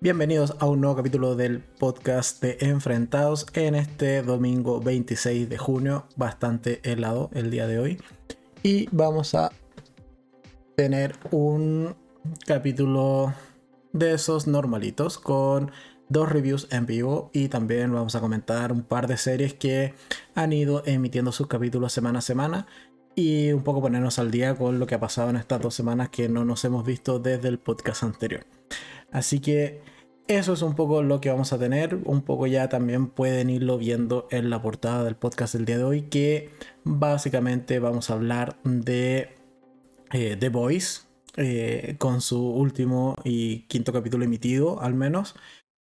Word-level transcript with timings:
Bienvenidos 0.00 0.54
a 0.60 0.66
un 0.66 0.80
nuevo 0.80 0.94
capítulo 0.94 1.34
del 1.34 1.58
podcast 1.58 2.40
de 2.40 2.56
Enfrentados 2.60 3.48
en 3.54 3.74
este 3.74 4.22
domingo 4.22 4.78
26 4.80 5.48
de 5.48 5.58
junio, 5.58 6.06
bastante 6.14 6.80
helado 6.88 7.30
el 7.34 7.50
día 7.50 7.66
de 7.66 7.80
hoy. 7.80 7.98
Y 8.62 8.88
vamos 8.92 9.34
a 9.34 9.50
tener 10.76 11.16
un 11.32 11.96
capítulo 12.46 13.34
de 13.92 14.14
esos 14.14 14.46
normalitos 14.46 15.18
con 15.18 15.72
dos 16.08 16.28
reviews 16.28 16.68
en 16.70 16.86
vivo 16.86 17.30
y 17.32 17.48
también 17.48 17.92
vamos 17.92 18.14
a 18.14 18.20
comentar 18.20 18.70
un 18.70 18.82
par 18.82 19.08
de 19.08 19.16
series 19.16 19.54
que 19.54 19.94
han 20.36 20.52
ido 20.52 20.84
emitiendo 20.86 21.32
sus 21.32 21.48
capítulos 21.48 21.92
semana 21.92 22.20
a 22.20 22.22
semana 22.22 22.68
y 23.16 23.50
un 23.50 23.64
poco 23.64 23.80
ponernos 23.80 24.20
al 24.20 24.30
día 24.30 24.54
con 24.54 24.78
lo 24.78 24.86
que 24.86 24.94
ha 24.94 25.00
pasado 25.00 25.30
en 25.30 25.36
estas 25.36 25.60
dos 25.60 25.74
semanas 25.74 26.10
que 26.10 26.28
no 26.28 26.44
nos 26.44 26.64
hemos 26.64 26.86
visto 26.86 27.18
desde 27.18 27.48
el 27.48 27.58
podcast 27.58 28.04
anterior. 28.04 28.46
Así 29.10 29.40
que 29.40 29.80
eso 30.28 30.52
es 30.52 30.60
un 30.60 30.74
poco 30.74 31.02
lo 31.02 31.22
que 31.22 31.30
vamos 31.30 31.54
a 31.54 31.58
tener. 31.58 31.98
Un 32.04 32.20
poco 32.20 32.46
ya 32.46 32.68
también 32.68 33.08
pueden 33.08 33.48
irlo 33.48 33.78
viendo 33.78 34.28
en 34.30 34.50
la 34.50 34.60
portada 34.60 35.02
del 35.02 35.16
podcast 35.16 35.54
del 35.54 35.64
día 35.64 35.78
de 35.78 35.84
hoy, 35.84 36.02
que 36.02 36.50
básicamente 36.84 37.78
vamos 37.78 38.10
a 38.10 38.12
hablar 38.12 38.58
de 38.62 39.30
eh, 40.12 40.36
The 40.38 40.50
Voice, 40.50 41.02
eh, 41.36 41.96
con 41.98 42.20
su 42.20 42.46
último 42.46 43.16
y 43.24 43.60
quinto 43.68 43.92
capítulo 43.92 44.24
emitido, 44.24 44.82
al 44.82 44.92
menos, 44.92 45.34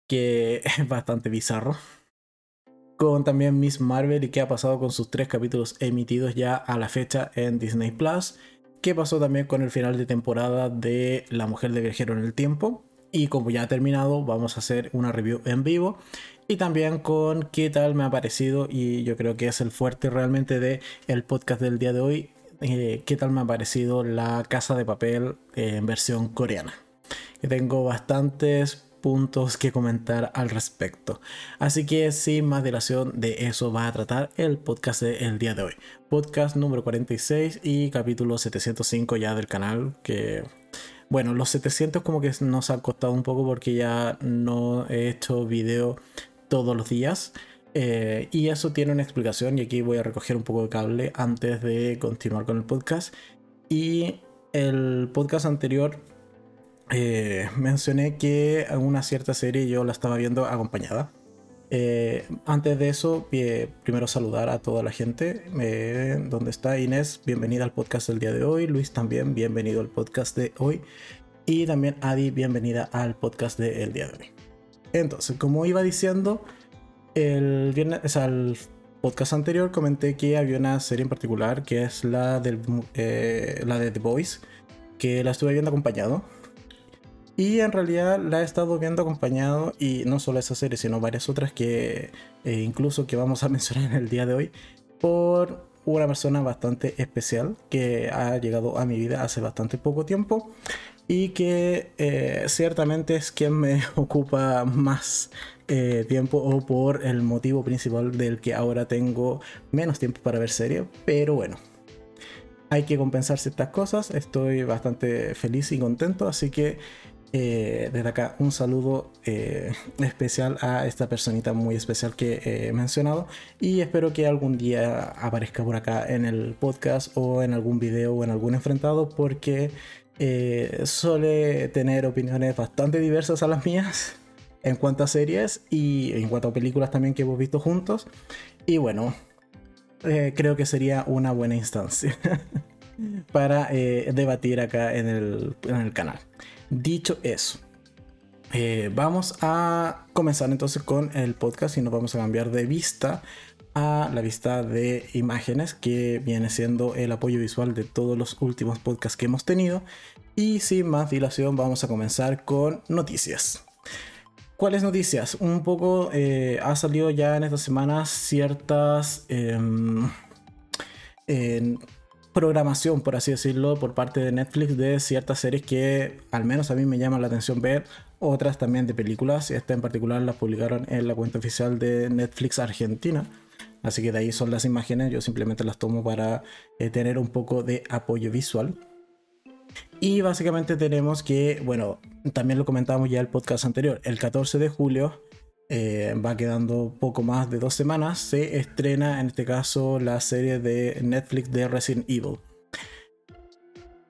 que 0.06 0.62
es 0.78 0.88
bastante 0.88 1.28
bizarro. 1.28 1.76
Con 2.96 3.24
también 3.24 3.58
Miss 3.58 3.80
Marvel 3.80 4.22
y 4.22 4.28
qué 4.28 4.40
ha 4.40 4.48
pasado 4.48 4.78
con 4.78 4.90
sus 4.90 5.10
tres 5.10 5.26
capítulos 5.26 5.76
emitidos 5.80 6.34
ya 6.36 6.54
a 6.54 6.78
la 6.78 6.88
fecha 6.88 7.32
en 7.34 7.58
Disney 7.58 7.90
Plus. 7.90 8.38
¿Qué 8.80 8.94
pasó 8.94 9.18
también 9.18 9.46
con 9.46 9.62
el 9.62 9.72
final 9.72 9.98
de 9.98 10.06
temporada 10.06 10.70
de 10.70 11.24
La 11.30 11.48
Mujer 11.48 11.72
de 11.72 11.80
Viajero 11.80 12.14
en 12.14 12.20
el 12.20 12.32
Tiempo? 12.32 12.85
Y 13.16 13.28
como 13.28 13.48
ya 13.48 13.62
ha 13.62 13.66
terminado, 13.66 14.22
vamos 14.26 14.56
a 14.56 14.60
hacer 14.60 14.90
una 14.92 15.10
review 15.10 15.40
en 15.46 15.64
vivo. 15.64 15.96
Y 16.48 16.56
también 16.56 16.98
con 16.98 17.48
qué 17.50 17.70
tal 17.70 17.94
me 17.94 18.04
ha 18.04 18.10
parecido, 18.10 18.68
y 18.70 19.04
yo 19.04 19.16
creo 19.16 19.38
que 19.38 19.48
es 19.48 19.62
el 19.62 19.70
fuerte 19.70 20.10
realmente 20.10 20.60
de 20.60 20.80
el 21.06 21.24
podcast 21.24 21.62
del 21.62 21.78
día 21.78 21.94
de 21.94 22.00
hoy, 22.00 22.30
eh, 22.60 23.02
qué 23.06 23.16
tal 23.16 23.30
me 23.30 23.40
ha 23.40 23.46
parecido 23.46 24.04
la 24.04 24.44
casa 24.46 24.74
de 24.74 24.84
papel 24.84 25.36
en 25.54 25.86
versión 25.86 26.28
coreana. 26.28 26.74
Que 27.40 27.48
tengo 27.48 27.84
bastantes 27.84 28.84
puntos 29.00 29.56
que 29.56 29.72
comentar 29.72 30.30
al 30.34 30.50
respecto. 30.50 31.22
Así 31.58 31.86
que 31.86 32.12
sin 32.12 32.44
más 32.44 32.64
dilación 32.64 33.12
de 33.18 33.46
eso 33.46 33.72
va 33.72 33.86
a 33.86 33.92
tratar 33.92 34.28
el 34.36 34.58
podcast 34.58 35.00
del 35.00 35.38
día 35.38 35.54
de 35.54 35.62
hoy. 35.62 35.72
Podcast 36.10 36.54
número 36.54 36.84
46 36.84 37.60
y 37.62 37.88
capítulo 37.88 38.36
705 38.36 39.16
ya 39.16 39.34
del 39.34 39.46
canal 39.46 39.96
que 40.02 40.44
bueno, 41.08 41.34
los 41.34 41.50
700 41.50 42.02
como 42.02 42.20
que 42.20 42.32
nos 42.40 42.70
ha 42.70 42.82
costado 42.82 43.12
un 43.12 43.22
poco 43.22 43.44
porque 43.44 43.74
ya 43.74 44.18
no 44.20 44.86
he 44.88 45.08
hecho 45.08 45.46
video 45.46 45.96
todos 46.48 46.76
los 46.76 46.88
días. 46.88 47.32
Eh, 47.74 48.28
y 48.32 48.48
eso 48.48 48.72
tiene 48.72 48.92
una 48.92 49.02
explicación 49.02 49.58
y 49.58 49.62
aquí 49.62 49.82
voy 49.82 49.98
a 49.98 50.02
recoger 50.02 50.36
un 50.36 50.42
poco 50.44 50.62
de 50.62 50.70
cable 50.70 51.12
antes 51.14 51.62
de 51.62 51.98
continuar 51.98 52.46
con 52.46 52.56
el 52.56 52.64
podcast. 52.64 53.14
Y 53.68 54.20
el 54.52 55.10
podcast 55.12 55.46
anterior 55.46 55.98
eh, 56.90 57.50
mencioné 57.56 58.16
que 58.16 58.66
una 58.78 59.02
cierta 59.02 59.34
serie 59.34 59.68
yo 59.68 59.84
la 59.84 59.92
estaba 59.92 60.16
viendo 60.16 60.46
acompañada. 60.46 61.12
Eh, 61.70 62.24
antes 62.46 62.78
de 62.78 62.88
eso, 62.88 63.28
primero 63.82 64.06
saludar 64.06 64.48
a 64.48 64.60
toda 64.60 64.82
la 64.82 64.92
gente. 64.92 65.42
Eh, 65.60 66.16
¿Dónde 66.28 66.50
está 66.50 66.78
Inés? 66.78 67.20
Bienvenida 67.26 67.64
al 67.64 67.72
podcast 67.72 68.08
del 68.08 68.18
día 68.18 68.32
de 68.32 68.44
hoy. 68.44 68.66
Luis 68.66 68.92
también, 68.92 69.34
bienvenido 69.34 69.80
al 69.80 69.88
podcast 69.88 70.36
de 70.36 70.52
hoy. 70.58 70.80
Y 71.44 71.66
también 71.66 71.96
Adi, 72.00 72.30
bienvenida 72.30 72.88
al 72.92 73.16
podcast 73.16 73.58
del 73.58 73.92
día 73.92 74.08
de 74.08 74.16
hoy. 74.16 74.30
Entonces, 74.92 75.36
como 75.36 75.66
iba 75.66 75.82
diciendo, 75.82 76.44
el 77.14 77.72
viernes, 77.74 78.16
al 78.16 78.56
podcast 79.00 79.32
anterior 79.32 79.70
comenté 79.72 80.16
que 80.16 80.36
había 80.38 80.58
una 80.58 80.78
serie 80.80 81.02
en 81.02 81.08
particular 81.08 81.62
que 81.62 81.82
es 81.82 82.04
la, 82.04 82.40
del, 82.40 82.60
eh, 82.94 83.62
la 83.66 83.78
de 83.78 83.90
The 83.90 84.00
Boys, 84.00 84.40
que 84.98 85.22
la 85.24 85.32
estuve 85.32 85.52
viendo 85.52 85.70
acompañado 85.70 86.22
y 87.36 87.60
en 87.60 87.72
realidad 87.72 88.18
la 88.18 88.40
he 88.40 88.44
estado 88.44 88.78
viendo 88.78 89.02
acompañado, 89.02 89.74
y 89.78 90.04
no 90.06 90.18
solo 90.20 90.38
esa 90.38 90.54
serie, 90.54 90.78
sino 90.78 91.00
varias 91.00 91.28
otras 91.28 91.52
que 91.52 92.10
eh, 92.44 92.60
incluso 92.60 93.06
que 93.06 93.16
vamos 93.16 93.42
a 93.42 93.48
mencionar 93.50 93.90
en 93.90 93.96
el 93.96 94.08
día 94.08 94.26
de 94.26 94.34
hoy, 94.34 94.50
por 95.00 95.66
una 95.84 96.06
persona 96.06 96.40
bastante 96.40 96.94
especial 97.00 97.56
que 97.70 98.10
ha 98.10 98.36
llegado 98.38 98.78
a 98.78 98.86
mi 98.86 98.98
vida 98.98 99.22
hace 99.22 99.40
bastante 99.40 99.78
poco 99.78 100.04
tiempo 100.04 100.50
y 101.08 101.28
que 101.28 101.92
eh, 101.98 102.44
ciertamente 102.48 103.14
es 103.14 103.30
quien 103.30 103.52
me 103.52 103.82
ocupa 103.94 104.64
más 104.64 105.30
eh, 105.68 106.04
tiempo 106.08 106.38
o 106.38 106.64
por 106.64 107.04
el 107.04 107.22
motivo 107.22 107.64
principal 107.64 108.16
del 108.16 108.40
que 108.40 108.54
ahora 108.54 108.88
tengo 108.88 109.40
menos 109.70 109.98
tiempo 109.98 110.20
para 110.22 110.38
ver 110.38 110.50
serie, 110.50 110.84
pero 111.04 111.34
bueno. 111.34 111.56
Hay 112.68 112.82
que 112.82 112.98
compensar 112.98 113.38
ciertas 113.38 113.68
cosas, 113.68 114.10
estoy 114.10 114.64
bastante 114.64 115.36
feliz 115.36 115.70
y 115.70 115.78
contento, 115.78 116.26
así 116.26 116.50
que 116.50 116.78
eh, 117.38 117.90
desde 117.92 118.08
acá 118.08 118.34
un 118.38 118.50
saludo 118.50 119.12
eh, 119.26 119.70
especial 119.98 120.56
a 120.62 120.86
esta 120.86 121.06
personita 121.06 121.52
muy 121.52 121.74
especial 121.74 122.16
que 122.16 122.40
he 122.42 122.72
mencionado 122.72 123.26
y 123.60 123.82
espero 123.82 124.14
que 124.14 124.26
algún 124.26 124.56
día 124.56 125.02
aparezca 125.02 125.62
por 125.62 125.76
acá 125.76 126.06
en 126.08 126.24
el 126.24 126.54
podcast 126.58 127.14
o 127.14 127.42
en 127.42 127.52
algún 127.52 127.78
video 127.78 128.14
o 128.14 128.24
en 128.24 128.30
algún 128.30 128.54
enfrentado 128.54 129.10
porque 129.10 129.70
eh, 130.18 130.80
suele 130.84 131.68
tener 131.68 132.06
opiniones 132.06 132.56
bastante 132.56 133.00
diversas 133.00 133.42
a 133.42 133.48
las 133.48 133.66
mías 133.66 134.16
en 134.62 134.76
cuanto 134.76 135.04
a 135.04 135.06
series 135.06 135.60
y 135.68 136.12
en 136.14 136.30
cuanto 136.30 136.48
a 136.48 136.52
películas 136.54 136.90
también 136.90 137.12
que 137.12 137.20
hemos 137.20 137.38
visto 137.38 137.60
juntos 137.60 138.06
y 138.64 138.78
bueno 138.78 139.14
creo 140.00 140.56
que 140.56 140.64
sería 140.64 141.04
una 141.06 141.32
buena 141.32 141.54
instancia 141.54 142.16
para 143.32 143.66
debatir 143.66 144.58
acá 144.60 144.94
en 144.94 145.08
el, 145.08 145.56
en 145.64 145.76
el 145.76 145.92
canal. 145.92 146.18
Dicho 146.70 147.18
eso, 147.22 147.58
eh, 148.52 148.90
vamos 148.94 149.34
a 149.40 150.06
comenzar 150.12 150.50
entonces 150.50 150.82
con 150.82 151.16
el 151.16 151.34
podcast 151.34 151.76
y 151.76 151.82
nos 151.82 151.92
vamos 151.92 152.14
a 152.14 152.18
cambiar 152.18 152.50
de 152.50 152.66
vista 152.66 153.22
a 153.74 154.10
la 154.12 154.22
vista 154.22 154.62
de 154.62 155.08
imágenes 155.12 155.74
que 155.74 156.18
viene 156.18 156.48
siendo 156.48 156.94
el 156.94 157.12
apoyo 157.12 157.38
visual 157.38 157.74
de 157.74 157.84
todos 157.84 158.16
los 158.16 158.40
últimos 158.40 158.78
podcasts 158.78 159.16
que 159.16 159.26
hemos 159.26 159.44
tenido. 159.44 159.82
Y 160.34 160.60
sin 160.60 160.88
más 160.88 161.10
dilación 161.10 161.56
vamos 161.56 161.84
a 161.84 161.88
comenzar 161.88 162.44
con 162.44 162.82
noticias. 162.88 163.64
¿Cuáles 164.56 164.82
noticias? 164.82 165.36
Un 165.40 165.62
poco 165.62 166.08
eh, 166.14 166.58
ha 166.62 166.74
salido 166.76 167.10
ya 167.10 167.36
en 167.36 167.44
estas 167.44 167.60
semanas 167.60 168.08
ciertas... 168.08 169.26
Em, 169.28 170.08
programación, 172.36 173.00
por 173.00 173.16
así 173.16 173.30
decirlo, 173.30 173.78
por 173.78 173.94
parte 173.94 174.20
de 174.20 174.30
Netflix 174.30 174.76
de 174.76 175.00
ciertas 175.00 175.38
series 175.38 175.62
que 175.62 176.20
al 176.30 176.44
menos 176.44 176.70
a 176.70 176.74
mí 176.74 176.84
me 176.84 176.98
llaman 176.98 177.22
la 177.22 177.28
atención 177.28 177.62
ver, 177.62 177.84
otras 178.18 178.58
también 178.58 178.86
de 178.86 178.92
películas, 178.92 179.50
esta 179.50 179.72
en 179.72 179.80
particular 179.80 180.20
las 180.20 180.36
publicaron 180.36 180.84
en 180.90 181.08
la 181.08 181.14
cuenta 181.14 181.38
oficial 181.38 181.78
de 181.78 182.10
Netflix 182.10 182.58
Argentina. 182.58 183.24
Así 183.82 184.02
que 184.02 184.12
de 184.12 184.18
ahí 184.18 184.32
son 184.32 184.50
las 184.50 184.66
imágenes, 184.66 185.10
yo 185.10 185.22
simplemente 185.22 185.64
las 185.64 185.78
tomo 185.78 186.04
para 186.04 186.42
eh, 186.78 186.90
tener 186.90 187.16
un 187.16 187.28
poco 187.28 187.62
de 187.62 187.84
apoyo 187.88 188.30
visual. 188.30 188.74
Y 190.00 190.20
básicamente 190.20 190.76
tenemos 190.76 191.22
que, 191.22 191.62
bueno, 191.64 192.00
también 192.34 192.58
lo 192.58 192.66
comentamos 192.66 193.08
ya 193.08 193.18
el 193.18 193.28
podcast 193.28 193.64
anterior, 193.64 194.02
el 194.04 194.18
14 194.18 194.58
de 194.58 194.68
julio 194.68 195.22
eh, 195.68 196.14
va 196.24 196.36
quedando 196.36 196.94
poco 197.00 197.22
más 197.22 197.50
de 197.50 197.58
dos 197.58 197.74
semanas, 197.74 198.18
se 198.18 198.58
estrena 198.58 199.20
en 199.20 199.28
este 199.28 199.44
caso 199.44 199.98
la 199.98 200.20
serie 200.20 200.58
de 200.58 201.00
Netflix 201.02 201.50
de 201.50 201.68
Resident 201.68 202.08
Evil. 202.08 202.38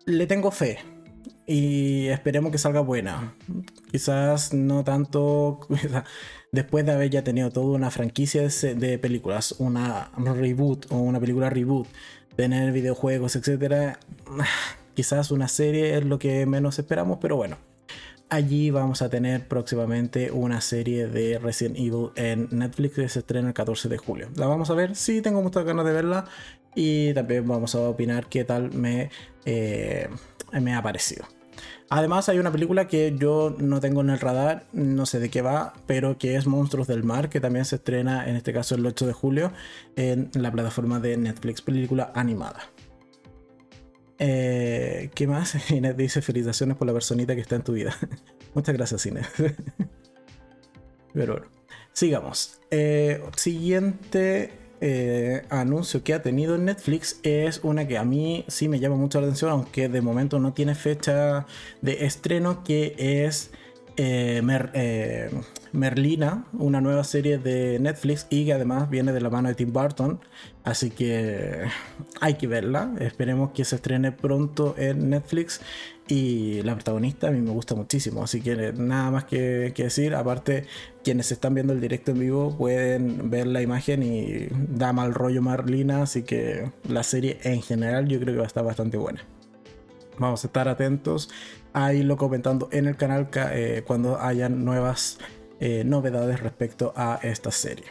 Le 0.04 0.26
tengo 0.26 0.50
fe 0.50 0.78
y 1.46 2.08
esperemos 2.08 2.52
que 2.52 2.58
salga 2.58 2.80
buena. 2.80 3.34
Quizás 3.90 4.52
no 4.52 4.84
tanto 4.84 5.60
después 6.52 6.84
de 6.84 6.92
haber 6.92 7.10
ya 7.10 7.24
tenido 7.24 7.50
toda 7.50 7.74
una 7.74 7.90
franquicia 7.90 8.42
de, 8.42 8.98
películas, 8.98 9.54
una 9.58 10.10
reboot 10.16 10.92
o 10.92 10.98
una 10.98 11.20
película 11.20 11.48
reboot, 11.48 11.88
tener 12.36 12.72
videojuegos, 12.72 13.34
etc. 13.36 13.96
Quizás 14.94 15.30
una 15.30 15.48
serie 15.48 15.96
es 15.96 16.04
lo 16.04 16.18
que 16.18 16.44
menos 16.46 16.78
esperamos, 16.78 17.18
pero 17.20 17.36
bueno 17.36 17.56
Allí 18.28 18.72
vamos 18.72 19.02
a 19.02 19.08
tener 19.08 19.46
próximamente 19.46 20.32
una 20.32 20.60
serie 20.60 21.06
de 21.06 21.38
Resident 21.38 21.76
Evil 21.76 22.10
en 22.16 22.48
Netflix 22.50 22.94
que 22.96 23.08
se 23.08 23.20
estrena 23.20 23.48
el 23.48 23.54
14 23.54 23.88
de 23.88 23.98
julio. 23.98 24.28
La 24.34 24.48
vamos 24.48 24.68
a 24.70 24.74
ver, 24.74 24.96
sí 24.96 25.22
tengo 25.22 25.42
muchas 25.42 25.64
ganas 25.64 25.86
de 25.86 25.92
verla 25.92 26.24
y 26.74 27.14
también 27.14 27.46
vamos 27.46 27.76
a 27.76 27.80
opinar 27.80 28.26
qué 28.26 28.42
tal 28.42 28.72
me, 28.72 29.10
eh, 29.44 30.08
me 30.52 30.74
ha 30.74 30.82
parecido. 30.82 31.24
Además 31.88 32.28
hay 32.28 32.40
una 32.40 32.50
película 32.50 32.88
que 32.88 33.14
yo 33.16 33.54
no 33.58 33.78
tengo 33.80 34.00
en 34.00 34.10
el 34.10 34.18
radar, 34.18 34.66
no 34.72 35.06
sé 35.06 35.20
de 35.20 35.30
qué 35.30 35.40
va, 35.40 35.74
pero 35.86 36.18
que 36.18 36.34
es 36.34 36.48
Monstruos 36.48 36.88
del 36.88 37.04
Mar, 37.04 37.28
que 37.28 37.40
también 37.40 37.64
se 37.64 37.76
estrena 37.76 38.28
en 38.28 38.34
este 38.34 38.52
caso 38.52 38.74
el 38.74 38.84
8 38.84 39.06
de 39.06 39.12
julio 39.12 39.52
en 39.94 40.30
la 40.34 40.50
plataforma 40.50 40.98
de 40.98 41.16
Netflix, 41.16 41.62
película 41.62 42.10
animada. 42.16 42.58
Eh, 44.18 45.10
¿Qué 45.14 45.26
más? 45.26 45.70
Inés 45.70 45.96
dice 45.96 46.22
felicitaciones 46.22 46.76
por 46.76 46.86
la 46.86 46.92
personita 46.92 47.34
que 47.34 47.40
está 47.40 47.56
en 47.56 47.62
tu 47.62 47.72
vida. 47.72 47.96
Muchas 48.54 48.74
gracias, 48.74 49.06
Inés. 49.06 49.26
Pero 51.12 51.34
bueno, 51.34 51.48
sigamos. 51.92 52.60
Eh, 52.70 53.22
siguiente 53.36 54.52
eh, 54.80 55.42
anuncio 55.48 56.04
que 56.04 56.12
ha 56.12 56.20
tenido 56.20 56.58
Netflix 56.58 57.18
es 57.22 57.60
una 57.62 57.88
que 57.88 57.96
a 57.96 58.04
mí 58.04 58.44
sí 58.48 58.68
me 58.68 58.78
llama 58.78 58.96
mucho 58.96 59.20
la 59.20 59.26
atención, 59.26 59.50
aunque 59.50 59.88
de 59.88 60.00
momento 60.02 60.38
no 60.38 60.52
tiene 60.52 60.74
fecha 60.74 61.46
de 61.80 62.04
estreno, 62.04 62.62
que 62.62 62.94
es 62.98 63.50
eh, 63.96 64.42
eh, 64.74 65.30
Merlina, 65.72 66.44
una 66.52 66.80
nueva 66.80 67.04
serie 67.04 67.38
de 67.38 67.78
Netflix 67.78 68.26
y 68.30 68.46
que 68.46 68.52
además 68.52 68.90
viene 68.90 69.12
de 69.12 69.20
la 69.20 69.30
mano 69.30 69.48
de 69.48 69.54
Tim 69.54 69.72
Burton. 69.72 70.20
Así 70.64 70.90
que 70.90 71.62
hay 72.20 72.34
que 72.34 72.46
verla. 72.46 72.92
Esperemos 73.00 73.52
que 73.52 73.64
se 73.64 73.76
estrene 73.76 74.12
pronto 74.12 74.74
en 74.78 75.10
Netflix. 75.10 75.60
Y 76.08 76.62
la 76.62 76.74
protagonista 76.74 77.28
a 77.28 77.30
mí 77.30 77.40
me 77.40 77.50
gusta 77.50 77.74
muchísimo. 77.74 78.22
Así 78.22 78.40
que 78.40 78.72
nada 78.72 79.10
más 79.10 79.24
que, 79.24 79.72
decir. 79.76 80.14
Aparte, 80.14 80.66
quienes 81.02 81.32
están 81.32 81.54
viendo 81.54 81.72
el 81.72 81.80
directo 81.80 82.12
en 82.12 82.20
vivo 82.20 82.56
pueden 82.56 83.30
ver 83.30 83.46
la 83.46 83.62
imagen 83.62 84.02
y 84.02 84.48
da 84.50 84.92
mal 84.92 85.14
rollo 85.14 85.42
Merlina. 85.42 86.02
Así 86.02 86.22
que 86.22 86.70
la 86.88 87.02
serie 87.02 87.38
en 87.42 87.62
general 87.62 88.06
yo 88.08 88.20
creo 88.20 88.34
que 88.34 88.38
va 88.38 88.44
a 88.44 88.48
estar 88.48 88.64
bastante 88.64 88.96
buena. 88.96 89.24
Vamos 90.18 90.44
a 90.44 90.46
estar 90.46 90.68
atentos 90.68 91.28
a 91.76 91.92
irlo 91.92 92.16
comentando 92.16 92.70
en 92.72 92.86
el 92.86 92.96
canal 92.96 93.28
eh, 93.34 93.82
cuando 93.86 94.18
hayan 94.18 94.64
nuevas 94.64 95.18
eh, 95.60 95.84
novedades 95.84 96.40
respecto 96.40 96.94
a 96.96 97.20
esta 97.22 97.50
serie. 97.50 97.84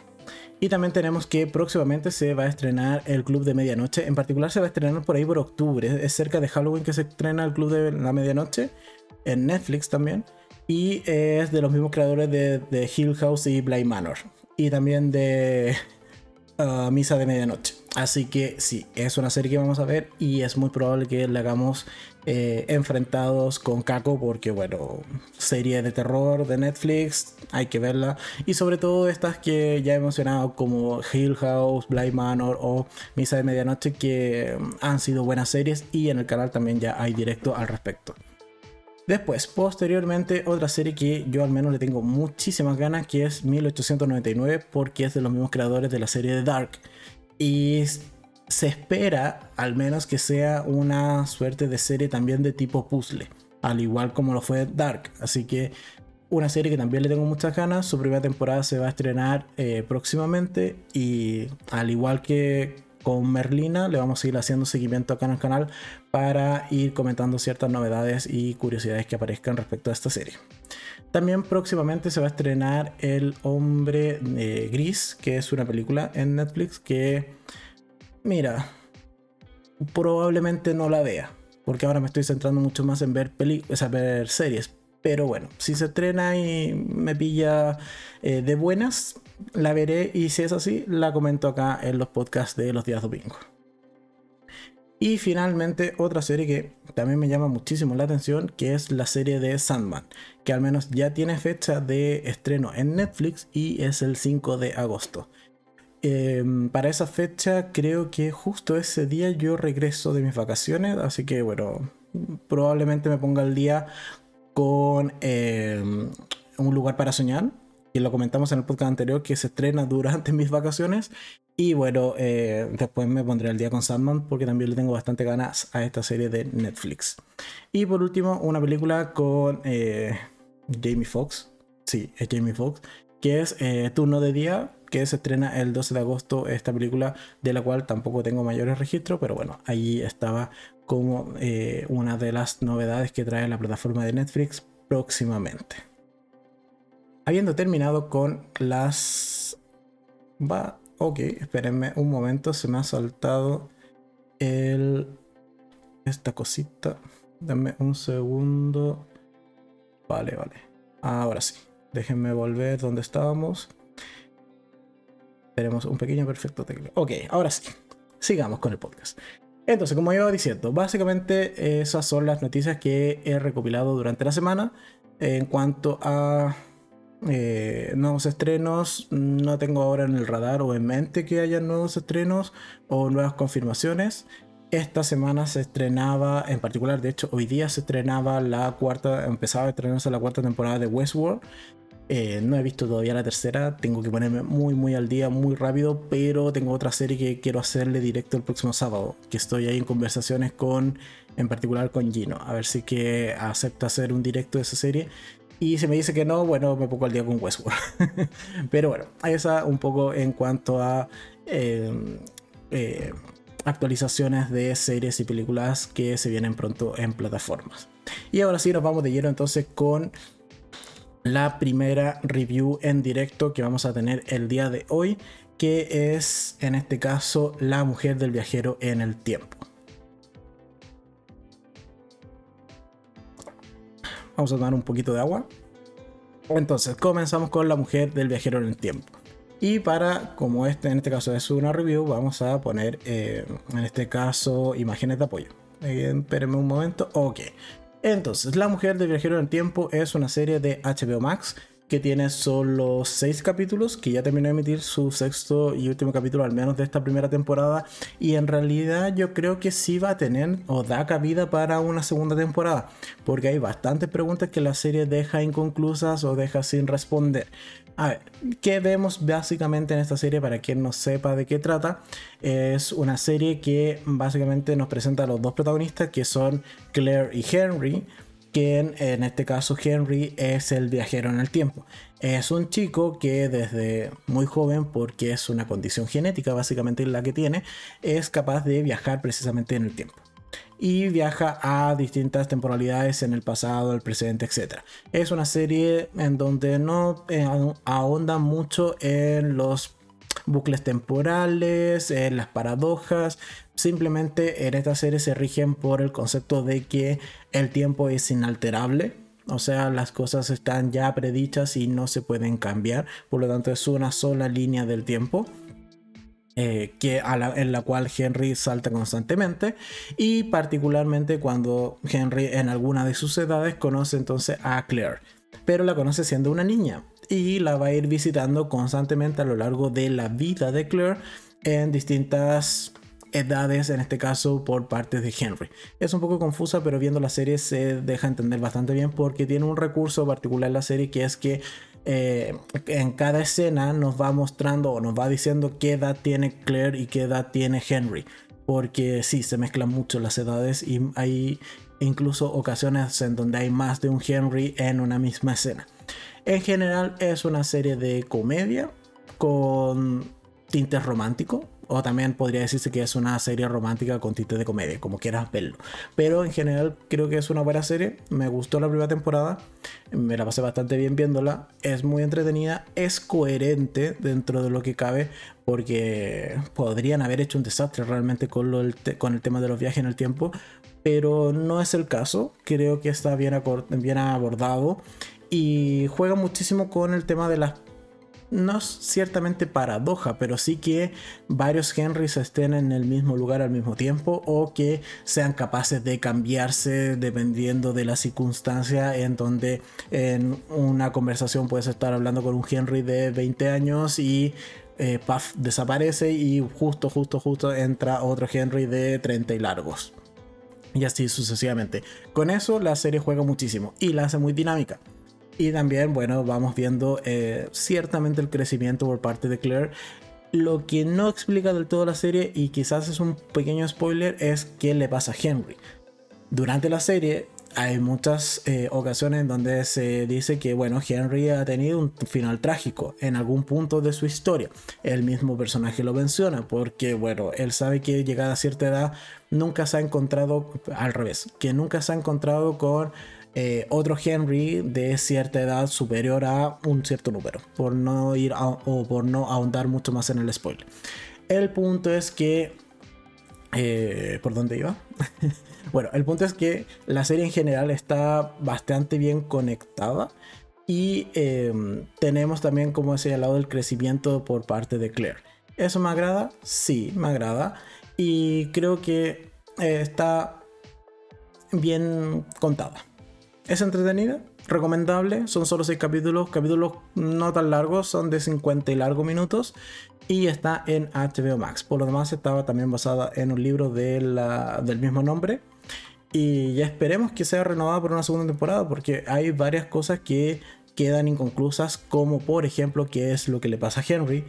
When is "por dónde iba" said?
454.42-454.96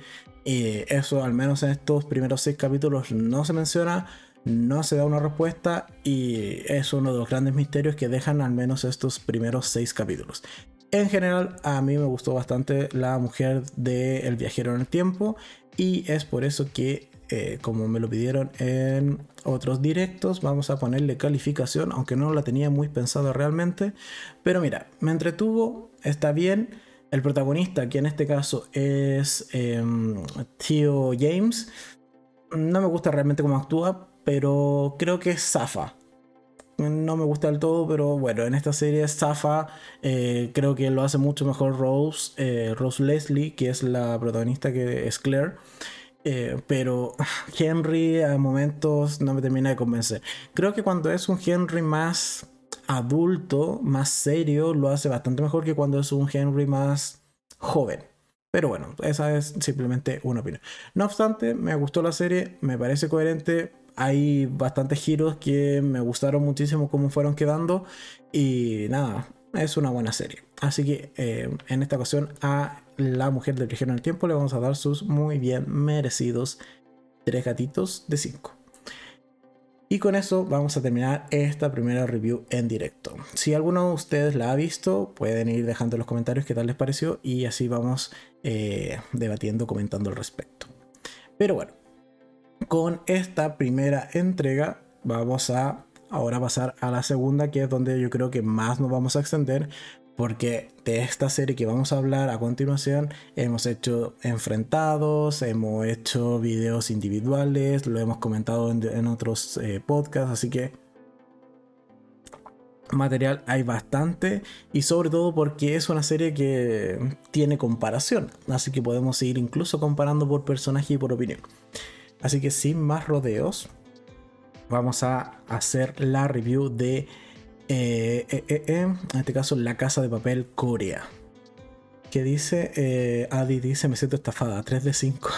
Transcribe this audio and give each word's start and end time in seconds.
y 0.45 0.83
eso 0.93 1.23
al 1.23 1.33
menos 1.33 1.63
en 1.63 1.71
estos 1.71 2.05
primeros 2.05 2.41
6 2.41 2.55
capítulos 2.55 3.11
no 3.11 3.45
se 3.45 3.53
menciona 3.53 4.05
no 4.47 4.83
se 4.83 4.95
da 4.95 5.05
una 5.05 5.19
respuesta 5.19 5.87
y 6.03 6.61
es 6.65 6.93
uno 6.93 7.13
de 7.13 7.19
los 7.19 7.29
grandes 7.29 7.53
misterios 7.53 7.95
que 7.95 8.09
dejan 8.09 8.41
al 8.41 8.51
menos 8.51 8.83
estos 8.83 9.19
primeros 9.19 9.67
seis 9.67 9.93
capítulos. 9.93 10.43
En 10.91 11.09
general, 11.09 11.57
a 11.63 11.81
mí 11.81 11.97
me 11.97 12.05
gustó 12.05 12.33
bastante 12.33 12.87
la 12.93 13.17
mujer 13.19 13.63
de 13.75 14.27
El 14.27 14.37
viajero 14.37 14.73
en 14.73 14.81
el 14.81 14.87
tiempo 14.87 15.35
y 15.75 16.09
es 16.09 16.23
por 16.23 16.45
eso 16.45 16.67
que, 16.73 17.11
eh, 17.29 17.59
como 17.61 17.87
me 17.89 17.99
lo 17.99 18.09
pidieron 18.09 18.51
en 18.59 19.27
otros 19.43 19.81
directos, 19.81 20.41
vamos 20.41 20.69
a 20.69 20.79
ponerle 20.79 21.17
calificación, 21.17 21.91
aunque 21.91 22.15
no 22.15 22.33
la 22.33 22.43
tenía 22.43 22.69
muy 22.69 22.87
pensado 22.87 23.33
realmente. 23.33 23.93
Pero 24.43 24.61
mira, 24.61 24.87
me 25.01 25.11
entretuvo, 25.11 25.91
está 26.03 26.31
bien. 26.31 26.69
El 27.11 27.21
protagonista, 27.21 27.87
que 27.89 27.99
en 27.99 28.05
este 28.05 28.25
caso 28.25 28.67
es 28.73 29.47
em, 29.53 30.15
Theo 30.57 31.11
James, 31.17 31.69
no 32.51 32.81
me 32.81 32.87
gusta 32.87 33.11
realmente 33.11 33.43
cómo 33.43 33.57
actúa, 33.57 34.09
pero 34.27 34.97
creo 34.99 35.21
que 35.21 35.29
es 35.29 35.41
Zafa. 35.41 35.93
No 36.77 37.15
me 37.15 37.23
gusta 37.23 37.47
del 37.47 37.59
todo, 37.59 37.87
pero 37.87 38.17
bueno, 38.19 38.43
en 38.43 38.55
esta 38.55 38.73
serie 38.73 39.07
Zafa 39.07 39.67
eh, 40.01 40.51
creo 40.53 40.75
que 40.75 40.91
lo 40.91 41.01
hace 41.01 41.17
mucho 41.17 41.45
mejor 41.45 41.79
Rose, 41.79 42.33
eh, 42.35 42.75
Rose 42.75 43.01
Leslie, 43.01 43.55
que 43.55 43.69
es 43.69 43.83
la 43.83 44.19
protagonista 44.19 44.73
que 44.73 45.07
es 45.07 45.17
Claire. 45.17 45.53
Eh, 46.25 46.61
pero 46.67 47.13
Henry 47.57 48.21
a 48.21 48.37
momentos 48.37 49.21
no 49.21 49.33
me 49.33 49.41
termina 49.41 49.69
de 49.69 49.77
convencer. 49.77 50.21
Creo 50.53 50.73
que 50.73 50.83
cuando 50.83 51.09
es 51.09 51.29
un 51.29 51.39
Henry 51.43 51.81
más 51.81 52.47
adulto, 52.85 53.79
más 53.81 54.09
serio, 54.09 54.73
lo 54.73 54.89
hace 54.89 55.07
bastante 55.07 55.41
mejor 55.41 55.63
que 55.63 55.73
cuando 55.73 56.01
es 56.01 56.11
un 56.11 56.29
Henry 56.29 56.65
más 56.65 57.21
joven. 57.59 58.03
Pero 58.51 58.67
bueno, 58.67 58.93
esa 59.03 59.33
es 59.37 59.55
simplemente 59.61 60.19
una 60.23 60.41
opinión. 60.41 60.61
No 60.95 61.05
obstante, 61.05 61.53
me 61.53 61.75
gustó 61.75 62.01
la 62.01 62.11
serie, 62.11 62.57
me 62.59 62.77
parece 62.77 63.07
coherente. 63.07 63.86
Hay 63.97 64.45
bastantes 64.45 64.99
giros 64.99 65.35
que 65.37 65.81
me 65.81 65.99
gustaron 65.99 66.43
muchísimo 66.43 66.89
cómo 66.89 67.09
fueron 67.09 67.35
quedando. 67.35 67.83
Y 68.31 68.85
nada, 68.89 69.27
es 69.53 69.75
una 69.75 69.89
buena 69.89 70.13
serie. 70.13 70.43
Así 70.61 70.85
que 70.85 71.11
eh, 71.17 71.49
en 71.67 71.83
esta 71.83 71.97
ocasión 71.97 72.29
a 72.41 72.83
La 72.95 73.29
Mujer 73.31 73.55
del 73.55 73.67
Viajero 73.67 73.91
en 73.91 73.97
el 73.97 74.01
Tiempo 74.01 74.27
le 74.27 74.35
vamos 74.35 74.53
a 74.53 74.59
dar 74.59 74.75
sus 74.75 75.03
muy 75.03 75.39
bien 75.39 75.65
merecidos 75.67 76.59
tres 77.25 77.43
gatitos 77.43 78.05
de 78.07 78.17
5. 78.17 78.53
Y 79.89 79.99
con 79.99 80.15
eso 80.15 80.45
vamos 80.45 80.75
a 80.75 80.81
terminar 80.81 81.25
esta 81.31 81.71
primera 81.71 82.05
review 82.05 82.45
en 82.49 82.67
directo. 82.67 83.15
Si 83.33 83.53
alguno 83.53 83.87
de 83.87 83.93
ustedes 83.93 84.35
la 84.35 84.51
ha 84.51 84.55
visto, 84.55 85.13
pueden 85.15 85.47
ir 85.47 85.65
dejando 85.65 85.95
en 85.95 85.99
los 85.99 86.07
comentarios 86.07 86.45
qué 86.45 86.53
tal 86.53 86.67
les 86.67 86.75
pareció 86.75 87.19
y 87.23 87.45
así 87.45 87.69
vamos 87.69 88.11
eh, 88.43 88.99
debatiendo, 89.13 89.65
comentando 89.65 90.09
al 90.09 90.17
respecto. 90.17 90.67
Pero 91.37 91.55
bueno, 91.55 91.71
con 92.67 93.01
esta 93.05 93.57
primera 93.57 94.09
entrega 94.13 94.81
vamos 95.03 95.49
a 95.49 95.85
ahora 96.09 96.39
pasar 96.39 96.75
a 96.79 96.91
la 96.91 97.03
segunda, 97.03 97.51
que 97.51 97.63
es 97.63 97.69
donde 97.69 97.99
yo 97.99 98.09
creo 98.09 98.31
que 98.31 98.41
más 98.41 98.79
nos 98.79 98.89
vamos 98.89 99.15
a 99.15 99.19
extender, 99.19 99.69
porque 100.15 100.71
de 100.83 100.99
esta 100.99 101.29
serie 101.29 101.55
que 101.55 101.65
vamos 101.65 101.93
a 101.93 101.97
hablar 101.97 102.29
a 102.29 102.39
continuación 102.39 103.09
hemos 103.35 103.65
hecho 103.65 104.15
enfrentados, 104.23 105.41
hemos 105.41 105.85
hecho 105.85 106.39
videos 106.39 106.89
individuales, 106.91 107.85
lo 107.85 107.99
hemos 107.99 108.17
comentado 108.17 108.71
en, 108.71 109.07
otros 109.07 109.57
eh, 109.57 109.81
podcasts, 109.85 110.31
así 110.31 110.49
que 110.49 110.73
material 112.91 113.43
hay 113.47 113.63
bastante 113.63 114.43
y 114.71 114.83
sobre 114.83 115.09
todo 115.09 115.35
porque 115.35 115.75
es 115.75 115.89
una 115.89 116.03
serie 116.03 116.33
que 116.33 117.17
tiene 117.31 117.57
comparación, 117.57 118.31
así 118.47 118.71
que 118.71 118.81
podemos 118.81 119.17
seguir 119.17 119.37
incluso 119.37 119.79
comparando 119.79 120.27
por 120.27 120.45
personaje 120.45 120.95
y 120.95 120.97
por 120.97 121.13
opinión. 121.13 121.39
Así 122.21 122.41
que 122.41 122.51
sin 122.51 122.81
más 122.81 123.07
rodeos, 123.07 123.69
vamos 124.69 125.03
a 125.03 125.39
hacer 125.47 125.99
la 125.99 126.27
review 126.27 126.69
de 126.69 127.07
eh, 127.69 128.25
eh, 128.29 128.43
eh, 128.47 128.63
en 128.67 128.97
este 129.13 129.33
caso 129.33 129.55
La 129.55 129.75
Casa 129.77 130.01
de 130.01 130.09
Papel 130.09 130.47
Corea. 130.55 131.03
Que 132.11 132.23
dice, 132.23 133.27
Adi 133.31 133.59
dice, 133.59 133.89
me 133.89 133.97
siento 133.97 134.15
estafada, 134.15 134.63
3 134.63 134.83
de 134.85 134.93
5. 134.93 135.29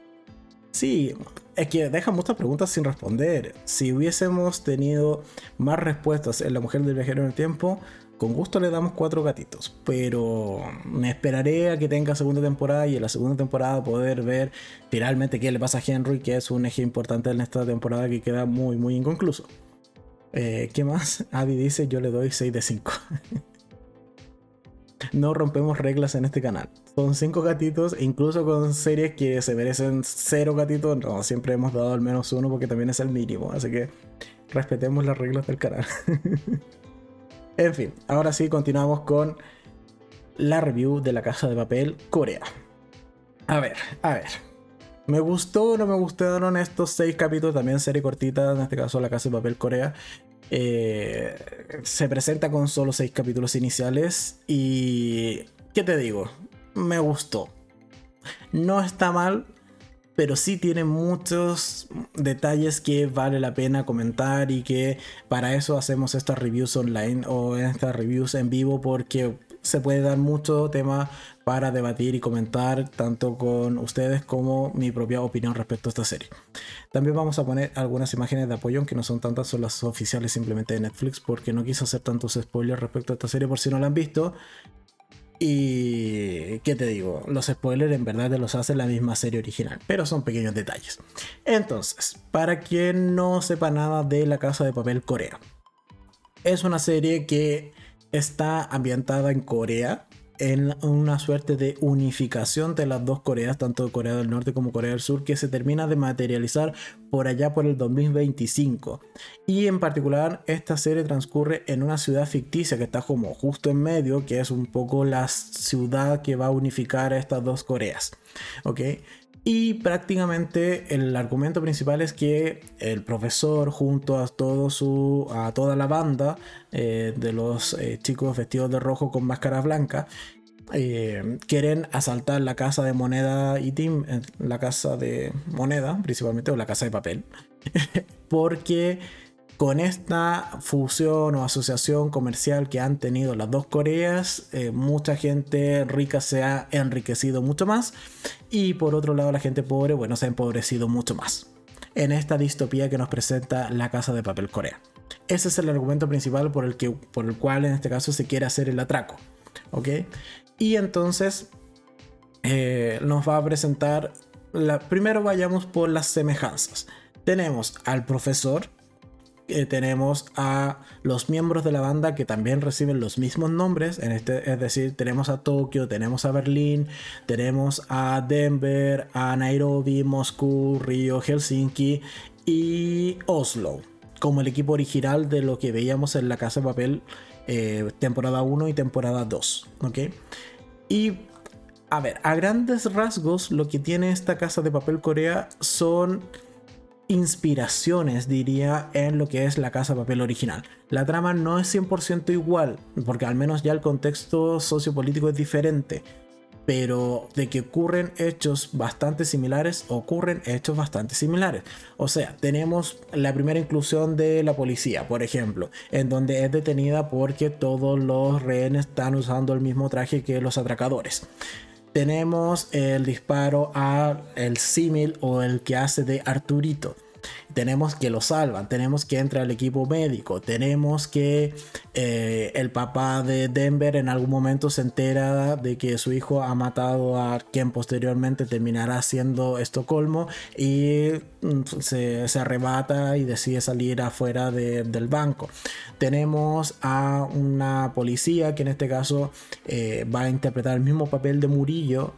sí, 0.70 1.14
es 1.54 1.68
que 1.68 1.90
deja 1.90 2.10
muchas 2.10 2.36
preguntas 2.36 2.70
sin 2.70 2.84
responder. 2.84 3.54
Si 3.66 3.92
hubiésemos 3.92 4.64
tenido 4.64 5.22
más 5.58 5.78
respuestas 5.78 6.40
en 6.40 6.54
La 6.54 6.60
Mujer 6.60 6.82
del 6.82 6.94
Viajero 6.94 7.20
en 7.20 7.28
el 7.28 7.34
Tiempo, 7.34 7.78
con 8.18 8.34
gusto 8.34 8.58
le 8.58 8.68
damos 8.68 8.92
cuatro 8.92 9.22
gatitos, 9.22 9.74
pero 9.84 10.60
me 10.84 11.08
esperaré 11.08 11.70
a 11.70 11.78
que 11.78 11.88
tenga 11.88 12.16
segunda 12.16 12.42
temporada 12.42 12.86
y 12.86 12.96
en 12.96 13.02
la 13.02 13.08
segunda 13.08 13.36
temporada 13.36 13.82
poder 13.82 14.22
ver 14.22 14.50
finalmente 14.90 15.38
qué 15.38 15.52
le 15.52 15.60
pasa 15.60 15.78
a 15.78 15.82
Henry, 15.86 16.18
que 16.18 16.36
es 16.36 16.50
un 16.50 16.66
eje 16.66 16.82
importante 16.82 17.30
en 17.30 17.40
esta 17.40 17.64
temporada 17.64 18.08
que 18.08 18.20
queda 18.20 18.44
muy, 18.44 18.76
muy 18.76 18.96
inconcluso. 18.96 19.46
Eh, 20.32 20.68
¿Qué 20.72 20.84
más? 20.84 21.26
Adi 21.32 21.56
dice, 21.56 21.86
yo 21.86 22.00
le 22.00 22.10
doy 22.10 22.32
6 22.32 22.52
de 22.52 22.60
5. 22.60 22.92
no 25.12 25.32
rompemos 25.32 25.78
reglas 25.78 26.16
en 26.16 26.24
este 26.24 26.42
canal. 26.42 26.68
Son 26.96 27.14
5 27.14 27.40
gatitos, 27.42 27.96
incluso 28.00 28.44
con 28.44 28.74
series 28.74 29.14
que 29.14 29.40
se 29.42 29.54
merecen 29.54 30.02
0 30.04 30.56
gatitos, 30.56 30.98
no, 30.98 31.22
siempre 31.22 31.54
hemos 31.54 31.72
dado 31.72 31.92
al 31.92 32.00
menos 32.00 32.32
uno 32.32 32.50
porque 32.50 32.66
también 32.66 32.90
es 32.90 32.98
el 32.98 33.10
mínimo. 33.10 33.52
Así 33.52 33.70
que 33.70 33.90
respetemos 34.50 35.06
las 35.06 35.16
reglas 35.16 35.46
del 35.46 35.56
canal. 35.56 35.86
en 37.58 37.74
fin, 37.74 37.94
ahora 38.06 38.32
sí 38.32 38.48
continuamos 38.48 39.00
con 39.00 39.36
la 40.36 40.60
review 40.60 41.00
de 41.00 41.12
la 41.12 41.22
casa 41.22 41.48
de 41.48 41.56
papel 41.56 41.96
Corea. 42.08 42.40
A 43.48 43.60
ver, 43.60 43.76
a 44.02 44.14
ver. 44.14 44.28
Me 45.06 45.20
gustó 45.20 45.72
o 45.72 45.76
no 45.78 45.86
me 45.86 45.96
gustaron 45.96 46.56
estos 46.56 46.90
seis 46.90 47.16
capítulos, 47.16 47.54
también 47.54 47.80
serie 47.80 48.02
cortita, 48.02 48.52
en 48.52 48.60
este 48.60 48.76
caso 48.76 49.00
La 49.00 49.08
Casa 49.08 49.30
de 49.30 49.36
Papel 49.36 49.56
Corea. 49.56 49.94
Eh, 50.50 51.34
se 51.82 52.08
presenta 52.08 52.50
con 52.50 52.68
solo 52.68 52.92
seis 52.92 53.10
capítulos 53.10 53.54
iniciales 53.56 54.40
y... 54.46 55.44
¿Qué 55.74 55.82
te 55.82 55.96
digo? 55.96 56.30
Me 56.74 56.98
gustó. 56.98 57.48
No 58.52 58.82
está 58.82 59.10
mal, 59.10 59.46
pero 60.18 60.34
sí 60.34 60.56
tiene 60.56 60.82
muchos 60.82 61.86
detalles 62.14 62.80
que 62.80 63.06
vale 63.06 63.38
la 63.38 63.54
pena 63.54 63.86
comentar 63.86 64.50
y 64.50 64.64
que 64.64 64.98
para 65.28 65.54
eso 65.54 65.78
hacemos 65.78 66.16
estas 66.16 66.36
reviews 66.36 66.76
online 66.76 67.24
o 67.28 67.56
estas 67.56 67.94
reviews 67.94 68.34
en 68.34 68.50
vivo 68.50 68.80
porque 68.80 69.38
se 69.62 69.80
puede 69.80 70.00
dar 70.00 70.18
mucho 70.18 70.70
tema 70.70 71.08
para 71.44 71.70
debatir 71.70 72.16
y 72.16 72.20
comentar 72.20 72.88
tanto 72.88 73.38
con 73.38 73.78
ustedes 73.78 74.24
como 74.24 74.72
mi 74.74 74.90
propia 74.90 75.22
opinión 75.22 75.54
respecto 75.54 75.88
a 75.88 75.90
esta 75.90 76.04
serie. 76.04 76.28
También 76.90 77.14
vamos 77.14 77.38
a 77.38 77.46
poner 77.46 77.70
algunas 77.76 78.12
imágenes 78.12 78.48
de 78.48 78.54
apoyo, 78.54 78.80
aunque 78.80 78.96
no 78.96 79.04
son 79.04 79.20
tantas, 79.20 79.46
son 79.46 79.60
las 79.60 79.84
oficiales 79.84 80.32
simplemente 80.32 80.74
de 80.74 80.80
Netflix, 80.80 81.20
porque 81.20 81.52
no 81.52 81.62
quise 81.62 81.84
hacer 81.84 82.00
tantos 82.00 82.32
spoilers 82.32 82.80
respecto 82.80 83.12
a 83.12 83.14
esta 83.14 83.28
serie 83.28 83.46
por 83.46 83.60
si 83.60 83.70
no 83.70 83.78
la 83.78 83.86
han 83.86 83.94
visto. 83.94 84.34
Y 85.40 86.58
qué 86.60 86.74
te 86.74 86.86
digo, 86.86 87.22
los 87.28 87.46
spoilers 87.46 87.94
en 87.94 88.04
verdad 88.04 88.30
te 88.30 88.38
los 88.38 88.54
hace 88.54 88.74
la 88.74 88.86
misma 88.86 89.14
serie 89.14 89.38
original, 89.38 89.78
pero 89.86 90.04
son 90.04 90.22
pequeños 90.22 90.54
detalles. 90.54 90.98
Entonces, 91.44 92.18
para 92.32 92.60
quien 92.60 93.14
no 93.14 93.40
sepa 93.40 93.70
nada 93.70 94.02
de 94.02 94.26
La 94.26 94.38
Casa 94.38 94.64
de 94.64 94.72
Papel 94.72 95.02
Corea, 95.02 95.38
es 96.42 96.64
una 96.64 96.78
serie 96.78 97.26
que 97.26 97.72
está 98.10 98.64
ambientada 98.64 99.30
en 99.30 99.40
Corea, 99.40 100.08
en 100.38 100.74
una 100.82 101.18
suerte 101.18 101.56
de 101.56 101.76
unificación 101.80 102.74
de 102.74 102.86
las 102.86 103.04
dos 103.04 103.20
Coreas, 103.22 103.58
tanto 103.58 103.90
Corea 103.90 104.14
del 104.14 104.30
Norte 104.30 104.52
como 104.52 104.72
Corea 104.72 104.90
del 104.90 105.00
Sur, 105.00 105.24
que 105.24 105.36
se 105.36 105.48
termina 105.48 105.86
de 105.86 105.96
materializar 105.96 106.72
por 107.10 107.28
allá 107.28 107.54
por 107.54 107.66
el 107.66 107.76
2025. 107.76 109.00
Y 109.46 109.66
en 109.66 109.80
particular 109.80 110.42
esta 110.46 110.76
serie 110.76 111.04
transcurre 111.04 111.64
en 111.66 111.82
una 111.82 111.98
ciudad 111.98 112.26
ficticia 112.26 112.78
que 112.78 112.84
está 112.84 113.02
como 113.02 113.34
justo 113.34 113.70
en 113.70 113.82
medio, 113.82 114.26
que 114.26 114.40
es 114.40 114.50
un 114.50 114.66
poco 114.66 115.04
la 115.04 115.28
ciudad 115.28 116.22
que 116.22 116.36
va 116.36 116.46
a 116.46 116.50
unificar 116.50 117.12
a 117.12 117.18
estas 117.18 117.42
dos 117.42 117.64
Coreas. 117.64 118.12
¿Ok? 118.64 118.80
Y 119.44 119.74
prácticamente 119.74 120.94
el 120.94 121.16
argumento 121.16 121.62
principal 121.62 122.02
es 122.02 122.12
que 122.12 122.60
el 122.78 123.02
profesor 123.02 123.70
junto 123.70 124.18
a, 124.18 124.28
todo 124.28 124.68
su, 124.68 125.26
a 125.30 125.52
toda 125.52 125.76
la 125.76 125.86
banda 125.86 126.36
eh, 126.72 127.14
de 127.16 127.32
los 127.32 127.74
eh, 127.74 127.98
chicos 128.02 128.36
vestidos 128.36 128.70
de 128.70 128.78
rojo 128.78 129.10
con 129.10 129.24
máscaras 129.24 129.64
blancas 129.64 130.06
eh, 130.72 131.38
quieren 131.46 131.88
asaltar 131.92 132.40
la 132.42 132.54
casa 132.54 132.82
de 132.82 132.92
moneda 132.92 133.58
y 133.58 133.72
team, 133.72 134.04
la 134.38 134.58
casa 134.58 134.96
de 134.96 135.32
moneda 135.46 135.98
principalmente 136.02 136.50
o 136.50 136.56
la 136.56 136.66
casa 136.66 136.84
de 136.84 136.90
papel, 136.90 137.24
porque 138.28 138.98
con 139.58 139.80
esta 139.80 140.58
fusión 140.60 141.34
o 141.34 141.44
asociación 141.44 142.10
comercial 142.10 142.68
que 142.68 142.78
han 142.78 142.96
tenido 142.96 143.34
las 143.34 143.50
dos 143.50 143.66
Coreas, 143.66 144.48
eh, 144.52 144.70
mucha 144.70 145.16
gente 145.16 145.84
rica 145.84 146.20
se 146.20 146.44
ha 146.44 146.68
enriquecido 146.70 147.42
mucho 147.42 147.66
más 147.66 147.92
y 148.50 148.74
por 148.74 148.94
otro 148.94 149.14
lado 149.14 149.32
la 149.32 149.40
gente 149.40 149.64
pobre, 149.64 149.94
bueno, 149.94 150.14
se 150.14 150.26
ha 150.26 150.28
empobrecido 150.28 150.88
mucho 150.88 151.16
más. 151.16 151.48
En 151.96 152.12
esta 152.12 152.38
distopía 152.38 152.88
que 152.88 152.98
nos 152.98 153.08
presenta 153.08 153.68
la 153.70 153.90
Casa 153.90 154.12
de 154.12 154.22
Papel 154.22 154.48
Corea. 154.48 154.80
Ese 155.26 155.48
es 155.48 155.58
el 155.58 155.68
argumento 155.68 156.08
principal 156.08 156.52
por 156.52 156.64
el, 156.64 156.76
que, 156.76 156.92
por 156.92 157.24
el 157.24 157.36
cual 157.36 157.64
en 157.64 157.72
este 157.72 157.90
caso 157.90 158.12
se 158.12 158.26
quiere 158.26 158.46
hacer 158.46 158.68
el 158.68 158.78
atraco. 158.78 159.16
¿Ok? 159.72 159.88
Y 160.60 160.76
entonces 160.76 161.48
eh, 162.44 163.00
nos 163.02 163.28
va 163.28 163.36
a 163.36 163.44
presentar... 163.44 164.12
La, 164.52 164.78
primero 164.78 165.22
vayamos 165.22 165.66
por 165.66 165.88
las 165.88 166.06
semejanzas. 166.06 166.86
Tenemos 167.24 167.74
al 167.84 168.04
profesor, 168.04 168.70
tenemos 169.68 170.26
a 170.36 170.78
los 171.02 171.30
miembros 171.30 171.64
de 171.64 171.72
la 171.72 171.80
banda 171.80 172.14
que 172.14 172.24
también 172.24 172.60
reciben 172.60 173.00
los 173.00 173.18
mismos 173.18 173.50
nombres, 173.50 173.98
este, 173.98 174.50
es 174.50 174.60
decir, 174.60 174.94
tenemos 174.94 175.28
a 175.28 175.38
Tokio, 175.38 175.88
tenemos 175.88 176.24
a 176.24 176.32
Berlín, 176.32 176.86
tenemos 177.26 177.82
a 177.88 178.20
Denver, 178.20 179.08
a 179.12 179.34
Nairobi, 179.36 180.04
Moscú, 180.04 180.78
Río, 180.78 181.20
Helsinki 181.20 182.02
y 182.44 183.18
Oslo, 183.26 183.80
como 184.20 184.40
el 184.40 184.46
equipo 184.46 184.74
original 184.74 185.28
de 185.28 185.42
lo 185.42 185.58
que 185.58 185.72
veíamos 185.72 186.14
en 186.16 186.28
la 186.28 186.36
Casa 186.36 186.60
de 186.60 186.66
Papel 186.66 187.02
eh, 187.46 187.90
temporada 187.98 188.42
1 188.42 188.68
y 188.68 188.74
temporada 188.74 189.24
2, 189.24 189.68
¿ok? 189.80 189.98
Y 190.90 191.18
a 191.90 192.00
ver, 192.00 192.20
a 192.22 192.34
grandes 192.34 192.92
rasgos 192.92 193.50
lo 193.50 193.68
que 193.68 193.78
tiene 193.78 194.10
esta 194.10 194.36
Casa 194.36 194.60
de 194.60 194.70
Papel 194.70 195.00
Corea 195.00 195.48
son 195.60 196.20
inspiraciones, 197.08 198.28
diría, 198.28 198.90
en 198.92 199.18
lo 199.18 199.28
que 199.28 199.46
es 199.46 199.58
la 199.58 199.70
casa 199.70 199.94
de 199.94 200.00
papel 200.00 200.20
original. 200.20 200.62
La 200.90 201.06
trama 201.06 201.34
no 201.34 201.58
es 201.58 201.74
100% 201.74 202.30
igual, 202.30 202.78
porque 203.04 203.26
al 203.26 203.34
menos 203.34 203.62
ya 203.62 203.72
el 203.72 203.80
contexto 203.80 204.60
sociopolítico 204.60 205.30
es 205.30 205.34
diferente, 205.34 206.04
pero 206.66 207.30
de 207.34 207.48
que 207.48 207.60
ocurren 207.60 208.12
hechos 208.18 208.70
bastante 208.74 209.24
similares, 209.24 209.86
ocurren 209.88 210.42
hechos 210.44 210.76
bastante 210.76 211.14
similares. 211.14 211.62
O 211.96 212.08
sea, 212.08 212.36
tenemos 212.36 212.98
la 213.14 213.32
primera 213.32 213.58
inclusión 213.58 214.18
de 214.18 214.42
la 214.42 214.54
policía, 214.54 215.08
por 215.08 215.22
ejemplo, 215.22 215.70
en 215.90 216.10
donde 216.10 216.44
es 216.44 216.52
detenida 216.52 217.08
porque 217.08 217.48
todos 217.48 217.98
los 217.98 218.42
rehenes 218.42 218.86
están 218.86 219.14
usando 219.14 219.54
el 219.54 219.62
mismo 219.62 219.88
traje 219.88 220.22
que 220.22 220.42
los 220.42 220.58
atracadores 220.58 221.26
tenemos 221.92 222.68
el 222.72 223.04
disparo 223.04 223.70
a 223.74 224.20
el 224.36 224.56
símil 224.56 225.16
o 225.20 225.42
el 225.42 225.60
que 225.60 225.76
hace 225.76 226.04
de 226.04 226.22
Arturito 226.24 226.96
tenemos 227.54 227.94
que 227.94 228.10
lo 228.10 228.20
salvan, 228.20 228.68
tenemos 228.68 229.04
que 229.04 229.18
entra 229.18 229.42
el 229.42 229.50
equipo 229.50 229.86
médico, 229.86 230.40
tenemos 230.40 231.08
que 231.08 231.54
eh, 231.94 232.52
el 232.54 232.70
papá 232.70 233.22
de 233.22 233.48
Denver 233.48 233.96
en 233.96 234.08
algún 234.08 234.30
momento 234.30 234.70
se 234.70 234.82
entera 234.82 235.56
de 235.56 235.78
que 235.78 235.98
su 235.98 236.12
hijo 236.12 236.42
ha 236.42 236.54
matado 236.54 237.20
a 237.20 237.38
quien 237.40 237.70
posteriormente 237.70 238.46
terminará 238.46 239.02
siendo 239.02 239.58
Estocolmo 239.58 240.28
y 240.56 241.10
mm, 241.42 241.62
se, 241.80 242.26
arrebata 242.38 243.16
y 243.16 243.24
decide 243.24 243.60
salir 243.60 244.00
afuera 244.02 244.50
del 244.50 245.08
banco. 245.08 245.48
Tenemos 245.98 246.74
a 246.82 247.26
una 247.34 247.92
policía 247.94 248.54
que 248.54 248.62
en 248.62 248.68
este 248.68 248.88
caso 248.88 249.32
eh, 249.66 250.06
va 250.14 250.22
a 250.22 250.30
interpretar 250.30 250.76
el 250.76 250.82
mismo 250.82 251.06
papel 251.06 251.40
de 251.40 251.48
Murillo 251.48 252.14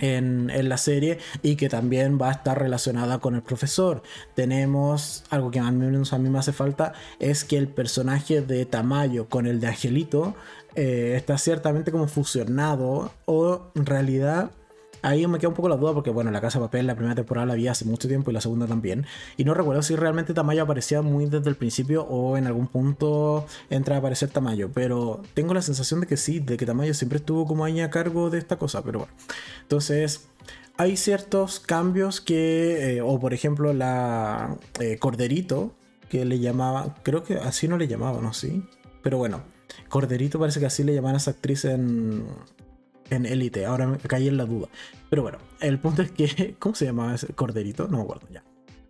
en, 0.00 0.50
la 0.68 0.76
serie 0.76 1.18
y 1.42 1.56
que 1.56 1.68
también 1.68 2.18
va 2.20 2.28
a 2.28 2.32
estar 2.32 2.58
relacionada 2.58 3.18
con 3.18 3.34
el 3.34 3.42
profesor. 3.42 4.02
Tenemos 4.34 5.24
algo 5.30 5.50
que 5.50 5.60
al 5.60 5.72
menos 5.72 6.12
a 6.12 6.18
mí 6.18 6.28
me 6.28 6.38
hace 6.38 6.52
falta, 6.52 6.92
es 7.18 7.44
que 7.44 7.56
el 7.56 7.68
personaje 7.68 8.40
de 8.40 8.66
Tamayo 8.66 9.28
con 9.28 9.46
el 9.46 9.60
de 9.60 9.68
Angelito 9.68 10.34
eh, 10.74 11.14
está 11.16 11.38
ciertamente 11.38 11.90
como 11.90 12.08
fusionado 12.08 13.10
o 13.24 13.70
en 13.74 13.86
realidad 13.86 14.50
ahí 15.02 15.26
me 15.26 15.38
queda 15.38 15.48
un 15.48 15.54
poco 15.54 15.68
la 15.68 15.76
duda 15.76 15.94
porque, 15.94 16.10
bueno, 16.10 16.30
La 16.30 16.40
Casa 16.40 16.58
de 16.58 16.66
Papel, 16.66 16.86
la 16.86 16.94
primera 16.94 17.14
temporada 17.14 17.46
la 17.46 17.54
vi 17.54 17.68
hace 17.68 17.84
mucho 17.84 18.08
tiempo 18.08 18.30
y 18.30 18.34
la 18.34 18.40
segunda 18.40 18.66
también. 18.66 19.06
Y 19.36 19.44
no 19.44 19.54
recuerdo 19.54 19.82
si 19.82 19.96
realmente 19.96 20.34
Tamayo 20.34 20.62
aparecía 20.62 21.02
muy 21.02 21.26
desde 21.26 21.48
el 21.48 21.56
principio 21.56 22.04
o 22.04 22.36
en 22.36 22.46
algún 22.46 22.66
punto 22.66 23.46
entra 23.70 23.96
a 23.96 23.98
aparecer 23.98 24.30
Tamayo. 24.30 24.70
Pero 24.72 25.22
tengo 25.34 25.54
la 25.54 25.62
sensación 25.62 26.00
de 26.00 26.06
que 26.06 26.16
sí, 26.16 26.40
de 26.40 26.56
que 26.56 26.66
Tamayo 26.66 26.94
siempre 26.94 27.18
estuvo 27.18 27.46
como 27.46 27.64
ahí 27.64 27.80
a 27.80 27.90
cargo 27.90 28.30
de 28.30 28.38
esta 28.38 28.56
cosa. 28.56 28.82
Pero 28.82 29.00
bueno, 29.00 29.14
entonces 29.62 30.28
hay 30.76 30.96
ciertos 30.96 31.60
cambios 31.60 32.20
que, 32.20 32.96
eh, 32.96 33.00
o 33.02 33.18
por 33.18 33.34
ejemplo, 33.34 33.72
la 33.72 34.56
eh, 34.80 34.96
Corderito, 34.98 35.74
que 36.08 36.24
le 36.24 36.38
llamaba, 36.38 36.94
creo 37.02 37.24
que 37.24 37.34
así 37.34 37.68
no 37.68 37.76
le 37.76 37.88
llamaban, 37.88 38.22
¿no? 38.22 38.32
Sí. 38.32 38.62
Pero 39.02 39.18
bueno, 39.18 39.42
Corderito 39.88 40.38
parece 40.38 40.60
que 40.60 40.66
así 40.66 40.84
le 40.84 40.94
llamaban 40.94 41.16
a 41.16 41.18
esa 41.18 41.32
actriz 41.32 41.64
en 41.64 42.24
en 43.10 43.26
Elite. 43.26 43.66
Ahora 43.66 43.86
me 43.86 43.98
caí 43.98 44.28
en 44.28 44.36
la 44.36 44.44
duda. 44.44 44.68
Pero 45.10 45.22
bueno, 45.22 45.38
el 45.60 45.78
punto 45.78 46.02
es 46.02 46.10
que. 46.10 46.56
¿Cómo 46.58 46.74
se 46.74 46.86
llamaba 46.86 47.14
ese 47.14 47.28
corderito? 47.28 47.88
No 47.88 47.98
me 47.98 48.02
acuerdo 48.04 48.26
ya. 48.30 48.42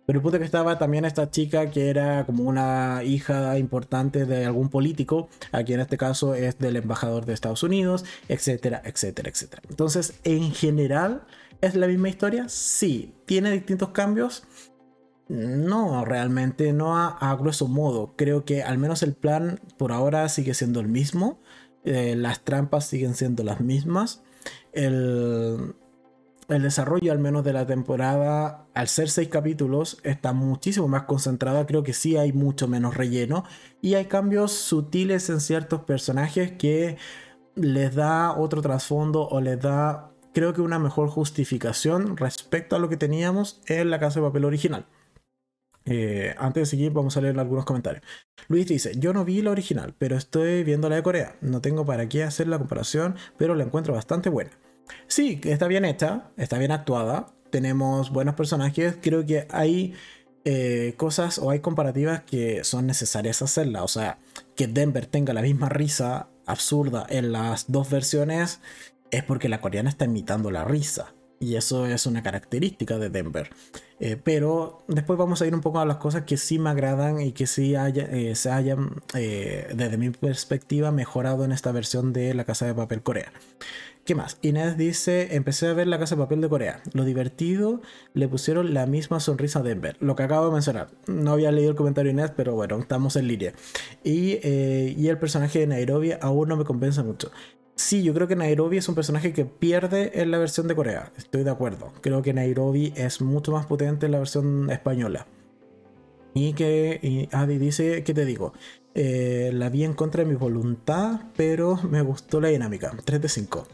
Pero 0.09 0.17
el 0.17 0.23
punto 0.23 0.37
es 0.37 0.39
que 0.39 0.45
estaba 0.45 0.79
también 0.79 1.05
esta 1.05 1.29
chica 1.29 1.69
que 1.69 1.91
era 1.91 2.25
como 2.25 2.41
una 2.45 3.03
hija 3.03 3.59
importante 3.59 4.25
de 4.25 4.43
algún 4.43 4.69
político, 4.69 5.29
aquí 5.51 5.73
en 5.73 5.81
este 5.81 5.97
caso 5.97 6.33
es 6.33 6.57
del 6.57 6.77
embajador 6.77 7.27
de 7.27 7.33
Estados 7.33 7.61
Unidos, 7.61 8.05
etcétera, 8.27 8.81
etcétera, 8.83 9.29
etcétera. 9.29 9.61
Entonces, 9.69 10.15
en 10.23 10.51
general, 10.51 11.21
¿es 11.61 11.75
la 11.75 11.85
misma 11.85 12.09
historia? 12.09 12.49
Sí. 12.49 13.13
¿Tiene 13.27 13.51
distintos 13.51 13.89
cambios? 13.89 14.45
No, 15.27 16.03
realmente 16.03 16.73
no 16.73 16.97
a, 16.97 17.09
a 17.09 17.35
grueso 17.35 17.67
modo. 17.67 18.15
Creo 18.15 18.45
que 18.45 18.63
al 18.63 18.79
menos 18.79 19.03
el 19.03 19.13
plan 19.13 19.59
por 19.77 19.91
ahora 19.91 20.27
sigue 20.27 20.55
siendo 20.55 20.79
el 20.79 20.87
mismo. 20.87 21.39
Eh, 21.83 22.15
las 22.15 22.41
trampas 22.43 22.85
siguen 22.85 23.15
siendo 23.15 23.43
las 23.43 23.61
mismas. 23.61 24.21
El, 24.73 25.75
el, 26.47 26.61
desarrollo, 26.61 27.11
al 27.11 27.19
menos 27.19 27.43
de 27.43 27.53
la 27.53 27.65
temporada, 27.65 28.65
al 28.73 28.87
ser 28.87 29.09
seis 29.09 29.29
capítulos, 29.29 29.99
está 30.03 30.33
muchísimo 30.33 30.87
más 30.87 31.03
concentrada. 31.03 31.65
Creo 31.65 31.83
que 31.83 31.93
sí 31.93 32.17
hay 32.17 32.33
mucho 32.33 32.67
menos 32.67 32.95
relleno. 32.95 33.43
Y 33.81 33.95
hay 33.95 34.05
cambios 34.05 34.51
sutiles 34.51 35.29
en 35.29 35.39
ciertos 35.39 35.81
personajes 35.81 36.51
que 36.51 36.97
les 37.55 37.95
da 37.95 38.33
otro 38.37 38.61
trasfondo 38.61 39.27
o 39.27 39.41
les 39.41 39.59
da, 39.59 40.11
creo 40.33 40.53
que 40.53 40.61
una 40.61 40.79
mejor 40.79 41.09
justificación 41.09 42.17
respecto 42.17 42.75
a 42.75 42.79
lo 42.79 42.89
que 42.89 42.97
teníamos 42.97 43.61
en 43.67 43.89
la 43.89 43.99
casa 43.99 44.19
de 44.19 44.27
papel 44.27 44.45
original. 44.45 44.85
Eh, 45.91 46.35
antes 46.37 46.61
de 46.61 46.65
seguir, 46.67 46.91
vamos 46.91 47.17
a 47.17 47.21
leer 47.21 47.39
algunos 47.39 47.65
comentarios. 47.65 48.03
Luis 48.47 48.67
dice: 48.67 48.91
Yo 48.97 49.11
no 49.11 49.25
vi 49.25 49.41
la 49.41 49.49
original, 49.49 49.95
pero 49.97 50.15
estoy 50.15 50.63
viendo 50.63 50.87
la 50.87 50.97
de 50.97 51.03
Corea. 51.03 51.35
No 51.41 51.61
tengo 51.61 51.83
para 51.85 52.07
qué 52.07 52.23
hacer 52.23 52.47
la 52.47 52.59
comparación, 52.59 53.15
pero 53.37 53.55
la 53.55 53.63
encuentro 53.63 53.95
bastante 53.95 54.29
buena. 54.29 54.51
Sí, 55.07 55.41
está 55.43 55.67
bien 55.67 55.85
hecha, 55.85 56.31
está 56.37 56.59
bien 56.59 56.71
actuada. 56.71 57.33
Tenemos 57.49 58.11
buenos 58.11 58.35
personajes. 58.35 58.97
Creo 59.01 59.25
que 59.25 59.47
hay 59.49 59.95
eh, 60.45 60.93
cosas 60.95 61.39
o 61.39 61.49
hay 61.49 61.59
comparativas 61.59 62.21
que 62.21 62.63
son 62.63 62.85
necesarias 62.85 63.41
hacerla. 63.41 63.83
O 63.83 63.87
sea, 63.87 64.19
que 64.55 64.67
Denver 64.67 65.07
tenga 65.07 65.33
la 65.33 65.41
misma 65.41 65.69
risa 65.69 66.29
absurda 66.45 67.05
en 67.09 67.31
las 67.31 67.71
dos 67.71 67.89
versiones 67.89 68.61
es 69.11 69.23
porque 69.23 69.49
la 69.49 69.59
coreana 69.59 69.89
está 69.89 70.05
imitando 70.05 70.51
la 70.51 70.65
risa. 70.65 71.13
Y 71.39 71.55
eso 71.55 71.85
es 71.85 72.05
una 72.05 72.21
característica 72.21 72.97
de 72.97 73.09
Denver. 73.09 73.49
Eh, 73.99 74.17
pero 74.21 74.83
después 74.87 75.17
vamos 75.19 75.41
a 75.41 75.47
ir 75.47 75.53
un 75.53 75.61
poco 75.61 75.79
a 75.79 75.85
las 75.85 75.97
cosas 75.97 76.23
que 76.23 76.37
sí 76.37 76.59
me 76.59 76.69
agradan 76.69 77.21
y 77.21 77.31
que 77.31 77.47
sí 77.47 77.75
eh, 77.75 78.33
se 78.35 78.51
hayan, 78.51 79.01
eh, 79.13 79.67
desde 79.73 79.97
mi 79.97 80.09
perspectiva, 80.09 80.91
mejorado 80.91 81.45
en 81.45 81.51
esta 81.51 81.71
versión 81.71 82.13
de 82.13 82.33
La 82.33 82.45
Casa 82.45 82.65
de 82.65 82.73
Papel 82.73 83.01
Corea. 83.03 83.31
¿Qué 84.05 84.15
más? 84.15 84.37
Inés 84.41 84.75
dice, 84.75 85.35
empecé 85.35 85.67
a 85.67 85.73
ver 85.73 85.87
La 85.87 85.99
Casa 85.99 86.15
de 86.15 86.21
Papel 86.21 86.41
de 86.41 86.49
Corea. 86.49 86.81
Lo 86.93 87.03
divertido, 87.03 87.81
le 88.13 88.27
pusieron 88.27 88.73
la 88.73 88.85
misma 88.85 89.19
sonrisa 89.19 89.59
a 89.59 89.63
Denver. 89.63 89.97
Lo 89.99 90.15
que 90.15 90.23
acabo 90.23 90.47
de 90.47 90.53
mencionar. 90.53 90.89
No 91.05 91.33
había 91.33 91.51
leído 91.51 91.69
el 91.69 91.75
comentario 91.75 92.11
Inés, 92.11 92.31
pero 92.35 92.55
bueno, 92.55 92.79
estamos 92.79 93.15
en 93.17 93.27
línea. 93.27 93.53
Y, 94.03 94.39
y 94.45 95.07
el 95.09 95.19
personaje 95.19 95.59
de 95.59 95.67
Nairobi 95.67 96.13
aún 96.19 96.49
no 96.49 96.57
me 96.57 96.63
convence 96.63 97.03
mucho. 97.03 97.29
Sí, 97.79 98.03
yo 98.03 98.13
creo 98.13 98.27
que 98.27 98.35
Nairobi 98.35 98.75
es 98.75 98.89
un 98.89 98.95
personaje 98.95 99.31
que 99.31 99.45
pierde 99.45 100.21
en 100.21 100.31
la 100.31 100.37
versión 100.37 100.67
de 100.67 100.75
Corea. 100.75 101.13
Estoy 101.15 101.45
de 101.45 101.49
acuerdo. 101.49 101.93
Creo 102.01 102.21
que 102.21 102.33
Nairobi 102.33 102.91
es 102.97 103.21
mucho 103.21 103.53
más 103.53 103.67
potente 103.67 104.07
en 104.07 104.11
la 104.11 104.19
versión 104.19 104.69
española. 104.69 105.27
Y 106.33 106.51
que 106.51 107.29
Adi 107.31 107.57
dice, 107.57 108.03
¿qué 108.03 108.13
te 108.13 108.25
digo? 108.25 108.51
Eh, 108.95 109.51
la 109.53 109.69
vi 109.69 109.85
en 109.85 109.93
contra 109.93 110.25
de 110.25 110.29
mi 110.29 110.35
voluntad, 110.35 111.21
pero 111.37 111.79
me 111.89 112.01
gustó 112.01 112.41
la 112.41 112.49
dinámica. 112.49 112.91
3 113.05 113.21
de 113.21 113.29
5. 113.29 113.65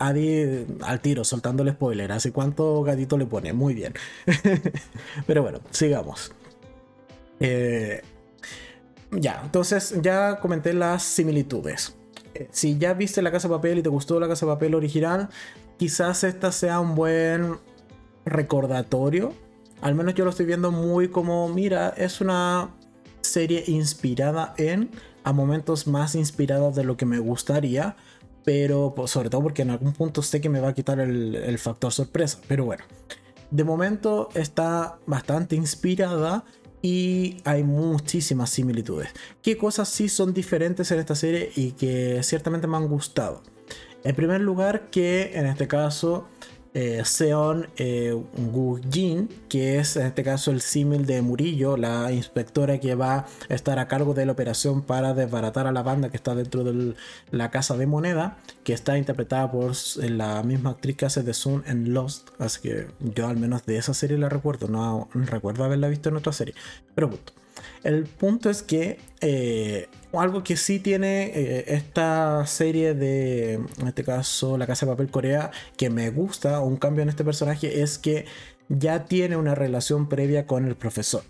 Adi 0.00 0.66
al 0.80 1.00
tiro, 1.00 1.22
soltando 1.22 1.62
el 1.62 1.70
spoiler. 1.70 2.10
¿Hace 2.10 2.32
cuánto 2.32 2.82
gatito 2.82 3.16
le 3.16 3.26
pone? 3.26 3.52
Muy 3.52 3.74
bien. 3.74 3.94
pero 5.28 5.42
bueno, 5.42 5.60
sigamos. 5.70 6.32
Eh, 7.38 8.02
ya, 9.12 9.42
entonces 9.44 9.94
ya 10.02 10.40
comenté 10.40 10.72
las 10.72 11.04
similitudes 11.04 12.01
si 12.50 12.78
ya 12.78 12.94
viste 12.94 13.22
La 13.22 13.30
Casa 13.30 13.48
de 13.48 13.54
Papel 13.54 13.78
y 13.78 13.82
te 13.82 13.88
gustó 13.88 14.20
La 14.20 14.28
Casa 14.28 14.46
de 14.46 14.52
Papel 14.52 14.74
original, 14.74 15.28
quizás 15.78 16.24
esta 16.24 16.52
sea 16.52 16.80
un 16.80 16.94
buen 16.94 17.58
recordatorio. 18.24 19.32
Al 19.80 19.94
menos 19.94 20.14
yo 20.14 20.24
lo 20.24 20.30
estoy 20.30 20.46
viendo 20.46 20.70
muy 20.70 21.08
como, 21.08 21.48
mira, 21.48 21.90
es 21.96 22.20
una 22.20 22.70
serie 23.20 23.64
inspirada 23.66 24.54
en, 24.56 24.90
a 25.24 25.32
momentos 25.32 25.86
más 25.86 26.14
inspirados 26.14 26.74
de 26.76 26.84
lo 26.84 26.96
que 26.96 27.06
me 27.06 27.18
gustaría, 27.18 27.96
pero 28.44 28.92
pues, 28.94 29.10
sobre 29.10 29.30
todo 29.30 29.42
porque 29.42 29.62
en 29.62 29.70
algún 29.70 29.92
punto 29.92 30.22
sé 30.22 30.40
que 30.40 30.48
me 30.48 30.60
va 30.60 30.68
a 30.68 30.74
quitar 30.74 31.00
el, 31.00 31.34
el 31.34 31.58
factor 31.58 31.92
sorpresa. 31.92 32.38
Pero 32.48 32.64
bueno, 32.64 32.84
de 33.50 33.64
momento 33.64 34.28
está 34.34 34.98
bastante 35.06 35.56
inspirada 35.56 36.44
y 36.82 37.36
hay 37.44 37.62
muchísimas 37.62 38.50
similitudes. 38.50 39.08
¿Qué 39.40 39.56
cosas 39.56 39.88
sí 39.88 40.08
son 40.08 40.34
diferentes 40.34 40.90
en 40.90 40.98
esta 40.98 41.14
serie 41.14 41.50
y 41.56 41.72
que 41.72 42.22
ciertamente 42.22 42.66
me 42.66 42.76
han 42.76 42.88
gustado? 42.88 43.42
En 44.04 44.16
primer 44.16 44.40
lugar, 44.40 44.90
que 44.90 45.30
en 45.34 45.46
este 45.46 45.68
caso 45.68 46.26
eh, 46.74 47.02
Seon 47.04 47.68
eh, 47.76 48.16
Jin, 48.90 49.28
que 49.48 49.78
es 49.78 49.96
en 49.96 50.06
este 50.06 50.22
caso 50.24 50.50
el 50.50 50.60
símil 50.60 51.06
de 51.06 51.20
Murillo, 51.20 51.76
la 51.76 52.12
inspectora 52.12 52.80
que 52.80 52.94
va 52.94 53.26
a 53.48 53.54
estar 53.54 53.78
a 53.78 53.88
cargo 53.88 54.14
de 54.14 54.26
la 54.26 54.32
operación 54.32 54.82
para 54.82 55.14
desbaratar 55.14 55.66
a 55.66 55.72
la 55.72 55.82
banda 55.82 56.10
que 56.10 56.16
está 56.16 56.34
dentro 56.34 56.64
de 56.64 56.94
la 57.30 57.50
casa 57.50 57.76
de 57.76 57.86
moneda, 57.86 58.38
que 58.64 58.72
está 58.72 58.96
interpretada 58.96 59.50
por 59.50 59.72
la 59.98 60.42
misma 60.42 60.70
actriz 60.70 60.96
que 60.96 61.06
hace 61.06 61.22
de 61.22 61.34
Sun 61.34 61.62
en 61.66 61.92
Lost, 61.92 62.30
así 62.38 62.60
que 62.60 62.88
yo 63.00 63.28
al 63.28 63.36
menos 63.36 63.66
de 63.66 63.76
esa 63.76 63.94
serie 63.94 64.18
la 64.18 64.28
recuerdo, 64.28 64.68
no 64.68 65.08
recuerdo 65.14 65.64
haberla 65.64 65.88
visto 65.88 66.08
en 66.08 66.16
otra 66.16 66.32
serie, 66.32 66.54
pero 66.94 67.10
punto. 67.10 67.41
El 67.84 68.04
punto 68.04 68.48
es 68.48 68.62
que 68.62 68.98
eh, 69.20 69.88
algo 70.12 70.44
que 70.44 70.56
sí 70.56 70.78
tiene 70.78 71.32
eh, 71.34 71.64
esta 71.68 72.46
serie 72.46 72.94
de, 72.94 73.54
en 73.54 73.88
este 73.88 74.04
caso, 74.04 74.56
La 74.56 74.66
Casa 74.66 74.86
de 74.86 74.92
Papel 74.92 75.10
Corea, 75.10 75.50
que 75.76 75.90
me 75.90 76.10
gusta, 76.10 76.60
un 76.60 76.76
cambio 76.76 77.02
en 77.02 77.08
este 77.08 77.24
personaje, 77.24 77.82
es 77.82 77.98
que 77.98 78.26
ya 78.68 79.04
tiene 79.04 79.36
una 79.36 79.54
relación 79.54 80.08
previa 80.08 80.46
con 80.46 80.66
el 80.66 80.76
profesor. 80.76 81.22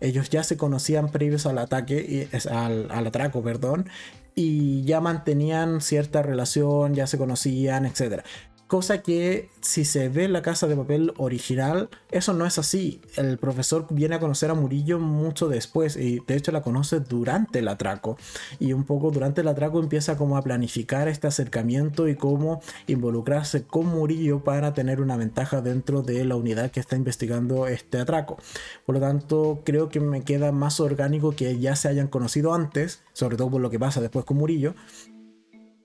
Ellos 0.00 0.30
ya 0.30 0.44
se 0.44 0.56
conocían 0.56 1.10
previos 1.10 1.44
al 1.46 1.58
ataque, 1.58 2.28
al, 2.50 2.90
al 2.90 3.06
atraco, 3.06 3.42
perdón, 3.42 3.88
y 4.34 4.84
ya 4.84 5.00
mantenían 5.00 5.80
cierta 5.80 6.22
relación, 6.22 6.94
ya 6.94 7.06
se 7.06 7.18
conocían, 7.18 7.84
etc. 7.84 8.22
Cosa 8.68 9.00
que 9.00 9.48
si 9.62 9.86
se 9.86 10.10
ve 10.10 10.28
la 10.28 10.42
casa 10.42 10.66
de 10.66 10.76
papel 10.76 11.14
original, 11.16 11.88
eso 12.10 12.34
no 12.34 12.44
es 12.44 12.58
así. 12.58 13.00
El 13.16 13.38
profesor 13.38 13.86
viene 13.88 14.16
a 14.16 14.20
conocer 14.20 14.50
a 14.50 14.54
Murillo 14.54 14.98
mucho 14.98 15.48
después 15.48 15.96
y 15.96 16.20
de 16.26 16.36
hecho 16.36 16.52
la 16.52 16.60
conoce 16.60 17.00
durante 17.00 17.60
el 17.60 17.68
atraco. 17.68 18.18
Y 18.60 18.74
un 18.74 18.84
poco 18.84 19.10
durante 19.10 19.40
el 19.40 19.48
atraco 19.48 19.80
empieza 19.80 20.18
como 20.18 20.36
a 20.36 20.42
planificar 20.42 21.08
este 21.08 21.26
acercamiento 21.26 22.08
y 22.08 22.14
cómo 22.14 22.60
involucrarse 22.86 23.62
con 23.62 23.86
Murillo 23.86 24.44
para 24.44 24.74
tener 24.74 25.00
una 25.00 25.16
ventaja 25.16 25.62
dentro 25.62 26.02
de 26.02 26.26
la 26.26 26.36
unidad 26.36 26.70
que 26.70 26.80
está 26.80 26.94
investigando 26.94 27.66
este 27.66 27.98
atraco. 27.98 28.36
Por 28.84 28.96
lo 28.96 29.00
tanto, 29.00 29.62
creo 29.64 29.88
que 29.88 30.00
me 30.00 30.24
queda 30.24 30.52
más 30.52 30.78
orgánico 30.78 31.32
que 31.32 31.58
ya 31.58 31.74
se 31.74 31.88
hayan 31.88 32.08
conocido 32.08 32.52
antes, 32.52 33.00
sobre 33.14 33.38
todo 33.38 33.50
por 33.50 33.62
lo 33.62 33.70
que 33.70 33.78
pasa 33.78 34.02
después 34.02 34.26
con 34.26 34.36
Murillo, 34.36 34.74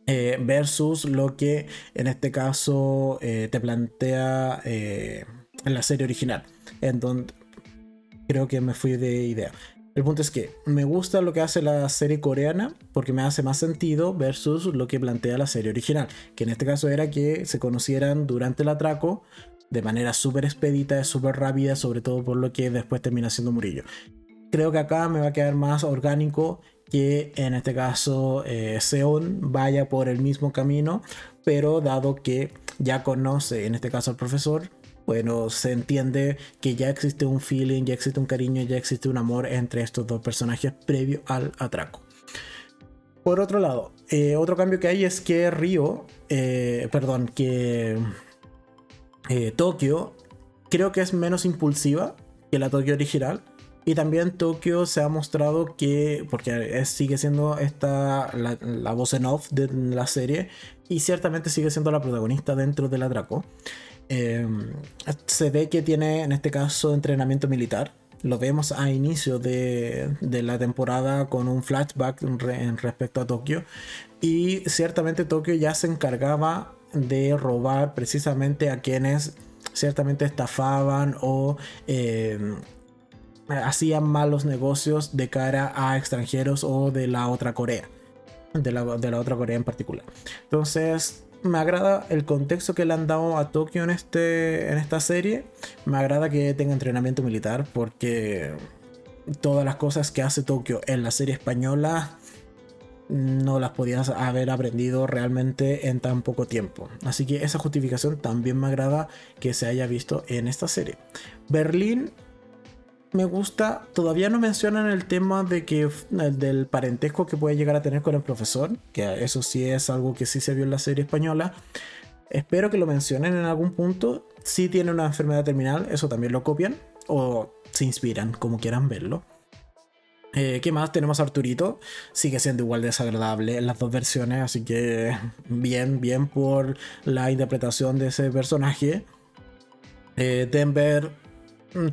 eh, 0.05 0.37
versus 0.41 1.05
lo 1.05 1.37
que 1.37 1.67
en 1.93 2.07
este 2.07 2.31
caso 2.31 3.19
eh, 3.21 3.47
te 3.51 3.59
plantea 3.59 4.61
eh, 4.65 5.25
la 5.65 5.81
serie 5.81 6.05
original. 6.05 6.43
En 6.81 6.99
donde 6.99 7.33
creo 8.27 8.47
que 8.47 8.61
me 8.61 8.73
fui 8.73 8.97
de 8.97 9.25
idea. 9.25 9.51
El 9.95 10.03
punto 10.03 10.23
es 10.23 10.31
que 10.31 10.49
me 10.65 10.85
gusta 10.85 11.21
lo 11.21 11.33
que 11.33 11.41
hace 11.41 11.61
la 11.61 11.87
serie 11.87 12.19
coreana 12.19 12.73
porque 12.93 13.13
me 13.13 13.21
hace 13.21 13.43
más 13.43 13.57
sentido 13.57 14.13
versus 14.15 14.65
lo 14.65 14.87
que 14.87 14.99
plantea 14.99 15.37
la 15.37 15.45
serie 15.45 15.69
original, 15.69 16.07
que 16.35 16.45
en 16.45 16.49
este 16.49 16.65
caso 16.65 16.89
era 16.89 17.11
que 17.11 17.45
se 17.45 17.59
conocieran 17.59 18.25
durante 18.25 18.63
el 18.63 18.69
atraco 18.69 19.21
de 19.69 19.81
manera 19.83 20.13
súper 20.13 20.45
expedita, 20.45 21.03
súper 21.03 21.35
rápida, 21.35 21.75
sobre 21.75 22.01
todo 22.01 22.23
por 22.23 22.37
lo 22.37 22.51
que 22.51 22.71
después 22.71 23.01
termina 23.01 23.29
siendo 23.29 23.51
Murillo. 23.51 23.83
Creo 24.51 24.71
que 24.71 24.79
acá 24.79 25.09
me 25.09 25.19
va 25.19 25.27
a 25.27 25.33
quedar 25.33 25.55
más 25.55 25.83
orgánico 25.83 26.61
que 26.93 27.33
en 27.37 27.55
este 27.55 27.73
caso 27.73 28.43
eh, 28.45 28.77
Seon 28.79 29.51
vaya 29.51 29.89
por 29.89 30.07
el 30.07 30.21
mismo 30.21 30.53
camino, 30.53 31.01
pero 31.43 31.81
dado 31.81 32.13
que 32.13 32.53
ya 32.77 33.01
conoce 33.01 33.65
en 33.65 33.73
este 33.73 33.89
caso 33.89 34.11
al 34.11 34.17
profesor, 34.17 34.69
bueno, 35.07 35.49
se 35.49 35.71
entiende 35.71 36.37
que 36.61 36.75
ya 36.75 36.91
existe 36.91 37.25
un 37.25 37.41
feeling, 37.41 37.85
ya 37.85 37.95
existe 37.95 38.19
un 38.19 38.27
cariño, 38.27 38.61
ya 38.61 38.77
existe 38.77 39.09
un 39.09 39.17
amor 39.17 39.47
entre 39.47 39.81
estos 39.81 40.05
dos 40.05 40.21
personajes 40.21 40.71
previo 40.85 41.23
al 41.25 41.51
atraco. 41.57 42.03
Por 43.23 43.39
otro 43.39 43.57
lado, 43.59 43.91
eh, 44.09 44.35
otro 44.35 44.55
cambio 44.55 44.79
que 44.79 44.87
hay 44.87 45.03
es 45.03 45.19
que 45.19 45.49
Río, 45.49 46.05
eh, 46.29 46.89
perdón, 46.91 47.27
que 47.27 47.97
Tokio 49.55 50.13
creo 50.69 50.91
que 50.91 51.01
es 51.01 51.11
menos 51.11 51.43
impulsiva 51.45 52.15
que 52.51 52.59
la 52.59 52.69
Tokio 52.69 52.93
original 52.93 53.41
y 53.85 53.95
también 53.95 54.31
Tokio 54.31 54.85
se 54.85 55.01
ha 55.01 55.09
mostrado 55.09 55.75
que, 55.75 56.25
porque 56.29 56.85
sigue 56.85 57.17
siendo 57.17 57.57
esta, 57.57 58.31
la, 58.33 58.93
voz 58.93 59.13
en 59.13 59.25
off 59.25 59.49
de 59.51 59.67
la 59.71 60.07
serie, 60.07 60.49
y 60.89 60.99
ciertamente 60.99 61.49
sigue 61.49 61.71
siendo 61.71 61.91
la 61.91 62.01
protagonista 62.01 62.55
dentro 62.55 62.89
del 62.89 63.03
atraco. 63.03 63.43
Eh, 64.09 64.47
se 65.25 65.49
ve 65.49 65.69
que 65.69 65.81
tiene 65.81 66.23
en 66.23 66.31
este 66.31 66.51
caso 66.51 66.93
entrenamiento 66.93 67.47
militar. 67.47 67.93
Lo 68.21 68.39
vemos 68.39 68.71
a 68.71 68.89
inicio 68.89 69.39
de, 69.39 70.15
de 70.21 70.43
la 70.43 70.57
temporada 70.57 71.27
con 71.27 71.47
un 71.47 71.61
flashback 71.63 72.21
en 72.23 72.77
respecto 72.77 73.21
a 73.21 73.27
Tokio. 73.27 73.65
Y 74.21 74.63
ciertamente 74.67 75.25
Tokio 75.25 75.55
ya 75.55 75.73
se 75.75 75.87
encargaba 75.87 76.75
de 76.93 77.35
robar 77.35 77.95
precisamente 77.95 78.69
a 78.69 78.81
quienes 78.81 79.35
ciertamente 79.73 80.25
estafaban 80.25 81.15
o 81.21 81.57
eh, 81.87 82.39
hacían 83.49 84.03
malos 84.03 84.45
negocios 84.45 85.15
de 85.15 85.29
cara 85.29 85.73
a 85.75 85.97
extranjeros 85.97 86.63
o 86.63 86.91
de 86.91 87.07
la 87.07 87.27
otra 87.27 87.53
Corea. 87.53 87.89
De 88.53 88.71
la, 88.71 88.83
de 88.83 89.11
la 89.11 89.19
otra 89.19 89.35
Corea 89.35 89.55
en 89.55 89.63
particular. 89.63 90.05
Entonces, 90.43 91.23
me 91.41 91.57
agrada 91.57 92.05
el 92.09 92.23
contexto 92.23 92.73
que 92.73 92.85
le 92.85 92.93
han 92.93 93.07
dado 93.07 93.37
a 93.37 93.51
Tokio 93.51 93.83
en, 93.83 93.89
este, 93.89 94.71
en 94.71 94.77
esta 94.77 94.99
serie. 94.99 95.45
Me 95.85 95.97
agrada 95.97 96.29
que 96.29 96.53
tenga 96.53 96.73
entrenamiento 96.73 97.23
militar 97.23 97.65
porque 97.73 98.53
todas 99.41 99.65
las 99.65 99.75
cosas 99.75 100.11
que 100.11 100.21
hace 100.21 100.43
Tokio 100.43 100.81
en 100.87 101.03
la 101.03 101.11
serie 101.11 101.33
española 101.33 102.17
no 103.09 103.59
las 103.59 103.71
podías 103.71 104.09
haber 104.09 104.49
aprendido 104.49 105.07
realmente 105.07 105.89
en 105.89 105.99
tan 105.99 106.21
poco 106.21 106.47
tiempo. 106.47 106.89
Así 107.05 107.25
que 107.25 107.43
esa 107.43 107.59
justificación 107.59 108.17
también 108.17 108.57
me 108.57 108.67
agrada 108.67 109.09
que 109.39 109.53
se 109.53 109.65
haya 109.65 109.85
visto 109.87 110.23
en 110.27 110.47
esta 110.47 110.67
serie. 110.67 110.97
Berlín 111.49 112.11
me 113.13 113.25
gusta, 113.25 113.87
todavía 113.93 114.29
no 114.29 114.39
mencionan 114.39 114.89
el 114.89 115.05
tema 115.05 115.43
de 115.43 115.65
que 115.65 115.89
del 116.09 116.65
parentesco 116.65 117.25
que 117.25 117.37
puede 117.37 117.55
llegar 117.55 117.75
a 117.75 117.81
tener 117.81 118.01
con 118.01 118.15
el 118.15 118.21
profesor, 118.21 118.71
que 118.91 119.23
eso 119.23 119.41
sí 119.43 119.69
es 119.69 119.89
algo 119.89 120.13
que 120.13 120.25
sí 120.25 120.41
se 120.41 120.53
vio 120.53 120.63
en 120.63 120.71
la 120.71 120.79
serie 120.79 121.03
española. 121.03 121.53
Espero 122.29 122.69
que 122.69 122.77
lo 122.77 122.87
mencionen 122.87 123.35
en 123.35 123.45
algún 123.45 123.73
punto. 123.73 124.27
Si 124.43 124.67
tiene 124.67 124.91
una 124.91 125.05
enfermedad 125.05 125.43
terminal, 125.43 125.87
eso 125.91 126.09
también 126.09 126.33
lo 126.33 126.43
copian 126.43 126.75
o 127.07 127.53
se 127.71 127.85
inspiran, 127.85 128.31
como 128.33 128.59
quieran 128.59 128.89
verlo. 128.89 129.23
Eh, 130.33 130.59
¿Qué 130.63 130.71
más? 130.71 130.91
Tenemos 130.91 131.19
a 131.19 131.23
Arturito. 131.23 131.79
Sigue 132.11 132.39
siendo 132.39 132.63
igual 132.63 132.81
desagradable 132.81 133.57
en 133.57 133.67
las 133.67 133.77
dos 133.77 133.91
versiones, 133.91 134.41
así 134.41 134.65
que 134.65 135.15
bien, 135.47 136.01
bien 136.01 136.27
por 136.27 136.75
la 137.05 137.29
interpretación 137.29 137.99
de 137.99 138.07
ese 138.07 138.31
personaje. 138.31 139.05
Eh, 140.15 140.47
Denver 140.51 141.11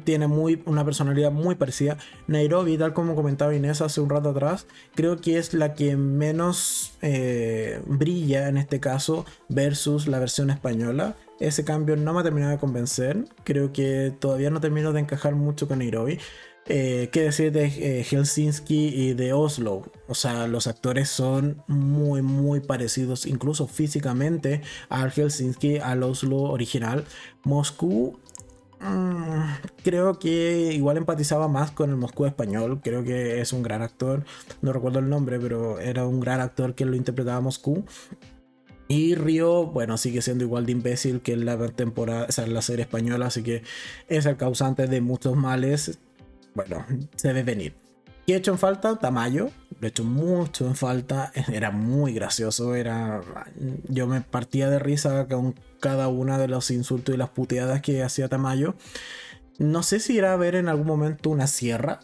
tiene 0.04 0.26
muy, 0.26 0.62
una 0.66 0.84
personalidad 0.84 1.32
muy 1.32 1.54
parecida. 1.54 1.98
Nairobi, 2.26 2.76
tal 2.76 2.92
como 2.92 3.14
comentaba 3.14 3.54
Inés 3.54 3.80
hace 3.80 4.00
un 4.00 4.10
rato 4.10 4.30
atrás, 4.30 4.66
creo 4.94 5.20
que 5.20 5.38
es 5.38 5.54
la 5.54 5.74
que 5.74 5.96
menos 5.96 6.92
eh, 7.02 7.80
brilla 7.86 8.48
en 8.48 8.56
este 8.56 8.80
caso 8.80 9.24
versus 9.48 10.06
la 10.06 10.18
versión 10.18 10.50
española. 10.50 11.16
Ese 11.38 11.64
cambio 11.64 11.96
no 11.96 12.12
me 12.12 12.20
ha 12.20 12.22
terminado 12.22 12.52
de 12.52 12.58
convencer. 12.58 13.24
Creo 13.44 13.72
que 13.72 14.12
todavía 14.18 14.50
no 14.50 14.60
termino 14.60 14.92
de 14.92 15.00
encajar 15.00 15.34
mucho 15.34 15.66
con 15.66 15.78
Nairobi. 15.78 16.18
Eh, 16.66 17.08
¿Qué 17.10 17.22
decir 17.22 17.50
de 17.50 17.64
eh, 17.64 18.04
Helsinki 18.04 18.88
y 18.88 19.14
de 19.14 19.32
Oslo? 19.32 19.90
O 20.06 20.14
sea, 20.14 20.46
los 20.46 20.66
actores 20.66 21.08
son 21.08 21.62
muy, 21.66 22.22
muy 22.22 22.60
parecidos, 22.60 23.26
incluso 23.26 23.66
físicamente, 23.66 24.60
al 24.88 25.10
Helsinki, 25.10 25.78
al 25.78 26.02
Oslo 26.02 26.36
original. 26.42 27.06
Moscú 27.42 28.20
Mm, 28.80 29.42
creo 29.84 30.18
que 30.18 30.72
igual 30.72 30.96
empatizaba 30.96 31.48
más 31.48 31.70
con 31.70 31.90
el 31.90 31.96
Moscú 31.96 32.26
español. 32.26 32.80
Creo 32.82 33.04
que 33.04 33.40
es 33.40 33.52
un 33.52 33.62
gran 33.62 33.82
actor. 33.82 34.24
No 34.62 34.72
recuerdo 34.72 34.98
el 35.00 35.08
nombre, 35.08 35.38
pero 35.38 35.78
era 35.78 36.06
un 36.06 36.20
gran 36.20 36.40
actor 36.40 36.74
que 36.74 36.84
lo 36.84 36.96
interpretaba 36.96 37.40
Moscú. 37.40 37.84
Y 38.88 39.14
Río, 39.14 39.66
bueno, 39.66 39.96
sigue 39.98 40.20
siendo 40.20 40.44
igual 40.44 40.66
de 40.66 40.72
imbécil 40.72 41.20
que 41.20 41.32
en 41.34 41.44
la 41.44 41.56
temporada, 41.68 42.26
o 42.28 42.32
sea, 42.32 42.44
en 42.44 42.54
la 42.54 42.62
serie 42.62 42.82
española, 42.82 43.26
así 43.26 43.42
que 43.42 43.62
es 44.08 44.26
el 44.26 44.36
causante 44.36 44.88
de 44.88 45.00
muchos 45.00 45.36
males. 45.36 46.00
Bueno, 46.54 46.84
se 47.14 47.28
debe 47.28 47.44
venir. 47.44 47.89
¿Qué 48.26 48.34
he 48.34 48.36
hecho 48.36 48.52
en 48.52 48.58
falta? 48.58 48.96
Tamayo. 48.96 49.50
Lo 49.80 49.86
he 49.86 49.90
hecho 49.90 50.04
mucho 50.04 50.66
en 50.66 50.76
falta. 50.76 51.32
Era 51.52 51.70
muy 51.70 52.12
gracioso. 52.12 52.74
Era. 52.74 53.22
Yo 53.88 54.06
me 54.06 54.20
partía 54.20 54.70
de 54.70 54.78
risa 54.78 55.26
con 55.28 55.54
cada 55.80 56.08
una 56.08 56.38
de 56.38 56.48
los 56.48 56.70
insultos 56.70 57.14
y 57.14 57.18
las 57.18 57.30
puteadas 57.30 57.80
que 57.80 58.02
hacía 58.02 58.28
Tamayo. 58.28 58.74
No 59.58 59.82
sé 59.82 60.00
si 60.00 60.14
irá 60.14 60.32
a 60.32 60.36
ver 60.36 60.54
en 60.54 60.68
algún 60.68 60.86
momento 60.86 61.30
una 61.30 61.46
sierra. 61.46 62.00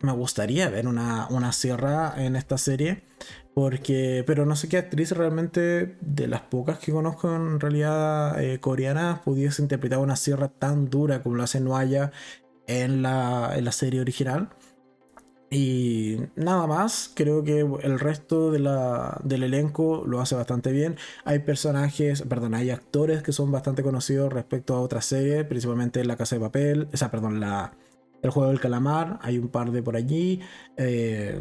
Me 0.00 0.12
gustaría 0.12 0.68
ver 0.68 0.86
una, 0.86 1.26
una 1.30 1.52
sierra 1.52 2.14
en 2.16 2.36
esta 2.36 2.58
serie. 2.58 3.04
Porque. 3.54 4.24
Pero 4.26 4.44
no 4.46 4.56
sé 4.56 4.68
qué 4.68 4.78
actriz 4.78 5.12
realmente. 5.12 5.96
De 6.00 6.26
las 6.26 6.42
pocas 6.42 6.78
que 6.78 6.92
conozco 6.92 7.34
en 7.34 7.60
realidad 7.60 8.42
eh, 8.42 8.60
coreanas. 8.60 9.20
Pudiese 9.20 9.62
interpretar 9.62 10.00
una 10.00 10.16
sierra 10.16 10.48
tan 10.48 10.90
dura 10.90 11.22
como 11.22 11.36
la 11.36 11.44
hace 11.44 11.60
Noaya 11.60 12.12
en 12.66 13.02
la, 13.02 13.52
en 13.56 13.64
la 13.64 13.72
serie 13.72 14.00
original. 14.00 14.50
Y 15.54 16.18
nada 16.34 16.66
más, 16.66 17.12
creo 17.14 17.44
que 17.44 17.60
el 17.60 18.00
resto 18.00 18.50
de 18.50 18.58
la, 18.58 19.20
del 19.22 19.44
elenco 19.44 20.02
lo 20.04 20.20
hace 20.20 20.34
bastante 20.34 20.72
bien. 20.72 20.96
Hay 21.24 21.38
personajes, 21.38 22.22
perdón, 22.22 22.54
hay 22.56 22.70
actores 22.70 23.22
que 23.22 23.30
son 23.30 23.52
bastante 23.52 23.84
conocidos 23.84 24.32
respecto 24.32 24.74
a 24.74 24.80
otras 24.80 25.04
series, 25.04 25.44
principalmente 25.44 26.04
La 26.04 26.16
Casa 26.16 26.34
de 26.34 26.40
Papel, 26.40 26.88
esa, 26.90 27.12
perdón, 27.12 27.38
la, 27.38 27.72
El 28.20 28.30
Juego 28.30 28.50
del 28.50 28.58
Calamar, 28.58 29.20
hay 29.22 29.38
un 29.38 29.46
par 29.46 29.70
de 29.70 29.80
por 29.80 29.94
allí. 29.94 30.40
Eh, 30.76 31.40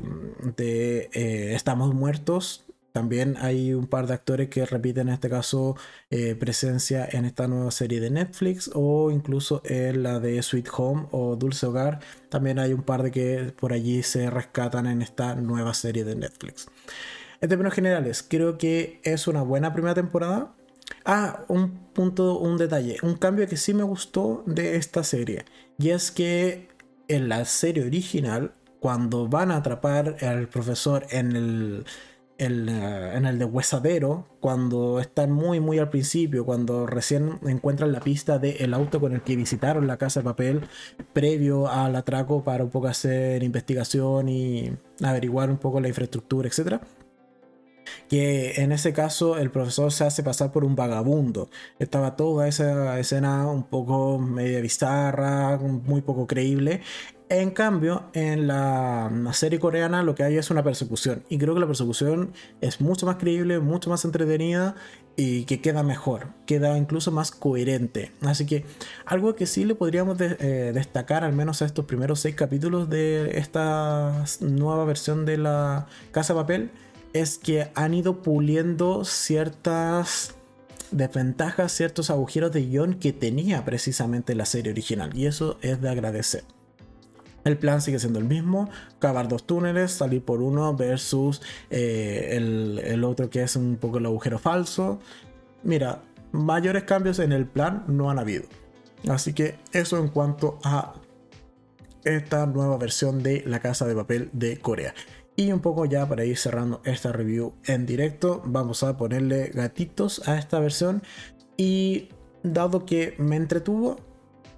de 0.57 1.09
eh, 1.11 1.55
Estamos 1.55 1.95
Muertos, 1.95 2.65
también 2.93 3.37
hay 3.39 3.73
un 3.73 3.87
par 3.87 4.05
de 4.05 4.13
actores 4.13 4.49
que 4.49 4.67
repiten 4.67 5.07
en 5.07 5.15
este 5.15 5.27
caso 5.27 5.75
eh, 6.11 6.35
presencia 6.35 7.07
en 7.11 7.25
esta 7.25 7.47
nueva 7.47 7.71
serie 7.71 7.99
de 7.99 8.11
Netflix 8.11 8.69
o 8.75 9.09
incluso 9.09 9.63
en 9.65 10.03
la 10.03 10.19
de 10.19 10.41
Sweet 10.43 10.69
Home 10.77 11.07
o 11.09 11.35
Dulce 11.35 11.65
Hogar. 11.65 12.01
También 12.29 12.59
hay 12.59 12.71
un 12.71 12.83
par 12.83 13.01
de 13.01 13.09
que 13.09 13.51
por 13.59 13.73
allí 13.73 14.03
se 14.03 14.29
rescatan 14.29 14.85
en 14.85 15.01
esta 15.01 15.33
nueva 15.33 15.73
serie 15.73 16.03
de 16.03 16.15
Netflix. 16.15 16.67
En 17.41 17.49
términos 17.49 17.73
generales, 17.73 18.23
creo 18.27 18.59
que 18.59 19.01
es 19.03 19.27
una 19.27 19.41
buena 19.41 19.73
primera 19.73 19.95
temporada. 19.95 20.53
Ah, 21.03 21.45
un 21.47 21.87
punto, 21.93 22.37
un 22.37 22.57
detalle, 22.57 22.97
un 23.01 23.15
cambio 23.15 23.47
que 23.47 23.57
sí 23.57 23.73
me 23.73 23.83
gustó 23.83 24.43
de 24.45 24.75
esta 24.75 25.03
serie. 25.03 25.45
Y 25.79 25.89
es 25.89 26.11
que 26.11 26.67
en 27.07 27.27
la 27.27 27.43
serie 27.45 27.83
original 27.83 28.53
cuando 28.79 29.29
van 29.29 29.49
a 29.49 29.55
atrapar 29.55 30.17
al 30.21 30.49
profesor 30.49 31.07
en 31.09 31.35
el, 31.35 31.85
eh, 32.39 33.11
en 33.15 33.25
el 33.25 33.37
deshuesadero, 33.37 34.25
cuando 34.39 34.99
están 34.99 35.31
muy, 35.31 35.59
muy 35.59 35.79
al 35.79 35.89
principio, 35.89 36.45
cuando 36.45 36.87
recién 36.87 37.39
encuentran 37.43 37.91
la 37.91 37.99
pista 37.99 38.39
del 38.39 38.73
auto 38.73 38.99
con 38.99 39.13
el 39.13 39.21
que 39.21 39.35
visitaron 39.35 39.85
la 39.85 39.97
casa 39.97 40.21
de 40.21 40.25
papel 40.25 40.61
previo 41.13 41.67
al 41.67 41.95
atraco 41.95 42.43
para 42.43 42.63
un 42.63 42.71
poco 42.71 42.87
hacer 42.87 43.43
investigación 43.43 44.29
y 44.29 44.71
averiguar 45.03 45.49
un 45.49 45.57
poco 45.57 45.79
la 45.79 45.89
infraestructura, 45.89 46.49
etc. 46.49 46.81
Que 48.09 48.61
en 48.61 48.71
ese 48.71 48.93
caso 48.93 49.37
el 49.37 49.51
profesor 49.51 49.91
se 49.91 50.03
hace 50.03 50.23
pasar 50.23 50.51
por 50.51 50.63
un 50.63 50.75
vagabundo. 50.75 51.49
Estaba 51.79 52.15
toda 52.15 52.47
esa 52.47 52.99
escena 52.99 53.47
un 53.47 53.63
poco 53.63 54.19
media 54.19 54.61
bizarra, 54.61 55.57
muy 55.57 56.01
poco 56.01 56.27
creíble. 56.27 56.81
En 57.29 57.49
cambio, 57.49 58.03
en 58.13 58.45
la 58.45 59.09
serie 59.31 59.59
coreana 59.59 60.03
lo 60.03 60.13
que 60.13 60.23
hay 60.23 60.37
es 60.37 60.51
una 60.51 60.63
persecución. 60.63 61.23
Y 61.29 61.39
creo 61.39 61.55
que 61.55 61.59
la 61.59 61.65
persecución 61.65 62.33
es 62.61 62.79
mucho 62.79 63.07
más 63.07 63.15
creíble, 63.15 63.59
mucho 63.59 63.89
más 63.89 64.05
entretenida 64.05 64.75
y 65.15 65.45
que 65.45 65.61
queda 65.61 65.83
mejor, 65.83 66.27
queda 66.45 66.77
incluso 66.77 67.11
más 67.11 67.31
coherente. 67.31 68.11
Así 68.21 68.45
que 68.45 68.65
algo 69.05 69.35
que 69.35 69.45
sí 69.45 69.65
le 69.65 69.75
podríamos 69.75 70.19
eh, 70.19 70.71
destacar, 70.73 71.23
al 71.23 71.33
menos 71.33 71.61
a 71.61 71.65
estos 71.65 71.85
primeros 71.85 72.19
seis 72.19 72.35
capítulos 72.35 72.89
de 72.89 73.37
esta 73.37 74.25
nueva 74.41 74.85
versión 74.85 75.25
de 75.25 75.37
la 75.37 75.87
Casa 76.11 76.33
Papel, 76.33 76.71
es 77.13 77.37
que 77.37 77.69
han 77.75 77.93
ido 77.93 78.21
puliendo 78.21 79.05
ciertas 79.05 80.35
desventajas, 80.91 81.71
ciertos 81.71 82.09
agujeros 82.09 82.51
de 82.51 82.65
guion 82.65 82.95
que 82.95 83.13
tenía 83.13 83.63
precisamente 83.65 84.35
la 84.35 84.45
serie 84.45 84.71
original. 84.71 85.15
Y 85.15 85.27
eso 85.27 85.57
es 85.61 85.81
de 85.81 85.89
agradecer. 85.89 86.43
El 87.43 87.57
plan 87.57 87.81
sigue 87.81 87.99
siendo 87.99 88.19
el 88.19 88.25
mismo, 88.25 88.69
cavar 88.99 89.27
dos 89.27 89.45
túneles, 89.45 89.91
salir 89.91 90.23
por 90.23 90.41
uno 90.41 90.75
versus 90.75 91.41
eh, 91.69 92.29
el, 92.31 93.03
otro 93.03 93.29
que 93.29 93.43
es 93.43 93.55
un 93.55 93.75
poco 93.75 93.97
el 93.97 94.05
agujero 94.05 94.39
falso. 94.39 94.99
Mira, 95.63 96.01
mayores 96.31 96.83
cambios 96.83 97.19
en 97.19 97.33
el 97.33 97.45
plan 97.45 97.83
no 97.87 98.09
han 98.09 98.17
habido. 98.17 98.45
Así 99.09 99.33
que 99.33 99.55
eso 99.73 99.97
en 99.97 100.07
cuanto 100.07 100.57
a 100.63 100.93
esta 102.05 102.45
nueva 102.45 102.77
versión 102.77 103.21
de 103.23 103.43
La 103.45 103.59
Casa 103.59 103.85
de 103.85 103.95
Papel 103.95 104.29
de 104.31 104.57
Corea. 104.59 104.93
Y 105.35 105.51
un 105.51 105.61
poco 105.61 105.85
ya 105.85 106.07
para 106.07 106.25
ir 106.25 106.37
cerrando 106.37 106.81
esta 106.85 107.11
review 107.11 107.53
en 107.65 107.85
directo, 107.85 108.41
vamos 108.45 108.83
a 108.83 108.97
ponerle 108.97 109.47
gatitos 109.47 110.27
a 110.27 110.37
esta 110.37 110.59
versión. 110.59 111.01
Y 111.57 112.09
dado 112.43 112.85
que 112.85 113.15
me 113.17 113.35
entretuvo, 113.35 113.97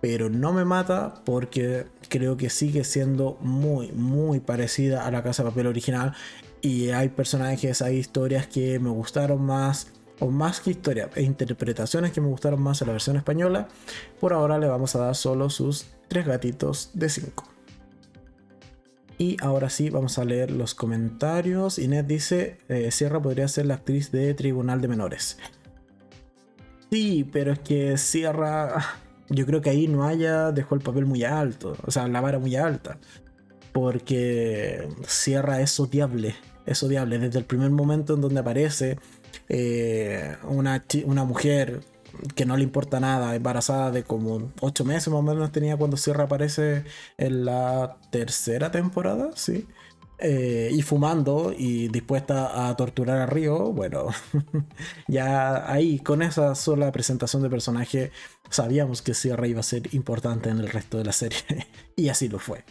pero 0.01 0.29
no 0.29 0.51
me 0.51 0.65
mata 0.65 1.13
porque 1.23 1.85
creo 2.09 2.35
que 2.35 2.49
sigue 2.49 2.83
siendo 2.83 3.37
muy, 3.39 3.91
muy 3.93 4.41
parecida 4.41 5.05
a 5.05 5.11
la 5.11 5.23
Casa 5.23 5.43
de 5.43 5.49
Papel 5.49 5.67
original. 5.67 6.13
Y 6.61 6.89
hay 6.89 7.09
personajes, 7.09 7.81
hay 7.81 7.97
historias 7.97 8.47
que 8.47 8.77
me 8.79 8.89
gustaron 8.89 9.41
más, 9.41 9.93
o 10.19 10.29
más 10.29 10.59
que 10.59 10.71
historias, 10.71 11.09
e 11.15 11.21
interpretaciones 11.23 12.11
que 12.11 12.19
me 12.19 12.27
gustaron 12.27 12.61
más 12.61 12.81
en 12.81 12.87
la 12.87 12.93
versión 12.93 13.15
española. 13.15 13.69
Por 14.19 14.33
ahora 14.33 14.59
le 14.59 14.67
vamos 14.67 14.93
a 14.95 14.99
dar 14.99 15.15
solo 15.15 15.49
sus 15.49 15.85
tres 16.09 16.25
gatitos 16.25 16.89
de 16.93 17.07
5. 17.07 17.54
Y 19.17 19.37
ahora 19.41 19.69
sí, 19.69 19.89
vamos 19.89 20.17
a 20.17 20.25
leer 20.25 20.51
los 20.51 20.75
comentarios. 20.75 21.79
Inés 21.79 22.07
dice, 22.07 22.57
eh, 22.67 22.91
Sierra 22.91 23.21
podría 23.21 23.47
ser 23.47 23.65
la 23.65 23.75
actriz 23.75 24.11
de 24.11 24.33
Tribunal 24.33 24.81
de 24.81 24.87
Menores. 24.87 25.37
Sí, 26.91 27.27
pero 27.31 27.53
es 27.53 27.59
que 27.59 27.97
Sierra 27.97 29.01
yo 29.29 29.45
creo 29.45 29.61
que 29.61 29.69
ahí 29.69 29.87
no 29.87 30.05
haya 30.05 30.51
dejó 30.51 30.75
el 30.75 30.81
papel 30.81 31.05
muy 31.05 31.23
alto, 31.23 31.75
o 31.85 31.91
sea, 31.91 32.07
la 32.07 32.21
vara 32.21 32.39
muy 32.39 32.55
alta, 32.55 32.97
porque 33.71 34.87
Sierra 35.07 35.61
es 35.61 35.79
odiable, 35.79 36.35
es 36.65 36.83
odiable 36.83 37.17
desde 37.17 37.39
el 37.39 37.45
primer 37.45 37.71
momento 37.71 38.15
en 38.15 38.21
donde 38.21 38.39
aparece 38.39 38.99
eh, 39.49 40.35
una, 40.43 40.83
una 41.05 41.23
mujer 41.23 41.81
que 42.35 42.45
no 42.45 42.57
le 42.57 42.63
importa 42.63 42.99
nada, 42.99 43.35
embarazada 43.35 43.91
de 43.91 44.03
como 44.03 44.51
8 44.61 44.85
meses 44.85 45.07
más 45.09 45.19
o 45.19 45.21
menos 45.21 45.51
tenía 45.51 45.77
cuando 45.77 45.97
Sierra 45.97 46.25
aparece 46.25 46.85
en 47.17 47.45
la 47.45 47.97
tercera 48.11 48.71
temporada, 48.71 49.31
¿sí? 49.35 49.67
Eh, 50.17 50.69
y 50.71 50.81
fumando 50.81 51.53
y 51.55 51.89
dispuesta 51.89 52.69
a 52.69 52.75
torturar 52.77 53.17
a 53.17 53.25
Río, 53.25 53.73
bueno, 53.73 54.07
ya 55.07 55.69
ahí 55.69 55.99
con 55.99 56.21
esa 56.21 56.55
sola 56.55 56.89
presentación 56.93 57.43
de 57.43 57.49
personaje 57.49 58.11
sabíamos 58.49 59.01
que 59.01 59.13
Sierra 59.13 59.47
iba 59.47 59.59
a 59.59 59.63
ser 59.63 59.93
importante 59.93 60.49
en 60.49 60.59
el 60.59 60.69
resto 60.69 60.97
de 60.97 61.03
la 61.03 61.11
serie 61.11 61.39
y 61.97 62.07
así 62.09 62.29
lo 62.29 62.39
fue. 62.39 62.63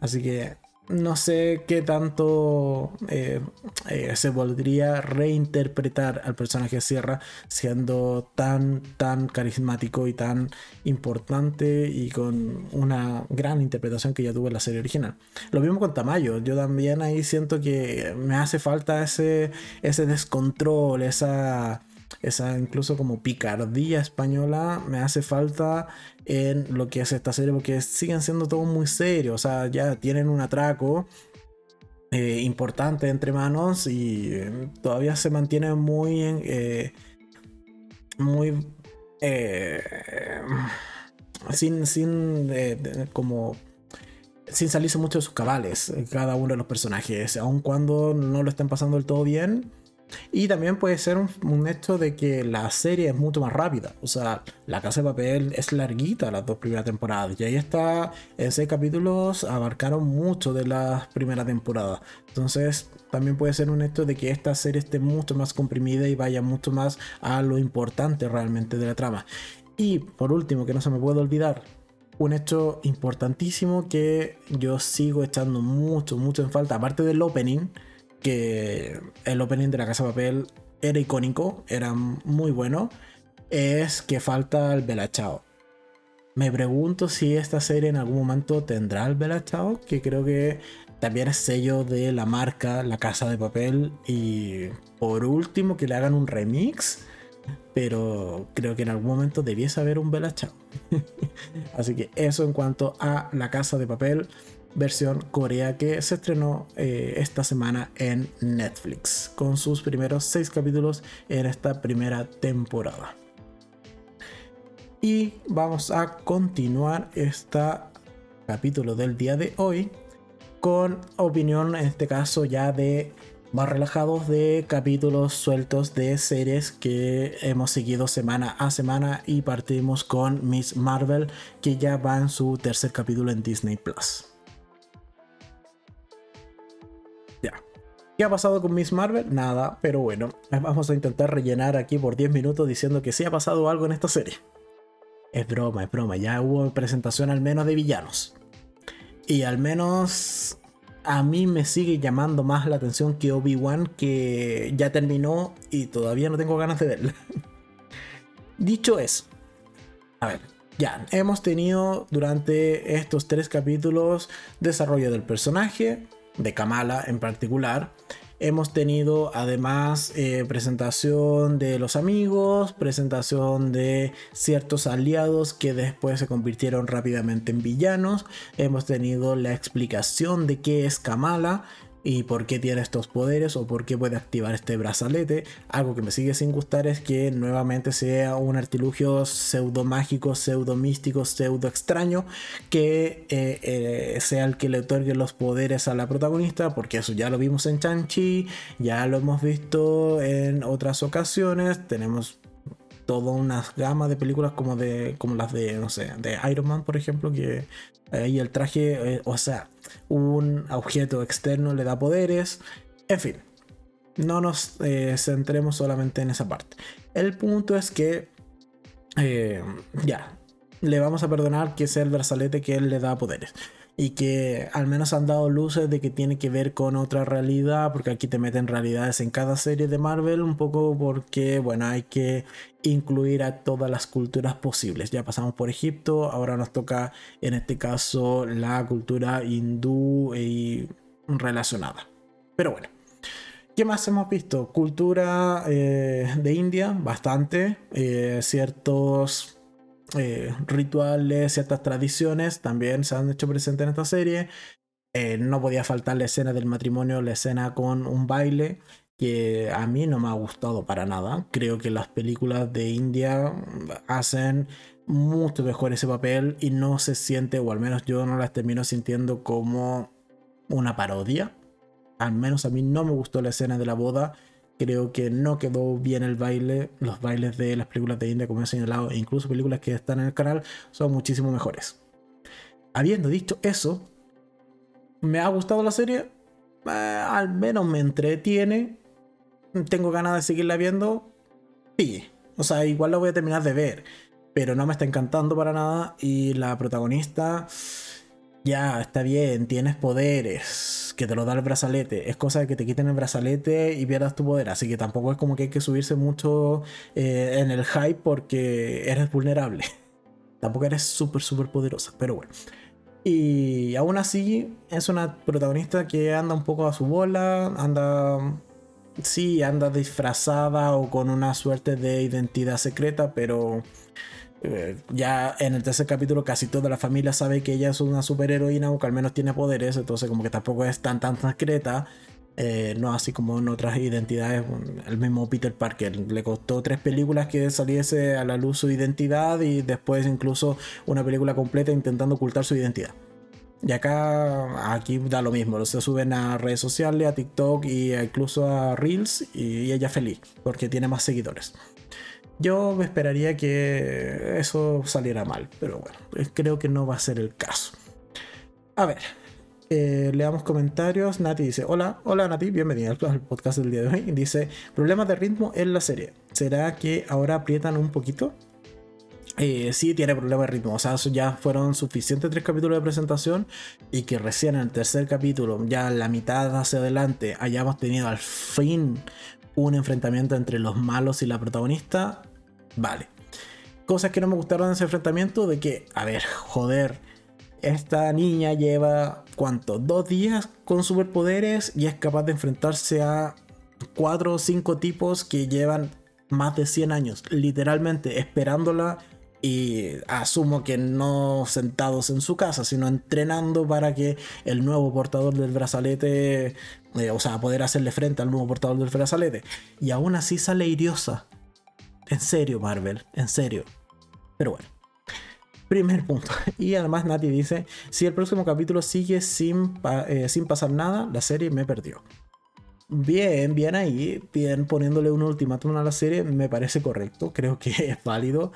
Así 0.00 0.22
que 0.22 0.56
no 0.88 1.16
sé 1.16 1.64
qué 1.66 1.82
tanto 1.82 2.92
eh, 3.08 3.40
eh, 3.88 4.16
se 4.16 4.30
podría 4.32 5.00
reinterpretar 5.00 6.22
al 6.24 6.34
personaje 6.34 6.76
de 6.76 6.80
Sierra 6.82 7.20
siendo 7.48 8.30
tan, 8.34 8.82
tan 8.96 9.28
carismático 9.28 10.06
y 10.06 10.12
tan 10.12 10.50
importante 10.84 11.88
y 11.88 12.10
con 12.10 12.66
una 12.72 13.24
gran 13.30 13.62
interpretación 13.62 14.12
que 14.12 14.22
ya 14.22 14.32
tuvo 14.32 14.48
en 14.48 14.54
la 14.54 14.60
serie 14.60 14.80
original. 14.80 15.16
Lo 15.52 15.60
mismo 15.60 15.80
con 15.80 15.94
Tamayo, 15.94 16.38
yo 16.38 16.54
también 16.54 17.00
ahí 17.02 17.24
siento 17.24 17.60
que 17.60 18.14
me 18.16 18.36
hace 18.36 18.58
falta 18.58 19.02
ese, 19.02 19.50
ese 19.82 20.06
descontrol, 20.06 21.02
esa 21.02 21.82
esa 22.22 22.58
incluso 22.58 22.96
como 22.96 23.22
picardía 23.22 24.00
española 24.00 24.82
me 24.88 24.98
hace 24.98 25.22
falta 25.22 25.88
en 26.24 26.66
lo 26.76 26.88
que 26.88 27.00
es 27.00 27.12
esta 27.12 27.32
serie 27.32 27.52
porque 27.52 27.80
siguen 27.80 28.22
siendo 28.22 28.46
todos 28.46 28.66
muy 28.66 28.86
serios, 28.86 29.34
o 29.34 29.38
sea, 29.38 29.66
ya 29.66 29.96
tienen 29.96 30.28
un 30.28 30.40
atraco 30.40 31.06
eh, 32.10 32.42
importante 32.42 33.08
entre 33.08 33.32
manos 33.32 33.86
y 33.88 34.32
eh, 34.32 34.70
todavía 34.82 35.16
se 35.16 35.30
mantiene 35.30 35.74
muy 35.74 36.20
eh, 36.44 36.92
muy 38.18 38.64
sin 41.50 41.86
sin 41.86 42.52
como 43.12 43.56
sin 44.46 44.68
salirse 44.68 44.98
mucho 44.98 45.18
de 45.18 45.22
sus 45.22 45.34
cabales 45.34 45.92
cada 46.10 46.36
uno 46.36 46.48
de 46.48 46.56
los 46.56 46.66
personajes, 46.66 47.36
aun 47.36 47.60
cuando 47.60 48.14
no 48.14 48.44
lo 48.44 48.48
estén 48.48 48.68
pasando 48.68 48.96
del 48.96 49.06
todo 49.06 49.24
bien 49.24 49.72
y 50.32 50.48
también 50.48 50.76
puede 50.76 50.98
ser 50.98 51.16
un, 51.16 51.66
hecho 51.66 51.98
de 51.98 52.14
que 52.14 52.44
la 52.44 52.70
serie 52.70 53.08
es 53.08 53.14
mucho 53.14 53.40
más 53.40 53.52
rápida. 53.52 53.94
O 54.02 54.06
sea, 54.06 54.42
La 54.66 54.80
Casa 54.80 55.00
de 55.00 55.08
Papel 55.08 55.52
es 55.56 55.72
larguita 55.72 56.30
las 56.30 56.44
dos 56.44 56.58
primeras 56.58 56.84
temporadas. 56.84 57.38
Y 57.40 57.44
ahí 57.44 57.56
está, 57.56 58.12
en 58.36 58.52
seis 58.52 58.68
capítulos 58.68 59.44
abarcaron 59.44 60.06
mucho 60.06 60.52
de 60.52 60.66
la 60.66 61.08
primera 61.14 61.44
temporada. 61.44 62.02
Entonces, 62.28 62.90
también 63.10 63.36
puede 63.36 63.52
ser 63.52 63.70
un 63.70 63.82
hecho 63.82 64.04
de 64.04 64.16
que 64.16 64.30
esta 64.30 64.54
serie 64.54 64.80
esté 64.80 64.98
mucho 64.98 65.34
más 65.34 65.54
comprimida 65.54 66.08
y 66.08 66.14
vaya 66.14 66.42
mucho 66.42 66.70
más 66.70 66.98
a 67.20 67.42
lo 67.42 67.58
importante 67.58 68.28
realmente 68.28 68.76
de 68.76 68.86
la 68.86 68.94
trama. 68.94 69.26
Y 69.76 70.00
por 70.00 70.32
último, 70.32 70.66
que 70.66 70.74
no 70.74 70.80
se 70.80 70.90
me 70.90 70.98
puede 70.98 71.20
olvidar, 71.20 71.62
un 72.18 72.32
hecho 72.32 72.80
importantísimo 72.84 73.88
que 73.88 74.38
yo 74.50 74.78
sigo 74.78 75.24
echando 75.24 75.60
mucho, 75.60 76.16
mucho 76.16 76.42
en 76.42 76.50
falta, 76.50 76.76
aparte 76.76 77.02
del 77.02 77.22
opening 77.22 77.68
que 78.24 78.98
el 79.26 79.40
opening 79.42 79.68
de 79.68 79.76
la 79.78 79.86
Casa 79.86 80.02
de 80.02 80.08
Papel 80.08 80.46
era 80.80 80.98
icónico, 80.98 81.62
era 81.68 81.92
muy 81.92 82.50
bueno, 82.50 82.88
es 83.50 84.00
que 84.00 84.18
falta 84.18 84.72
el 84.72 84.80
Bella 84.80 85.10
Chao. 85.10 85.44
Me 86.34 86.50
pregunto 86.50 87.08
si 87.08 87.36
esta 87.36 87.60
serie 87.60 87.90
en 87.90 87.96
algún 87.96 88.16
momento 88.16 88.64
tendrá 88.64 89.06
el 89.06 89.14
Bella 89.14 89.44
Chao, 89.44 89.78
que 89.86 90.00
creo 90.00 90.24
que 90.24 90.58
también 91.00 91.28
es 91.28 91.36
sello 91.36 91.84
de 91.84 92.12
la 92.12 92.24
marca 92.24 92.82
La 92.82 92.96
Casa 92.96 93.28
de 93.28 93.36
Papel. 93.36 93.92
Y 94.06 94.68
por 94.98 95.26
último, 95.26 95.76
que 95.76 95.86
le 95.86 95.94
hagan 95.94 96.14
un 96.14 96.26
remix. 96.26 97.04
Pero 97.74 98.48
creo 98.54 98.74
que 98.74 98.82
en 98.82 98.88
algún 98.88 99.06
momento 99.06 99.42
debiese 99.42 99.80
haber 99.80 99.98
un 99.98 100.10
Bella 100.10 100.34
Chao. 100.34 100.52
Así 101.76 101.94
que 101.94 102.08
eso 102.16 102.42
en 102.42 102.54
cuanto 102.54 102.94
a 102.98 103.28
La 103.32 103.50
Casa 103.50 103.76
de 103.76 103.86
Papel 103.86 104.28
versión 104.74 105.24
Corea 105.30 105.76
que 105.76 106.00
se 106.02 106.16
estrenó 106.16 106.66
eh, 106.76 107.14
esta 107.16 107.44
semana 107.44 107.90
en 107.96 108.28
Netflix 108.40 109.30
con 109.34 109.56
sus 109.56 109.82
primeros 109.82 110.24
seis 110.24 110.50
capítulos 110.50 111.02
en 111.28 111.46
esta 111.46 111.80
primera 111.80 112.24
temporada. 112.24 113.16
Y 115.00 115.34
vamos 115.48 115.90
a 115.90 116.16
continuar 116.16 117.10
este 117.14 117.60
capítulo 118.46 118.94
del 118.94 119.16
día 119.16 119.36
de 119.36 119.52
hoy 119.56 119.90
con 120.60 120.98
opinión 121.16 121.76
en 121.76 121.84
este 121.84 122.06
caso 122.06 122.46
ya 122.46 122.72
de 122.72 123.12
más 123.52 123.68
relajados 123.68 124.26
de 124.26 124.64
capítulos 124.66 125.34
sueltos 125.34 125.94
de 125.94 126.18
series 126.18 126.72
que 126.72 127.36
hemos 127.42 127.70
seguido 127.70 128.08
semana 128.08 128.56
a 128.58 128.70
semana 128.70 129.22
y 129.26 129.42
partimos 129.42 130.02
con 130.02 130.48
Miss 130.48 130.76
Marvel 130.76 131.28
que 131.60 131.76
ya 131.76 131.96
va 131.96 132.16
en 132.16 132.28
su 132.28 132.56
tercer 132.56 132.90
capítulo 132.90 133.30
en 133.30 133.42
Disney 133.42 133.76
Plus. 133.76 134.33
¿Qué 138.16 138.22
ha 138.22 138.30
pasado 138.30 138.62
con 138.62 138.72
Miss 138.74 138.92
Marvel? 138.92 139.34
Nada, 139.34 139.78
pero 139.82 140.00
bueno, 140.00 140.28
vamos 140.50 140.88
a 140.88 140.94
intentar 140.94 141.34
rellenar 141.34 141.76
aquí 141.76 141.98
por 141.98 142.14
10 142.14 142.30
minutos 142.30 142.68
diciendo 142.68 143.02
que 143.02 143.10
sí 143.10 143.24
ha 143.24 143.30
pasado 143.30 143.68
algo 143.68 143.86
en 143.86 143.92
esta 143.92 144.06
serie. 144.06 144.34
Es 145.32 145.48
broma, 145.48 145.82
es 145.82 145.90
broma, 145.90 146.16
ya 146.16 146.40
hubo 146.40 146.72
presentación 146.72 147.30
al 147.30 147.40
menos 147.40 147.66
de 147.66 147.74
villanos. 147.74 148.36
Y 149.26 149.42
al 149.42 149.58
menos 149.58 150.58
a 151.02 151.24
mí 151.24 151.48
me 151.48 151.64
sigue 151.64 151.98
llamando 151.98 152.44
más 152.44 152.66
la 152.66 152.76
atención 152.76 153.18
que 153.18 153.32
Obi-Wan, 153.32 153.88
que 153.96 154.72
ya 154.76 154.92
terminó 154.92 155.52
y 155.70 155.86
todavía 155.86 156.30
no 156.30 156.38
tengo 156.38 156.56
ganas 156.56 156.78
de 156.78 156.86
verla. 156.86 157.14
Dicho 158.58 159.00
eso, 159.00 159.24
a 160.20 160.28
ver, 160.28 160.40
ya, 160.78 161.04
hemos 161.10 161.42
tenido 161.42 162.06
durante 162.10 162.94
estos 162.94 163.26
tres 163.26 163.48
capítulos 163.48 164.30
desarrollo 164.60 165.10
del 165.10 165.22
personaje, 165.22 166.06
de 166.36 166.54
Kamala 166.54 167.04
en 167.06 167.18
particular. 167.18 167.92
Hemos 168.40 168.72
tenido 168.72 169.30
además 169.34 170.12
eh, 170.16 170.44
presentación 170.46 171.58
de 171.58 171.78
los 171.78 171.94
amigos, 171.94 172.72
presentación 172.72 173.70
de 173.70 174.12
ciertos 174.32 174.88
aliados 174.88 175.54
que 175.54 175.72
después 175.72 176.18
se 176.18 176.26
convirtieron 176.26 176.88
rápidamente 176.88 177.52
en 177.52 177.62
villanos. 177.62 178.26
Hemos 178.58 178.86
tenido 178.86 179.36
la 179.36 179.54
explicación 179.54 180.48
de 180.48 180.60
qué 180.60 180.84
es 180.84 180.98
Kamala 180.98 181.62
y 182.04 182.24
por 182.24 182.46
qué 182.46 182.58
tiene 182.58 182.82
estos 182.82 183.08
poderes 183.08 183.56
o 183.56 183.66
por 183.66 183.86
qué 183.86 183.96
puede 183.96 184.16
activar 184.16 184.54
este 184.54 184.76
brazalete. 184.76 185.44
Algo 185.68 185.94
que 185.94 186.02
me 186.02 186.10
sigue 186.10 186.34
sin 186.34 186.52
gustar 186.52 186.86
es 186.86 187.00
que 187.00 187.30
nuevamente 187.30 187.90
sea 187.92 188.36
un 188.36 188.56
artilugio 188.56 189.24
pseudo 189.24 189.84
mágico, 189.84 190.34
pseudo 190.34 190.76
místico, 190.76 191.24
pseudo 191.24 191.66
extraño 191.66 192.26
que 192.68 193.26
eh, 193.30 193.58
eh, 193.62 194.18
sea 194.20 194.44
el 194.44 194.58
que 194.58 194.68
le 194.68 194.80
otorgue 194.80 195.14
los 195.14 195.32
poderes 195.32 195.88
a 195.88 195.94
la 195.94 196.06
protagonista, 196.06 196.74
porque 196.74 196.98
eso 196.98 197.14
ya 197.14 197.30
lo 197.30 197.38
vimos 197.38 197.64
en 197.66 197.78
Chanchi, 197.78 198.46
ya 198.78 199.06
lo 199.06 199.16
hemos 199.16 199.40
visto 199.40 200.20
en 200.22 200.62
otras 200.62 201.02
ocasiones. 201.02 201.88
Tenemos 201.88 202.38
toda 203.06 203.32
una 203.32 203.64
gama 203.76 204.08
de 204.08 204.16
películas 204.16 204.52
como 204.52 204.76
de 204.76 205.16
como 205.18 205.34
las 205.34 205.52
de 205.52 205.74
no 205.74 205.88
sé 205.88 206.12
de 206.18 206.38
Iron 206.50 206.66
Man 206.66 206.84
por 206.84 206.96
ejemplo 206.96 207.30
que 207.32 207.66
ahí 208.12 208.38
el 208.38 208.50
traje 208.50 209.20
o 209.24 209.36
sea 209.36 209.68
un 210.08 210.66
objeto 210.70 211.22
externo 211.22 211.74
le 211.74 211.84
da 211.84 211.98
poderes, 211.98 212.60
en 213.08 213.20
fin, 213.20 213.36
no 214.16 214.40
nos 214.40 214.80
eh, 214.80 215.14
centremos 215.18 215.76
solamente 215.76 216.22
en 216.22 216.30
esa 216.30 216.48
parte. 216.48 216.76
El 217.14 217.36
punto 217.36 217.76
es 217.76 217.90
que 217.90 218.28
eh, 219.16 219.62
ya, 220.04 220.38
le 220.80 221.00
vamos 221.00 221.22
a 221.22 221.28
perdonar 221.28 221.74
que 221.74 221.86
sea 221.86 222.02
el 222.02 222.10
brazalete 222.10 222.60
que 222.60 222.76
él 222.76 222.90
le 222.90 222.98
da 222.98 223.16
poderes 223.16 223.54
y 223.96 224.10
que 224.10 224.68
al 224.72 224.86
menos 224.86 225.12
han 225.12 225.26
dado 225.26 225.48
luces 225.48 225.88
de 225.88 226.00
que 226.00 226.10
tiene 226.10 226.36
que 226.38 226.50
ver 226.50 226.74
con 226.74 226.96
otra 226.96 227.24
realidad, 227.24 227.92
porque 227.92 228.10
aquí 228.10 228.26
te 228.26 228.38
meten 228.38 228.66
realidades 228.66 229.20
en 229.20 229.30
cada 229.30 229.56
serie 229.56 229.86
de 229.86 229.98
Marvel, 229.98 230.42
un 230.42 230.56
poco 230.56 230.96
porque, 230.98 231.60
bueno, 231.60 231.86
hay 231.86 232.02
que 232.02 232.44
incluir 232.82 233.42
a 233.42 233.62
todas 233.62 233.90
las 233.90 234.06
culturas 234.06 234.54
posibles. 234.54 235.10
Ya 235.10 235.24
pasamos 235.24 235.54
por 235.54 235.70
Egipto, 235.70 236.30
ahora 236.30 236.56
nos 236.56 236.72
toca 236.72 237.12
en 237.40 237.54
este 237.54 237.78
caso 237.78 238.46
la 238.46 238.84
cultura 238.86 239.44
hindú 239.44 240.34
y 240.34 240.88
relacionada. 241.28 242.08
Pero 242.56 242.72
bueno. 242.72 242.88
¿Qué 243.76 243.84
más 243.84 244.06
hemos 244.06 244.28
visto? 244.28 244.68
Cultura 244.68 245.64
eh, 245.66 246.32
de 246.40 246.52
India, 246.54 246.96
bastante. 246.96 247.76
Eh, 247.90 248.38
ciertos 248.40 249.53
eh, 250.18 250.54
rituales, 250.66 251.52
ciertas 251.52 251.82
tradiciones 251.82 252.60
también 252.60 253.04
se 253.04 253.16
han 253.16 253.30
hecho 253.30 253.48
presentes 253.48 253.84
en 253.84 253.90
esta 253.90 254.04
serie. 254.04 254.48
Eh, 255.12 255.38
no 255.38 255.60
podía 255.60 255.84
faltar 255.84 256.16
la 256.16 256.24
escena 256.24 256.52
del 256.52 256.66
matrimonio, 256.66 257.22
la 257.22 257.32
escena 257.32 257.74
con 257.74 258.06
un 258.06 258.26
baile 258.26 258.80
que 259.16 259.70
a 259.70 259.86
mí 259.86 260.06
no 260.06 260.18
me 260.18 260.28
ha 260.28 260.32
gustado 260.32 260.86
para 260.86 261.06
nada. 261.06 261.46
Creo 261.52 261.78
que 261.78 261.90
las 261.90 262.08
películas 262.08 262.72
de 262.72 262.90
India 262.90 263.54
hacen 264.08 264.68
mucho 265.06 265.62
mejor 265.62 265.92
ese 265.92 266.06
papel 266.06 266.56
y 266.60 266.70
no 266.70 266.98
se 266.98 267.14
siente, 267.14 267.58
o 267.58 267.70
al 267.70 267.80
menos 267.80 268.04
yo 268.04 268.26
no 268.26 268.36
las 268.36 268.52
termino 268.52 268.84
sintiendo 268.84 269.44
como 269.44 270.12
una 270.68 270.96
parodia. 270.96 271.56
Al 272.18 272.32
menos 272.32 272.64
a 272.64 272.70
mí 272.70 272.82
no 272.82 273.04
me 273.04 273.12
gustó 273.12 273.42
la 273.42 273.50
escena 273.50 273.78
de 273.78 273.86
la 273.86 273.94
boda 273.94 274.32
Creo 274.78 275.12
que 275.12 275.30
no 275.30 275.58
quedó 275.58 275.98
bien 275.98 276.22
el 276.22 276.36
baile. 276.36 276.90
Los 276.98 277.20
bailes 277.20 277.56
de 277.56 277.76
las 277.76 277.86
películas 277.86 278.18
de 278.18 278.30
India, 278.30 278.48
como 278.48 278.62
he 278.62 278.66
señalado, 278.66 279.10
e 279.10 279.16
incluso 279.16 279.48
películas 279.48 279.80
que 279.80 279.92
están 279.92 280.20
en 280.20 280.26
el 280.26 280.34
canal, 280.34 280.62
son 280.90 281.12
muchísimo 281.12 281.50
mejores. 281.50 282.02
Habiendo 282.92 283.28
dicho 283.28 283.58
eso, 283.62 284.08
¿me 285.20 285.40
ha 285.40 285.48
gustado 285.48 285.82
la 285.82 285.90
serie? 285.90 286.30
Eh, 286.86 286.90
al 286.90 287.52
menos 287.54 287.84
me 287.86 288.00
entretiene. 288.00 288.98
¿Tengo 289.88 290.10
ganas 290.10 290.36
de 290.36 290.42
seguirla 290.42 290.76
viendo? 290.76 291.32
Sí. 291.98 292.30
O 292.56 292.62
sea, 292.62 292.84
igual 292.84 293.10
la 293.10 293.18
voy 293.18 293.30
a 293.30 293.32
terminar 293.32 293.62
de 293.62 293.72
ver. 293.72 294.04
Pero 294.54 294.76
no 294.76 294.86
me 294.86 294.92
está 294.92 295.04
encantando 295.04 295.56
para 295.56 295.72
nada. 295.72 296.16
Y 296.20 296.54
la 296.54 296.78
protagonista 296.78 297.66
ya, 298.64 298.98
está 298.98 299.22
bien, 299.22 299.66
tienes 299.66 299.94
poderes, 299.94 301.03
que 301.16 301.26
te 301.26 301.34
lo 301.34 301.44
da 301.44 301.54
el 301.54 301.60
brazalete. 301.62 302.30
Es 302.30 302.36
cosa 302.36 302.60
de 302.60 302.66
que 302.66 302.76
te 302.76 302.86
quiten 302.86 303.08
el 303.08 303.14
brazalete 303.14 303.94
y 303.94 304.06
pierdas 304.06 304.34
tu 304.34 304.44
poder. 304.44 304.68
Así 304.68 304.88
que 304.88 304.96
tampoco 304.96 305.32
es 305.32 305.38
como 305.38 305.56
que 305.56 305.64
hay 305.64 305.68
que 305.70 305.80
subirse 305.80 306.14
mucho 306.14 306.82
eh, 307.14 307.56
en 307.58 307.70
el 307.70 307.84
hype 307.84 308.20
porque 308.22 309.10
eres 309.10 309.30
vulnerable. 309.30 309.84
tampoco 310.60 310.86
eres 310.86 311.02
súper, 311.02 311.42
súper 311.42 311.68
poderosa, 311.68 312.12
pero 312.18 312.36
bueno. 312.36 312.50
Y 313.24 313.96
aún 313.96 314.18
así 314.18 314.76
es 314.90 315.08
una 315.08 315.36
protagonista 315.38 316.06
que 316.06 316.34
anda 316.34 316.54
un 316.54 316.64
poco 316.64 316.86
a 316.86 316.92
su 316.92 317.06
bola, 317.06 317.66
anda... 317.66 318.38
Sí, 319.22 319.62
anda 319.62 319.90
disfrazada 319.90 320.96
o 320.96 321.08
con 321.08 321.30
una 321.30 321.54
suerte 321.54 321.94
de 321.94 322.22
identidad 322.22 322.78
secreta, 322.78 323.32
pero 323.32 323.84
eh, 324.66 324.96
ya 325.10 325.54
en 325.60 325.74
el 325.74 325.82
tercer 325.82 326.06
capítulo 326.06 326.42
casi 326.42 326.68
toda 326.68 326.88
la 326.88 326.96
familia 326.96 327.34
sabe 327.34 327.62
que 327.62 327.74
ella 327.74 327.90
es 327.90 328.00
una 328.00 328.22
superheroína 328.22 328.90
o 328.90 328.98
que 328.98 329.06
al 329.06 329.12
menos 329.12 329.34
tiene 329.34 329.52
poderes, 329.52 329.98
entonces 329.98 330.28
como 330.28 330.42
que 330.42 330.48
tampoco 330.48 330.86
es 330.86 331.00
tan 331.00 331.20
tan 331.20 331.36
discreta. 331.36 332.06
Eh, 332.56 332.94
no 332.98 333.12
así 333.12 333.32
como 333.32 333.58
en 333.58 333.68
otras 333.68 333.98
identidades, 333.98 334.64
el 335.06 335.18
mismo 335.18 335.50
Peter 335.50 335.74
Parker 335.74 336.16
le 336.16 336.42
costó 336.44 336.82
tres 336.82 336.98
películas 337.00 337.48
que 337.48 337.68
saliese 337.70 338.36
a 338.36 338.44
la 338.44 338.56
luz 338.56 338.78
su 338.78 338.90
identidad 338.90 339.60
y 339.60 339.82
después 339.82 340.24
incluso 340.24 340.78
una 341.04 341.24
película 341.24 341.54
completa 341.54 341.90
intentando 341.92 342.36
ocultar 342.36 342.64
su 342.64 342.76
identidad. 342.76 343.10
Y 343.86 343.92
acá, 343.92 344.94
aquí 344.94 345.18
da 345.18 345.42
lo 345.42 345.50
mismo, 345.50 345.84
se 345.84 346.00
suben 346.00 346.32
a 346.32 346.56
redes 346.56 346.80
sociales, 346.80 347.28
a 347.28 347.34
TikTok 347.34 347.84
y 347.84 348.14
incluso 348.14 348.66
a 348.66 348.96
Reels 348.96 349.44
y 349.52 349.92
ella 349.92 350.08
feliz 350.08 350.40
porque 350.62 350.88
tiene 350.88 351.08
más 351.08 351.22
seguidores. 351.22 351.74
Yo 352.58 352.94
me 352.94 353.04
esperaría 353.04 353.56
que 353.56 354.58
eso 354.58 355.02
saliera 355.04 355.44
mal, 355.44 355.68
pero 355.80 355.98
bueno, 355.98 356.50
creo 356.54 356.78
que 356.78 356.88
no 356.88 357.06
va 357.06 357.16
a 357.16 357.18
ser 357.18 357.40
el 357.40 357.54
caso. 357.56 357.96
A 358.96 359.06
ver, 359.06 359.18
eh, 359.90 360.30
leamos 360.32 360.62
comentarios. 360.62 361.40
Nati 361.40 361.64
dice: 361.64 361.84
Hola, 361.86 362.20
hola 362.24 362.46
Nati, 362.46 362.70
bienvenida 362.70 363.10
al 363.10 363.40
podcast 363.40 363.78
del 363.78 363.90
día 363.90 364.02
de 364.02 364.08
hoy. 364.08 364.20
Dice: 364.32 364.68
Problemas 364.94 365.26
de 365.26 365.34
ritmo 365.34 365.72
en 365.74 365.92
la 365.92 366.00
serie. 366.00 366.32
¿Será 366.52 366.94
que 366.96 367.26
ahora 367.28 367.56
aprietan 367.56 367.96
un 367.96 368.10
poquito? 368.10 368.54
Eh, 369.56 369.92
sí 369.92 370.14
tiene 370.14 370.34
problemas 370.34 370.66
de 370.66 370.72
ritmo, 370.72 370.94
o 370.94 370.98
sea, 370.98 371.14
ya 371.14 371.52
fueron 371.52 371.94
suficientes 371.94 372.50
tres 372.50 372.64
capítulos 372.64 372.98
de 372.98 373.02
presentación 373.02 373.68
y 374.10 374.22
que 374.22 374.36
recién 374.36 374.74
en 374.74 374.80
el 374.80 374.90
tercer 374.90 375.28
capítulo, 375.28 375.84
ya 375.86 376.10
la 376.10 376.28
mitad 376.28 376.76
hacia 376.76 376.98
adelante, 376.98 377.56
hayamos 377.60 377.96
tenido 377.96 378.26
al 378.26 378.38
fin 378.38 379.22
un 379.74 379.94
enfrentamiento 379.94 380.54
entre 380.56 380.78
los 380.78 380.96
malos 380.96 381.42
y 381.42 381.46
la 381.46 381.58
protagonista, 381.58 382.42
vale. 382.96 383.28
Cosas 384.06 384.30
que 384.30 384.40
no 384.40 384.46
me 384.46 384.56
gustaron 384.56 384.88
de 384.88 384.94
ese 384.94 385.04
enfrentamiento, 385.04 385.66
de 385.66 385.80
que, 385.80 386.06
a 386.14 386.24
ver, 386.24 386.42
joder, 386.42 387.20
esta 387.82 388.32
niña 388.32 388.72
lleva, 388.74 389.44
¿cuánto? 389.56 389.98
Dos 389.98 390.28
días 390.28 390.68
con 390.84 391.04
superpoderes 391.04 391.92
y 391.94 392.06
es 392.06 392.14
capaz 392.14 392.44
de 392.44 392.52
enfrentarse 392.52 393.22
a 393.22 393.54
cuatro 394.14 394.54
o 394.54 394.58
cinco 394.58 394.98
tipos 394.98 395.44
que 395.44 395.68
llevan 395.68 396.10
más 396.50 396.76
de 396.76 396.86
100 396.86 397.12
años, 397.12 397.42
literalmente 397.50 398.38
esperándola 398.38 399.18
y 399.64 400.18
asumo 400.28 400.84
que 400.84 400.98
no 400.98 401.64
sentados 401.66 402.28
en 402.28 402.42
su 402.42 402.54
casa, 402.54 402.84
sino 402.84 403.08
entrenando 403.08 403.88
para 403.88 404.14
que 404.14 404.36
el 404.66 404.84
nuevo 404.84 405.10
portador 405.10 405.54
del 405.54 405.70
brazalete, 405.70 406.76
eh, 407.14 407.30
o 407.30 407.40
sea, 407.40 407.58
poder 407.62 407.82
hacerle 407.82 408.12
frente 408.12 408.42
al 408.42 408.50
nuevo 408.50 408.66
portador 408.66 408.98
del 408.98 409.08
brazalete. 409.08 409.64
Y 410.00 410.10
aún 410.10 410.36
así 410.36 410.58
sale 410.58 410.86
iriosa. 410.86 411.46
En 412.28 412.40
serio, 412.40 412.78
Marvel, 412.78 413.24
en 413.32 413.48
serio. 413.48 413.84
Pero 414.58 414.72
bueno. 414.72 414.86
Primer 415.88 416.26
punto. 416.26 416.52
Y 416.78 416.94
además 416.96 417.24
Nati 417.24 417.48
dice, 417.48 417.86
si 418.10 418.26
el 418.26 418.34
próximo 418.34 418.66
capítulo 418.66 419.00
sigue 419.00 419.40
sin, 419.40 419.98
eh, 420.28 420.50
sin 420.50 420.66
pasar 420.66 420.90
nada, 420.90 421.26
la 421.32 421.40
serie 421.40 421.70
me 421.70 421.86
perdió. 421.86 422.22
Bien, 423.08 423.74
bien 423.74 423.94
ahí, 423.94 424.46
bien 424.52 424.84
poniéndole 424.84 425.30
un 425.30 425.42
ultimátum 425.42 425.96
a 425.96 426.02
la 426.02 426.12
serie, 426.12 426.42
me 426.42 426.68
parece 426.68 427.00
correcto, 427.00 427.54
creo 427.54 427.78
que 427.78 427.90
es 427.90 428.22
válido. 428.24 428.70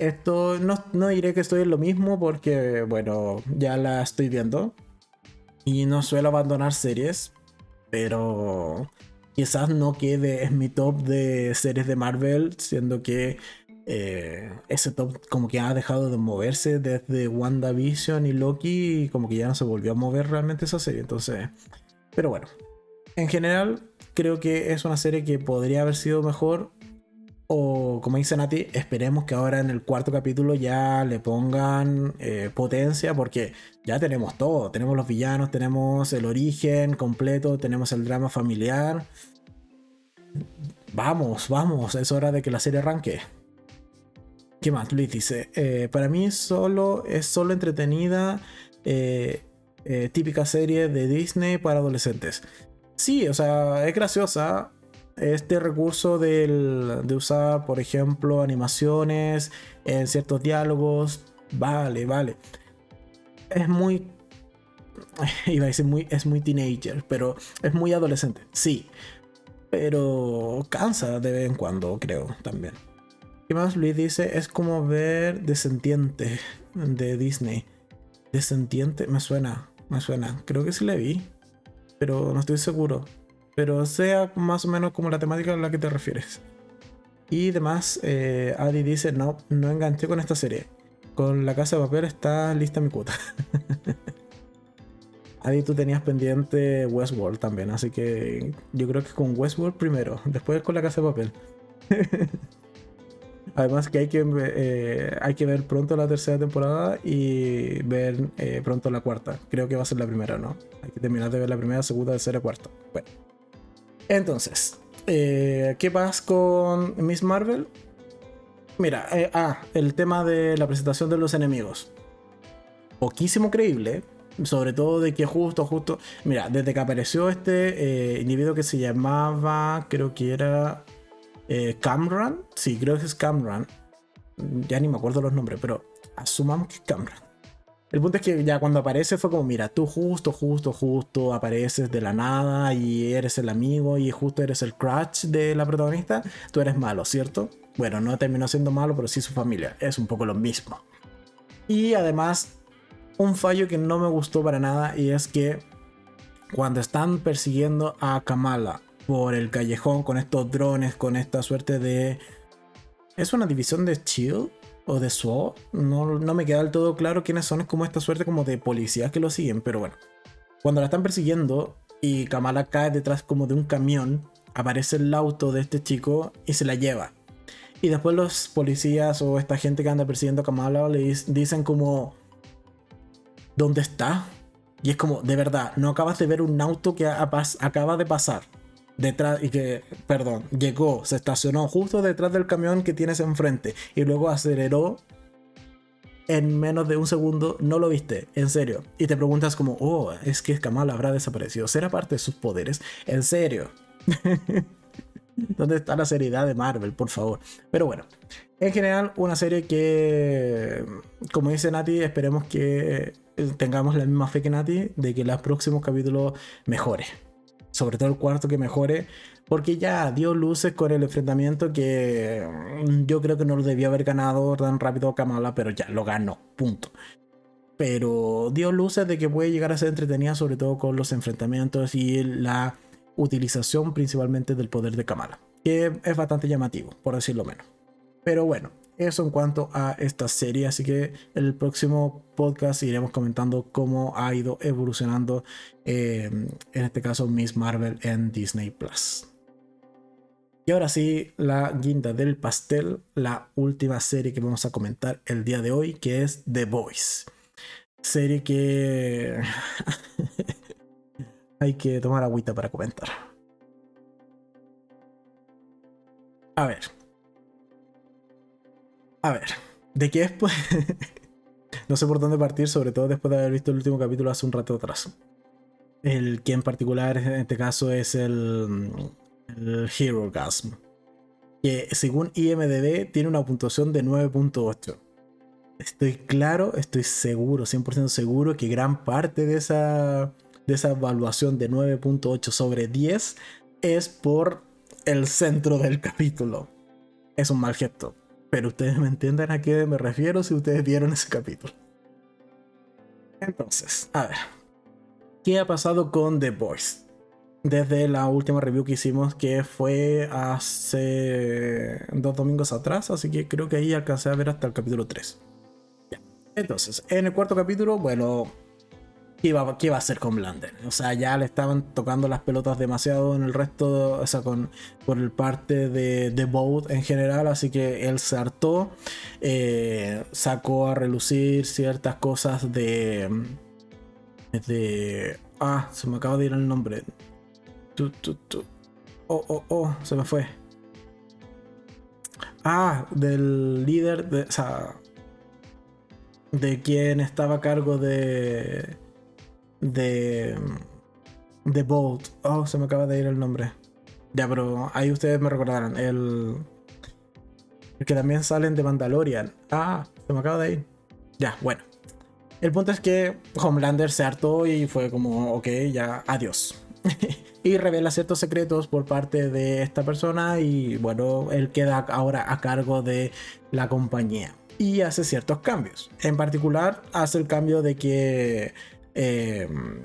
Esto 0.00 0.58
no, 0.58 0.82
no 0.92 1.08
diré 1.08 1.34
que 1.34 1.40
estoy 1.40 1.62
en 1.62 1.70
lo 1.70 1.78
mismo 1.78 2.18
porque, 2.18 2.82
bueno, 2.82 3.42
ya 3.56 3.76
la 3.76 4.02
estoy 4.02 4.28
viendo. 4.28 4.74
Y 5.64 5.86
no 5.86 6.02
suelo 6.02 6.28
abandonar 6.28 6.72
series. 6.72 7.32
Pero 7.90 8.90
quizás 9.34 9.68
no 9.68 9.92
quede 9.92 10.44
en 10.44 10.58
mi 10.58 10.68
top 10.68 11.02
de 11.02 11.54
series 11.54 11.86
de 11.86 11.96
Marvel, 11.96 12.54
siendo 12.58 13.02
que 13.02 13.38
eh, 13.86 14.52
ese 14.68 14.92
top 14.92 15.18
como 15.28 15.48
que 15.48 15.60
ha 15.60 15.74
dejado 15.74 16.10
de 16.10 16.16
moverse 16.16 16.78
desde 16.78 17.28
WandaVision 17.28 18.24
y 18.26 18.32
Loki 18.32 19.02
y 19.02 19.08
como 19.08 19.28
que 19.28 19.36
ya 19.36 19.48
no 19.48 19.54
se 19.54 19.64
volvió 19.64 19.92
a 19.92 19.94
mover 19.94 20.30
realmente 20.30 20.64
esa 20.64 20.78
serie. 20.78 21.00
Entonces, 21.00 21.48
pero 22.14 22.28
bueno, 22.28 22.46
en 23.16 23.28
general 23.28 23.82
creo 24.14 24.40
que 24.40 24.72
es 24.72 24.84
una 24.84 24.96
serie 24.96 25.24
que 25.24 25.38
podría 25.38 25.82
haber 25.82 25.96
sido 25.96 26.22
mejor. 26.22 26.70
O 27.52 28.00
como 28.00 28.16
dice 28.16 28.36
Nati, 28.36 28.68
esperemos 28.74 29.24
que 29.24 29.34
ahora 29.34 29.58
en 29.58 29.70
el 29.70 29.82
cuarto 29.82 30.12
capítulo 30.12 30.54
ya 30.54 31.04
le 31.04 31.18
pongan 31.18 32.14
eh, 32.20 32.48
potencia 32.54 33.12
porque 33.12 33.54
ya 33.84 33.98
tenemos 33.98 34.38
todo. 34.38 34.70
Tenemos 34.70 34.96
los 34.96 35.08
villanos, 35.08 35.50
tenemos 35.50 36.12
el 36.12 36.26
origen 36.26 36.94
completo, 36.94 37.58
tenemos 37.58 37.90
el 37.90 38.04
drama 38.04 38.28
familiar. 38.28 39.04
Vamos, 40.92 41.48
vamos, 41.48 41.96
es 41.96 42.12
hora 42.12 42.30
de 42.30 42.40
que 42.40 42.52
la 42.52 42.60
serie 42.60 42.78
arranque. 42.78 43.18
¿Qué 44.60 44.70
más? 44.70 44.92
Luis 44.92 45.10
dice, 45.10 45.50
eh, 45.56 45.88
para 45.90 46.08
mí 46.08 46.30
solo 46.30 47.04
es 47.04 47.26
solo 47.26 47.52
entretenida, 47.52 48.40
eh, 48.84 49.42
típica 50.12 50.46
serie 50.46 50.86
de 50.86 51.08
Disney 51.08 51.58
para 51.58 51.80
adolescentes. 51.80 52.44
Sí, 52.94 53.26
o 53.26 53.34
sea, 53.34 53.88
es 53.88 53.92
graciosa. 53.92 54.70
Este 55.20 55.60
recurso 55.60 56.18
de 56.18 57.14
usar, 57.14 57.66
por 57.66 57.78
ejemplo, 57.78 58.40
animaciones 58.40 59.52
en 59.84 60.06
ciertos 60.06 60.42
diálogos, 60.42 61.26
vale, 61.52 62.06
vale. 62.06 62.36
Es 63.50 63.68
muy... 63.68 64.06
Iba 65.46 65.64
a 65.64 65.66
decir 65.66 65.84
muy, 65.84 66.06
es 66.10 66.24
muy 66.24 66.40
teenager, 66.40 67.04
pero 67.06 67.36
es 67.62 67.74
muy 67.74 67.92
adolescente, 67.92 68.40
sí. 68.52 68.88
Pero 69.68 70.66
cansa 70.70 71.20
de 71.20 71.32
vez 71.32 71.50
en 71.50 71.54
cuando, 71.54 71.98
creo, 72.00 72.34
también. 72.42 72.72
¿Qué 73.46 73.54
más 73.54 73.76
Luis 73.76 73.94
dice? 73.94 74.38
Es 74.38 74.48
como 74.48 74.86
ver 74.86 75.42
Descendiente 75.42 76.40
de 76.74 77.18
Disney. 77.18 77.66
Descendiente, 78.32 79.06
me 79.06 79.20
suena, 79.20 79.70
me 79.90 80.00
suena. 80.00 80.42
Creo 80.46 80.64
que 80.64 80.72
sí 80.72 80.86
le 80.86 80.96
vi, 80.96 81.22
pero 81.98 82.32
no 82.32 82.40
estoy 82.40 82.56
seguro. 82.56 83.04
Pero 83.60 83.84
sea 83.84 84.32
más 84.36 84.64
o 84.64 84.68
menos 84.68 84.92
como 84.92 85.10
la 85.10 85.18
temática 85.18 85.52
a 85.52 85.56
la 85.58 85.70
que 85.70 85.76
te 85.76 85.90
refieres. 85.90 86.40
Y 87.28 87.50
demás, 87.50 88.00
eh, 88.02 88.54
Adi 88.58 88.82
dice, 88.82 89.12
no, 89.12 89.36
no 89.50 89.70
enganché 89.70 90.08
con 90.08 90.18
esta 90.18 90.34
serie. 90.34 90.64
Con 91.14 91.44
la 91.44 91.54
casa 91.54 91.76
de 91.76 91.82
papel 91.82 92.06
está 92.06 92.54
lista 92.54 92.80
mi 92.80 92.88
cuota. 92.88 93.12
Adi, 95.42 95.62
tú 95.62 95.74
tenías 95.74 96.00
pendiente 96.00 96.86
Westworld 96.86 97.38
también, 97.38 97.70
así 97.70 97.90
que 97.90 98.54
yo 98.72 98.88
creo 98.88 99.04
que 99.04 99.10
con 99.10 99.38
Westworld 99.38 99.76
primero, 99.76 100.22
después 100.24 100.62
con 100.62 100.74
la 100.74 100.80
casa 100.80 101.02
de 101.02 101.08
papel. 101.08 101.32
Además 103.56 103.90
que 103.90 103.98
hay 103.98 104.08
que, 104.08 104.24
eh, 104.26 105.18
hay 105.20 105.34
que 105.34 105.44
ver 105.44 105.66
pronto 105.66 105.96
la 105.96 106.08
tercera 106.08 106.38
temporada 106.38 106.98
y 107.04 107.82
ver 107.82 108.30
eh, 108.38 108.62
pronto 108.64 108.90
la 108.90 109.02
cuarta. 109.02 109.38
Creo 109.50 109.68
que 109.68 109.76
va 109.76 109.82
a 109.82 109.84
ser 109.84 109.98
la 109.98 110.06
primera, 110.06 110.38
¿no? 110.38 110.56
Hay 110.82 110.92
que 110.92 111.00
terminar 111.00 111.30
de 111.30 111.40
ver 111.40 111.50
la 111.50 111.58
primera, 111.58 111.82
segunda, 111.82 112.12
tercera, 112.12 112.40
cuarta. 112.40 112.70
Bueno. 112.94 113.29
Entonces, 114.10 114.76
eh, 115.06 115.76
¿qué 115.78 115.88
pasa 115.88 116.26
con 116.26 116.94
Miss 117.06 117.22
Marvel? 117.22 117.68
Mira, 118.76 119.08
ah, 119.32 119.60
el 119.72 119.94
tema 119.94 120.24
de 120.24 120.58
la 120.58 120.66
presentación 120.66 121.08
de 121.10 121.16
los 121.16 121.32
enemigos. 121.32 121.92
Poquísimo 122.98 123.52
creíble, 123.52 124.02
sobre 124.42 124.72
todo 124.72 124.98
de 124.98 125.14
que 125.14 125.26
justo, 125.26 125.64
justo... 125.64 126.00
Mira, 126.24 126.48
desde 126.48 126.74
que 126.74 126.80
apareció 126.80 127.28
este 127.28 128.20
individuo 128.20 128.52
que 128.52 128.64
se 128.64 128.78
llamaba, 128.78 129.86
creo 129.88 130.12
que 130.12 130.32
era 130.32 130.84
eh, 131.48 131.76
Camran, 131.78 132.40
sí, 132.56 132.78
creo 132.80 132.98
que 132.98 133.06
es 133.06 133.14
Camran. 133.14 133.68
Ya 134.66 134.80
ni 134.80 134.88
me 134.88 134.96
acuerdo 134.96 135.22
los 135.22 135.32
nombres, 135.32 135.60
pero 135.60 135.84
asumamos 136.16 136.66
que 136.66 136.74
es 136.74 136.80
Camran. 136.80 137.29
El 137.92 138.00
punto 138.00 138.18
es 138.18 138.22
que 138.22 138.44
ya 138.44 138.60
cuando 138.60 138.78
aparece 138.78 139.18
fue 139.18 139.30
como, 139.30 139.42
mira, 139.42 139.68
tú 139.68 139.84
justo, 139.84 140.30
justo, 140.30 140.72
justo 140.72 141.34
apareces 141.34 141.90
de 141.90 142.00
la 142.00 142.12
nada 142.12 142.72
y 142.72 143.12
eres 143.14 143.36
el 143.38 143.48
amigo 143.48 143.98
y 143.98 144.12
justo 144.12 144.42
eres 144.42 144.62
el 144.62 144.74
crush 144.74 145.24
de 145.26 145.56
la 145.56 145.66
protagonista, 145.66 146.22
tú 146.52 146.60
eres 146.60 146.76
malo, 146.76 147.04
¿cierto? 147.04 147.50
Bueno, 147.76 148.00
no 148.00 148.16
terminó 148.16 148.46
siendo 148.46 148.70
malo, 148.70 148.94
pero 148.94 149.08
sí 149.08 149.20
su 149.20 149.32
familia, 149.32 149.76
es 149.80 149.98
un 149.98 150.06
poco 150.06 150.24
lo 150.24 150.34
mismo. 150.34 150.84
Y 151.66 151.94
además, 151.94 152.58
un 153.18 153.34
fallo 153.34 153.66
que 153.66 153.78
no 153.78 153.98
me 153.98 154.08
gustó 154.08 154.44
para 154.44 154.60
nada 154.60 154.96
y 154.96 155.10
es 155.10 155.26
que 155.26 155.58
cuando 156.54 156.80
están 156.80 157.18
persiguiendo 157.18 157.96
a 158.00 158.20
Kamala 158.24 158.82
por 159.06 159.34
el 159.34 159.50
callejón 159.50 160.04
con 160.04 160.16
estos 160.16 160.48
drones, 160.50 160.94
con 160.94 161.16
esta 161.16 161.42
suerte 161.42 161.80
de... 161.80 162.20
¿Es 163.16 163.32
una 163.32 163.46
división 163.46 163.84
de 163.84 164.02
Chill 164.02 164.50
o 164.90 164.98
de 164.98 165.08
SWAT? 165.08 165.56
No, 165.72 166.18
no 166.18 166.34
me 166.34 166.44
queda 166.44 166.58
del 166.58 166.72
todo 166.72 166.96
claro 166.96 167.22
quiénes 167.22 167.44
son, 167.44 167.60
es 167.60 167.66
como 167.66 167.84
esta 167.84 168.00
suerte 168.00 168.24
como 168.24 168.42
de 168.44 168.58
policías 168.58 169.12
que 169.12 169.20
lo 169.20 169.30
siguen, 169.30 169.60
pero 169.60 169.78
bueno. 169.78 169.94
Cuando 170.62 170.80
la 170.80 170.86
están 170.86 171.02
persiguiendo 171.02 171.76
y 172.00 172.26
Kamala 172.26 172.66
cae 172.66 172.90
detrás 172.90 173.22
como 173.22 173.46
de 173.46 173.54
un 173.54 173.64
camión, 173.64 174.28
aparece 174.52 174.96
el 174.96 175.14
auto 175.14 175.52
de 175.52 175.60
este 175.60 175.82
chico 175.82 176.32
y 176.44 176.54
se 176.54 176.64
la 176.64 176.74
lleva. 176.74 177.12
Y 177.80 177.88
después 177.88 178.16
los 178.16 178.48
policías 178.48 179.22
o 179.22 179.38
esta 179.38 179.56
gente 179.56 179.82
que 179.82 179.88
anda 179.88 180.06
persiguiendo 180.06 180.42
a 180.42 180.44
Kamala 180.44 180.88
le 180.88 181.14
dicen 181.26 181.62
como... 181.62 182.14
¿Dónde 183.56 183.80
está? 183.80 184.26
Y 184.82 184.90
es 184.90 184.96
como, 184.96 185.22
de 185.22 185.36
verdad, 185.36 185.72
no 185.76 185.90
acabas 185.90 186.18
de 186.18 186.26
ver 186.26 186.42
un 186.42 186.60
auto 186.60 186.94
que 186.94 187.06
acaba 187.06 187.96
de 187.96 188.06
pasar 188.06 188.42
detrás 189.00 189.42
y 189.42 189.48
que, 189.48 189.82
perdón, 190.06 190.44
llegó, 190.56 191.04
se 191.04 191.16
estacionó 191.16 191.66
justo 191.68 192.02
detrás 192.02 192.32
del 192.32 192.46
camión 192.46 192.82
que 192.82 192.92
tienes 192.92 193.20
enfrente 193.20 193.74
y 193.94 194.04
luego 194.04 194.28
aceleró 194.28 194.98
en 196.28 196.60
menos 196.60 196.86
de 196.86 196.96
un 196.96 197.08
segundo, 197.08 197.56
no 197.58 197.80
lo 197.80 197.88
viste, 197.88 198.28
en 198.36 198.48
serio. 198.48 198.84
Y 198.98 199.08
te 199.08 199.16
preguntas 199.16 199.56
como, 199.56 199.76
oh, 199.80 200.12
es 200.24 200.42
que 200.42 200.60
Kamal 200.60 200.90
habrá 200.90 201.10
desaparecido. 201.10 201.66
¿Será 201.66 201.90
parte 201.90 202.14
de 202.14 202.18
sus 202.20 202.36
poderes? 202.36 202.80
En 203.06 203.24
serio. 203.24 203.70
¿Dónde 205.36 205.76
está 205.76 205.96
la 205.96 206.04
seriedad 206.04 206.46
de 206.46 206.54
Marvel, 206.54 206.92
por 206.92 207.08
favor? 207.08 207.40
Pero 207.72 207.86
bueno, 207.86 208.04
en 208.60 208.72
general, 208.72 209.12
una 209.16 209.34
serie 209.34 209.64
que, 209.64 210.84
como 211.32 211.50
dice 211.50 211.70
Nati, 211.72 212.00
esperemos 212.00 212.44
que 212.44 213.14
tengamos 213.56 213.96
la 213.96 214.04
misma 214.04 214.28
fe 214.28 214.40
que 214.40 214.50
Nati 214.50 214.92
de 214.94 215.14
que 215.14 215.24
los 215.24 215.40
próximos 215.40 215.82
capítulos 215.82 216.34
mejore 216.66 217.06
sobre 217.70 217.98
todo 217.98 218.08
el 218.08 218.16
cuarto 218.16 218.48
que 218.48 218.58
mejore, 218.58 219.06
porque 219.48 219.78
ya 219.78 220.12
dio 220.12 220.34
luces 220.34 220.74
con 220.74 220.92
el 220.92 221.02
enfrentamiento 221.02 221.72
que 221.72 222.46
mm, 222.86 223.06
yo 223.06 223.20
creo 223.20 223.36
que 223.36 223.44
no 223.44 223.56
lo 223.56 223.62
debió 223.62 223.88
haber 223.88 224.04
ganado 224.04 224.56
tan 224.56 224.78
rápido 224.78 225.14
Kamala, 225.14 225.54
pero 225.54 225.70
ya 225.70 225.88
lo 225.88 226.04
ganó, 226.04 226.38
punto. 226.56 226.92
Pero 227.76 228.50
dio 228.52 228.72
luces 228.72 229.06
de 229.06 229.18
que 229.18 229.28
puede 229.28 229.50
llegar 229.50 229.72
a 229.72 229.78
ser 229.78 229.88
entretenida, 229.88 230.34
sobre 230.34 230.56
todo 230.56 230.78
con 230.78 230.96
los 230.96 231.12
enfrentamientos 231.12 231.94
y 231.94 232.22
la 232.22 232.76
utilización 233.16 233.94
principalmente 233.94 234.54
del 234.54 234.68
poder 234.68 234.96
de 234.96 235.04
Kamala, 235.04 235.40
que 235.64 235.92
es 236.04 236.16
bastante 236.16 236.46
llamativo, 236.48 236.90
por 237.02 237.14
decirlo 237.14 237.44
menos. 237.44 237.66
Pero 238.22 238.44
bueno, 238.44 238.70
eso 239.00 239.22
en 239.22 239.30
cuanto 239.30 239.70
a 239.72 239.92
esta 239.92 240.28
serie, 240.28 240.66
así 240.66 240.84
que 240.84 241.14
el 241.34 241.54
próximo 241.54 242.22
podcast 242.36 242.82
iremos 242.82 243.10
comentando 243.10 243.66
cómo 243.72 244.12
ha 244.14 244.34
ido 244.34 244.58
evolucionando, 244.60 245.42
eh, 245.86 246.30
en 246.72 246.84
este 246.84 247.00
caso 247.00 247.26
Miss 247.26 247.56
Marvel 247.56 247.98
en 248.02 248.30
Disney 248.30 248.70
Plus. 248.70 249.26
Y 250.66 250.72
ahora 250.72 250.90
sí, 250.90 251.32
la 251.38 251.72
guinda 251.72 252.12
del 252.12 252.36
pastel, 252.36 253.00
la 253.14 253.48
última 253.54 253.98
serie 254.00 254.34
que 254.34 254.40
vamos 254.40 254.66
a 254.66 254.70
comentar 254.70 255.22
el 255.24 255.44
día 255.44 255.62
de 255.62 255.72
hoy, 255.72 255.94
que 255.94 256.22
es 256.22 256.44
The 256.50 256.66
Voice. 256.66 257.24
Serie 258.02 258.42
que 258.42 259.40
hay 261.58 261.74
que 261.74 262.00
tomar 262.00 262.22
agüita 262.22 262.54
para 262.54 262.68
comentar. 262.68 263.08
A 266.56 266.66
ver, 266.66 266.99
a 269.22 269.32
ver, 269.32 269.48
¿de 269.94 270.10
qué 270.10 270.22
es? 270.22 270.32
Pues 270.32 270.52
no 271.88 271.96
sé 271.96 272.06
por 272.06 272.20
dónde 272.20 272.38
partir, 272.38 272.68
sobre 272.68 272.92
todo 272.92 273.08
después 273.08 273.30
de 273.30 273.38
haber 273.38 273.52
visto 273.52 273.70
el 273.70 273.78
último 273.78 273.98
capítulo 273.98 274.30
hace 274.30 274.46
un 274.46 274.52
rato 274.52 274.74
atrás. 274.74 275.16
El 276.02 276.42
que 276.42 276.52
en 276.52 276.62
particular 276.62 277.18
en 277.18 277.32
este 277.32 277.56
caso 277.56 277.90
es 277.92 278.14
el, 278.14 278.90
el 279.48 279.90
Hero 279.98 280.30
Gasm. 280.30 280.72
Que 281.62 281.88
según 281.92 282.30
IMDB 282.34 283.12
tiene 283.12 283.28
una 283.28 283.44
puntuación 283.44 283.92
de 283.92 284.02
9.8. 284.02 284.96
Estoy 285.78 286.14
claro, 286.14 286.74
estoy 286.76 287.04
seguro, 287.04 287.64
100% 287.64 288.08
seguro 288.08 288.56
que 288.56 288.68
gran 288.68 289.04
parte 289.04 289.46
de 289.46 289.56
esa, 289.56 290.34
de 290.66 290.74
esa 290.74 290.90
evaluación 290.90 291.58
de 291.58 291.70
9.8 291.70 292.50
sobre 292.50 292.86
10 292.86 293.36
es 293.82 294.08
por 294.08 294.62
el 295.04 295.26
centro 295.26 295.78
del 295.78 296.00
capítulo. 296.00 296.68
Es 297.36 297.50
un 297.50 297.60
mal 297.60 297.74
gesto. 297.74 298.14
Pero 298.50 298.68
ustedes 298.68 298.98
me 298.98 299.08
entienden 299.08 299.50
a 299.50 299.60
qué 299.60 299.86
me 299.86 299.96
refiero 299.96 300.42
si 300.42 300.54
ustedes 300.54 300.84
vieron 300.84 301.12
ese 301.12 301.28
capítulo. 301.28 301.72
Entonces, 303.40 304.10
a 304.12 304.26
ver. 304.26 304.36
¿Qué 305.44 305.58
ha 305.58 305.66
pasado 305.66 306.10
con 306.10 306.38
The 306.38 306.50
Voice? 306.50 307.10
desde 307.62 308.08
la 308.08 308.26
última 308.26 308.60
review 308.60 308.84
que 308.84 308.92
hicimos, 308.92 309.34
que 309.34 309.64
fue 309.64 310.28
hace 310.32 312.06
dos 312.12 312.36
domingos 312.36 312.72
atrás, 312.72 313.10
así 313.10 313.30
que 313.30 313.48
creo 313.48 313.68
que 313.68 313.76
ahí 313.76 313.92
alcancé 313.92 314.30
a 314.30 314.34
ver 314.34 314.48
hasta 314.48 314.66
el 314.66 314.72
capítulo 314.72 315.06
3. 315.06 315.40
Entonces, 316.56 317.04
en 317.08 317.26
el 317.26 317.32
cuarto 317.32 317.54
capítulo, 317.54 317.98
bueno, 317.98 318.50
¿qué 319.42 319.48
iba, 319.48 319.60
a 319.60 319.96
hacer 319.96 320.18
con 320.18 320.36
Blander? 320.36 320.74
O 320.86 320.90
sea, 320.90 321.14
ya 321.14 321.36
le 321.36 321.44
estaban 321.44 321.82
tocando 321.94 322.28
las 322.28 322.40
pelotas 322.40 322.78
demasiado 322.78 323.34
en 323.36 323.42
el 323.42 323.54
resto, 323.54 324.20
o 324.20 324.26
sea, 324.26 324.42
con, 324.42 324.70
por 325.06 325.18
el 325.18 325.30
parte 325.30 325.88
de, 325.88 326.30
de 326.30 326.44
Boat 326.44 326.90
en 326.90 327.02
general, 327.02 327.46
así 327.46 327.70
que 327.70 328.08
él 328.08 328.18
se 328.18 328.36
hartó, 328.36 328.90
eh, 329.40 330.24
sacó 330.32 330.88
a 330.88 330.94
relucir 330.94 331.66
ciertas 331.66 332.16
cosas 332.16 332.72
de... 332.72 333.28
de 334.52 335.38
ah, 335.60 335.88
se 335.92 336.08
me 336.08 336.16
acaba 336.16 336.36
de 336.36 336.46
ir 336.46 336.52
el 336.52 336.68
nombre. 336.68 337.04
Oh, 339.26 339.44
oh, 339.48 339.64
oh, 339.68 339.96
se 340.02 340.16
me 340.16 340.24
fue. 340.24 340.46
Ah, 342.64 343.06
del 343.10 343.84
líder 343.84 344.28
de. 344.28 344.42
O 344.42 344.50
sea. 344.50 344.96
De 346.52 346.82
quien 346.82 347.20
estaba 347.20 347.56
a 347.56 347.60
cargo 347.60 347.98
de. 347.98 348.96
De. 349.80 350.56
De 351.64 351.82
Bolt. 351.82 352.28
Oh, 352.42 352.66
se 352.66 352.78
me 352.78 352.84
acaba 352.84 353.06
de 353.06 353.18
ir 353.18 353.26
el 353.26 353.38
nombre. 353.38 353.72
Ya, 354.32 354.48
pero 354.48 354.90
ahí 354.94 355.10
ustedes 355.10 355.40
me 355.40 355.50
recordarán. 355.50 355.96
El. 355.96 356.56
El 357.98 358.06
que 358.06 358.14
también 358.14 358.42
salen 358.42 358.74
de 358.74 358.82
Mandalorian. 358.82 359.52
Ah, 359.70 360.06
se 360.26 360.32
me 360.32 360.40
acaba 360.40 360.58
de 360.58 360.72
ir. 360.72 360.86
Ya, 361.38 361.56
bueno. 361.60 361.82
El 362.60 362.72
punto 362.72 362.92
es 362.92 363.00
que 363.00 363.38
Homelander 363.56 364.10
se 364.10 364.22
hartó 364.22 364.66
y 364.66 364.86
fue 364.86 365.10
como, 365.10 365.54
ok, 365.54 365.66
ya, 365.92 366.24
adiós. 366.26 366.82
y 367.62 367.78
revela 367.78 368.10
ciertos 368.10 368.38
secretos 368.38 368.86
por 368.86 369.06
parte 369.06 369.48
de 369.48 369.82
esta 369.82 370.02
persona 370.02 370.60
y 370.60 370.96
bueno, 370.98 371.50
él 371.52 371.70
queda 371.70 371.98
ahora 371.98 372.52
a 372.52 372.60
cargo 372.60 373.00
de 373.02 373.32
la 373.70 373.88
compañía 373.88 374.54
y 374.76 375.00
hace 375.02 375.24
ciertos 375.24 375.60
cambios. 375.60 376.10
En 376.20 376.36
particular, 376.36 377.02
hace 377.12 377.38
el 377.38 377.46
cambio 377.46 377.82
de 377.82 377.96
que 377.96 378.74
em, 379.14 380.02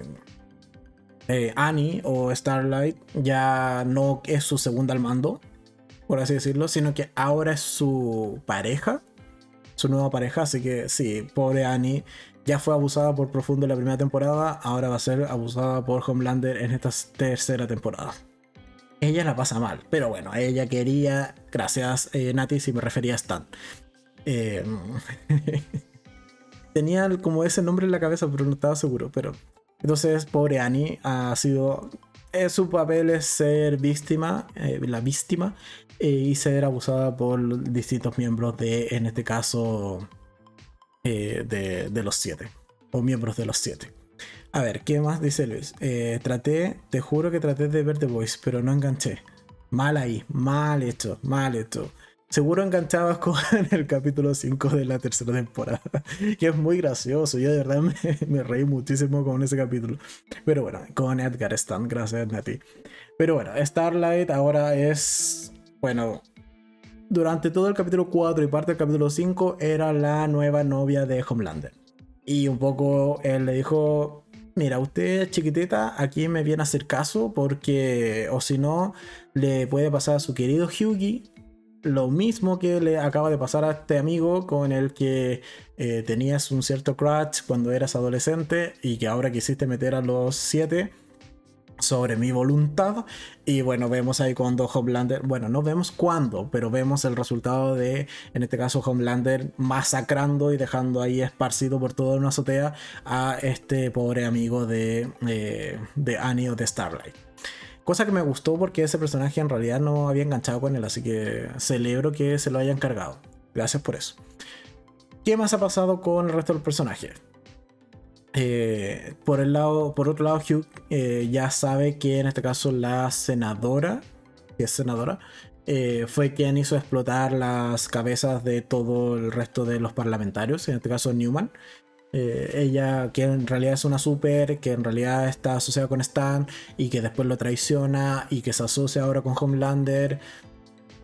eh, 1.27 1.53
Annie 1.55 2.01
o 2.03 2.33
Starlight 2.35 2.97
ya 3.15 3.83
no 3.85 4.21
es 4.25 4.43
su 4.43 4.57
segunda 4.57 4.93
al 4.93 4.99
mando, 4.99 5.41
por 6.07 6.19
así 6.19 6.33
decirlo, 6.33 6.67
sino 6.67 6.93
que 6.93 7.11
ahora 7.15 7.53
es 7.53 7.61
su 7.61 8.41
pareja, 8.45 9.01
su 9.75 9.89
nueva 9.89 10.09
pareja. 10.09 10.43
Así 10.43 10.61
que 10.61 10.89
sí, 10.89 11.27
pobre 11.33 11.65
Annie 11.65 12.03
ya 12.45 12.59
fue 12.59 12.73
abusada 12.73 13.13
por 13.15 13.31
Profundo 13.31 13.65
en 13.65 13.69
la 13.69 13.75
primera 13.75 13.97
temporada, 13.97 14.51
ahora 14.51 14.89
va 14.89 14.95
a 14.95 14.99
ser 14.99 15.23
abusada 15.23 15.83
por 15.83 16.03
Homelander 16.05 16.57
en 16.57 16.71
esta 16.71 16.89
tercera 17.17 17.65
temporada. 17.65 18.13
Ella 19.01 19.23
la 19.23 19.35
pasa 19.35 19.59
mal, 19.59 19.83
pero 19.89 20.09
bueno, 20.09 20.33
ella 20.35 20.67
quería, 20.67 21.35
gracias 21.51 22.09
eh, 22.13 22.33
Nati, 22.33 22.59
si 22.59 22.71
me 22.71 22.81
refería 22.81 23.13
a 23.13 23.15
Stan. 23.17 23.47
Eh, 24.25 24.63
tenía 26.76 27.09
como 27.21 27.45
ese 27.45 27.61
nombre 27.61 27.86
en 27.86 27.91
la 27.91 28.01
cabeza, 28.01 28.30
pero 28.30 28.43
no 28.43 28.51
estaba 28.51 28.76
seguro. 28.76 29.09
Pero 29.13 29.32
entonces, 29.80 30.26
pobre 30.26 30.59
Annie 30.59 30.99
ha 31.03 31.34
sido. 31.38 31.89
Eh, 32.34 32.49
su 32.49 32.69
papel 32.69 33.09
es 33.11 33.26
ser 33.26 33.78
víctima, 33.78 34.45
la 34.55 34.99
víctima, 34.99 35.55
y 35.99 36.36
ser 36.36 36.65
abusada 36.65 37.15
por 37.15 37.63
distintos 37.71 38.17
miembros 38.17 38.57
de, 38.57 38.88
en 38.91 39.05
este 39.05 39.23
caso, 39.23 40.05
eh, 41.05 41.45
de, 41.47 42.03
los 42.03 42.15
siete, 42.15 42.49
o 42.91 43.01
miembros 43.01 43.38
de 43.38 43.45
los 43.45 43.57
siete. 43.57 43.93
A 44.51 44.61
ver, 44.61 44.82
¿qué 44.82 44.99
más 44.99 45.21
dice 45.21 45.47
Luis? 45.47 45.73
Eh, 45.80 46.19
traté, 46.21 46.82
te 46.89 46.99
juro 46.99 47.32
que 47.32 47.39
traté 47.39 47.69
de 47.69 47.84
ver 47.84 47.99
The 47.99 48.07
Voice, 48.07 48.38
pero 48.43 48.61
no 48.61 48.73
enganché. 48.73 49.19
Mal 49.69 49.95
ahí, 49.95 50.26
mal 50.28 50.84
hecho, 50.84 51.19
mal 51.23 51.55
hecho. 51.55 51.89
Seguro 52.30 52.63
enganchabas 52.63 53.19
con 53.19 53.36
el 53.71 53.86
capítulo 53.86 54.34
5 54.34 54.69
de 54.69 54.86
la 54.86 54.99
tercera 54.99 55.34
temporada, 55.34 55.82
que 56.39 56.47
es 56.47 56.55
muy 56.55 56.78
gracioso. 56.78 57.38
Yo 57.38 57.51
de 57.51 57.57
verdad 57.57 57.82
me, 58.28 58.43
reí 58.43 58.65
muchísimo 58.65 59.23
con 59.23 59.43
ese 59.43 59.55
capítulo. 59.55 59.97
Pero 60.43 60.63
bueno, 60.63 60.82
con 60.93 61.19
Edgar 61.19 61.53
Stan, 61.53 61.88
gracias 61.88 62.28
Nati. 62.28 62.59
Pero 63.17 63.36
bueno, 63.36 63.51
Starlight 63.63 64.32
ahora 64.32 64.76
es, 64.76 65.53
bueno, 65.80 66.23
durante 67.09 67.51
todo 67.51 67.67
el 67.67 67.76
capítulo 67.76 68.09
4 68.09 68.43
y 68.43 68.47
parte 68.47 68.71
del 68.71 68.80
capítulo 68.80 69.09
5 69.09 69.57
era 69.59 69.93
la 69.93 70.28
nueva 70.28 70.63
novia 70.63 71.05
de 71.05 71.23
Homelander. 71.28 71.73
Y 72.26 72.47
un 72.47 72.57
poco 72.57 73.21
él 73.23 73.45
le 73.45 73.53
dijo, 73.53 74.26
mira, 74.55 74.80
usted 74.80 75.30
chiquitita, 75.30 76.01
aquí 76.01 76.28
me 76.28 76.43
viene 76.43 76.61
a 76.61 76.63
hacer 76.63 76.88
caso 76.88 77.34
porque 77.34 78.28
o 78.32 78.41
si 78.41 78.57
no, 78.57 78.95
le 79.36 79.67
puede 79.67 79.91
pasar 79.91 80.15
a 80.15 80.19
su 80.19 80.34
querido 80.34 80.67
Hughie 80.67 81.34
lo 81.86 82.09
mismo 82.09 82.57
que 82.57 82.81
le 82.81 82.97
acaba 82.97 83.29
de 83.29 83.38
pasar 83.38 83.63
a 83.63 83.71
este 83.71 83.99
amigo 83.99 84.47
con 84.47 84.71
el 84.71 84.93
que 84.93 85.41
eh, 85.77 86.03
tenías 86.05 86.49
un 86.51 86.63
cierto 86.63 86.97
crush 86.97 87.41
cuando 87.45 87.71
eras 87.71 87.95
adolescente 87.95 88.73
y 88.81 88.97
que 88.97 89.07
ahora 89.07 89.31
quisiste 89.31 89.67
meter 89.67 89.93
a 89.93 90.01
los 90.01 90.36
7 90.36 90.91
sobre 91.77 92.15
mi 92.15 92.31
voluntad. 92.31 93.05
Y 93.45 93.61
bueno, 93.61 93.88
vemos 93.88 94.19
ahí 94.19 94.33
cuando 94.33 94.65
Homelander, 94.65 95.21
bueno, 95.21 95.47
no 95.47 95.61
vemos 95.61 95.91
cuándo, 95.91 96.49
pero 96.51 96.71
vemos 96.71 97.05
el 97.05 97.15
resultado 97.15 97.75
de, 97.75 98.07
en 98.33 98.43
este 98.43 98.57
caso, 98.57 98.79
Homelander 98.79 99.51
masacrando 99.57 100.53
y 100.53 100.57
dejando 100.57 101.01
ahí 101.01 101.21
esparcido 101.21 101.79
por 101.79 101.93
toda 101.93 102.17
una 102.17 102.29
azotea 102.29 102.73
a 103.05 103.38
este 103.41 103.91
pobre 103.91 104.25
amigo 104.25 104.65
de, 104.65 105.11
eh, 105.27 105.79
de 105.95 106.55
de 106.57 106.67
Starlight. 106.67 107.15
Cosa 107.86 108.05
que 108.05 108.11
me 108.11 108.23
gustó 108.23 108.57
porque 108.57 108.83
ese 108.83 108.97
personaje 108.97 109.39
en 109.39 109.47
realidad 109.47 109.79
no 109.79 110.09
había 110.09 110.23
enganchado 110.23 110.59
con 110.59 110.75
él, 110.75 110.83
así 110.83 111.03
que 111.03 111.49
celebro 111.59 112.11
que 112.11 112.39
se 112.39 112.49
lo 112.49 112.57
hayan 112.57 112.79
cargado. 112.79 113.19
Gracias 113.53 113.81
por 113.83 113.95
eso. 113.95 114.15
¿Qué 115.23 115.38
más 115.38 115.53
ha 115.53 115.59
pasado 115.59 116.01
con 116.01 116.27
el 116.27 116.33
resto 116.33 116.53
del 116.53 116.63
personaje? 116.63 117.13
Eh, 118.33 119.13
por, 119.23 119.39
el 119.39 119.53
lado, 119.53 119.93
por 119.93 120.09
otro 120.09 120.25
lado, 120.25 120.38
Hugh 120.38 120.65
eh, 120.89 121.29
ya 121.31 121.51
sabe 121.51 121.99
que 121.99 122.19
en 122.19 122.25
este 122.25 122.41
caso 122.41 122.71
la 122.71 123.11
senadora, 123.11 124.01
que 124.57 124.63
es 124.63 124.71
senadora, 124.71 125.19
eh, 125.67 126.05
fue 126.07 126.33
quien 126.33 126.57
hizo 126.57 126.75
explotar 126.75 127.33
las 127.33 127.88
cabezas 127.88 128.43
de 128.43 128.61
todo 128.61 129.15
el 129.15 129.31
resto 129.31 129.63
de 129.63 129.79
los 129.79 129.93
parlamentarios, 129.93 130.67
en 130.69 130.75
este 130.77 130.89
caso 130.89 131.13
Newman. 131.13 131.51
Ella, 132.16 133.11
que 133.11 133.24
en 133.24 133.45
realidad 133.45 133.74
es 133.74 133.86
una 133.86 133.99
super, 133.99 134.59
que 134.59 134.72
en 134.72 134.84
realidad 134.84 135.28
está 135.28 135.57
asociada 135.57 135.88
con 135.88 136.01
Stan 136.01 136.47
y 136.78 136.89
que 136.89 137.01
después 137.01 137.28
lo 137.28 137.38
traiciona 137.38 138.28
y 138.30 138.41
que 138.41 138.53
se 138.53 138.63
asocia 138.63 139.03
ahora 139.03 139.22
con 139.22 139.36
Homelander. 139.39 140.20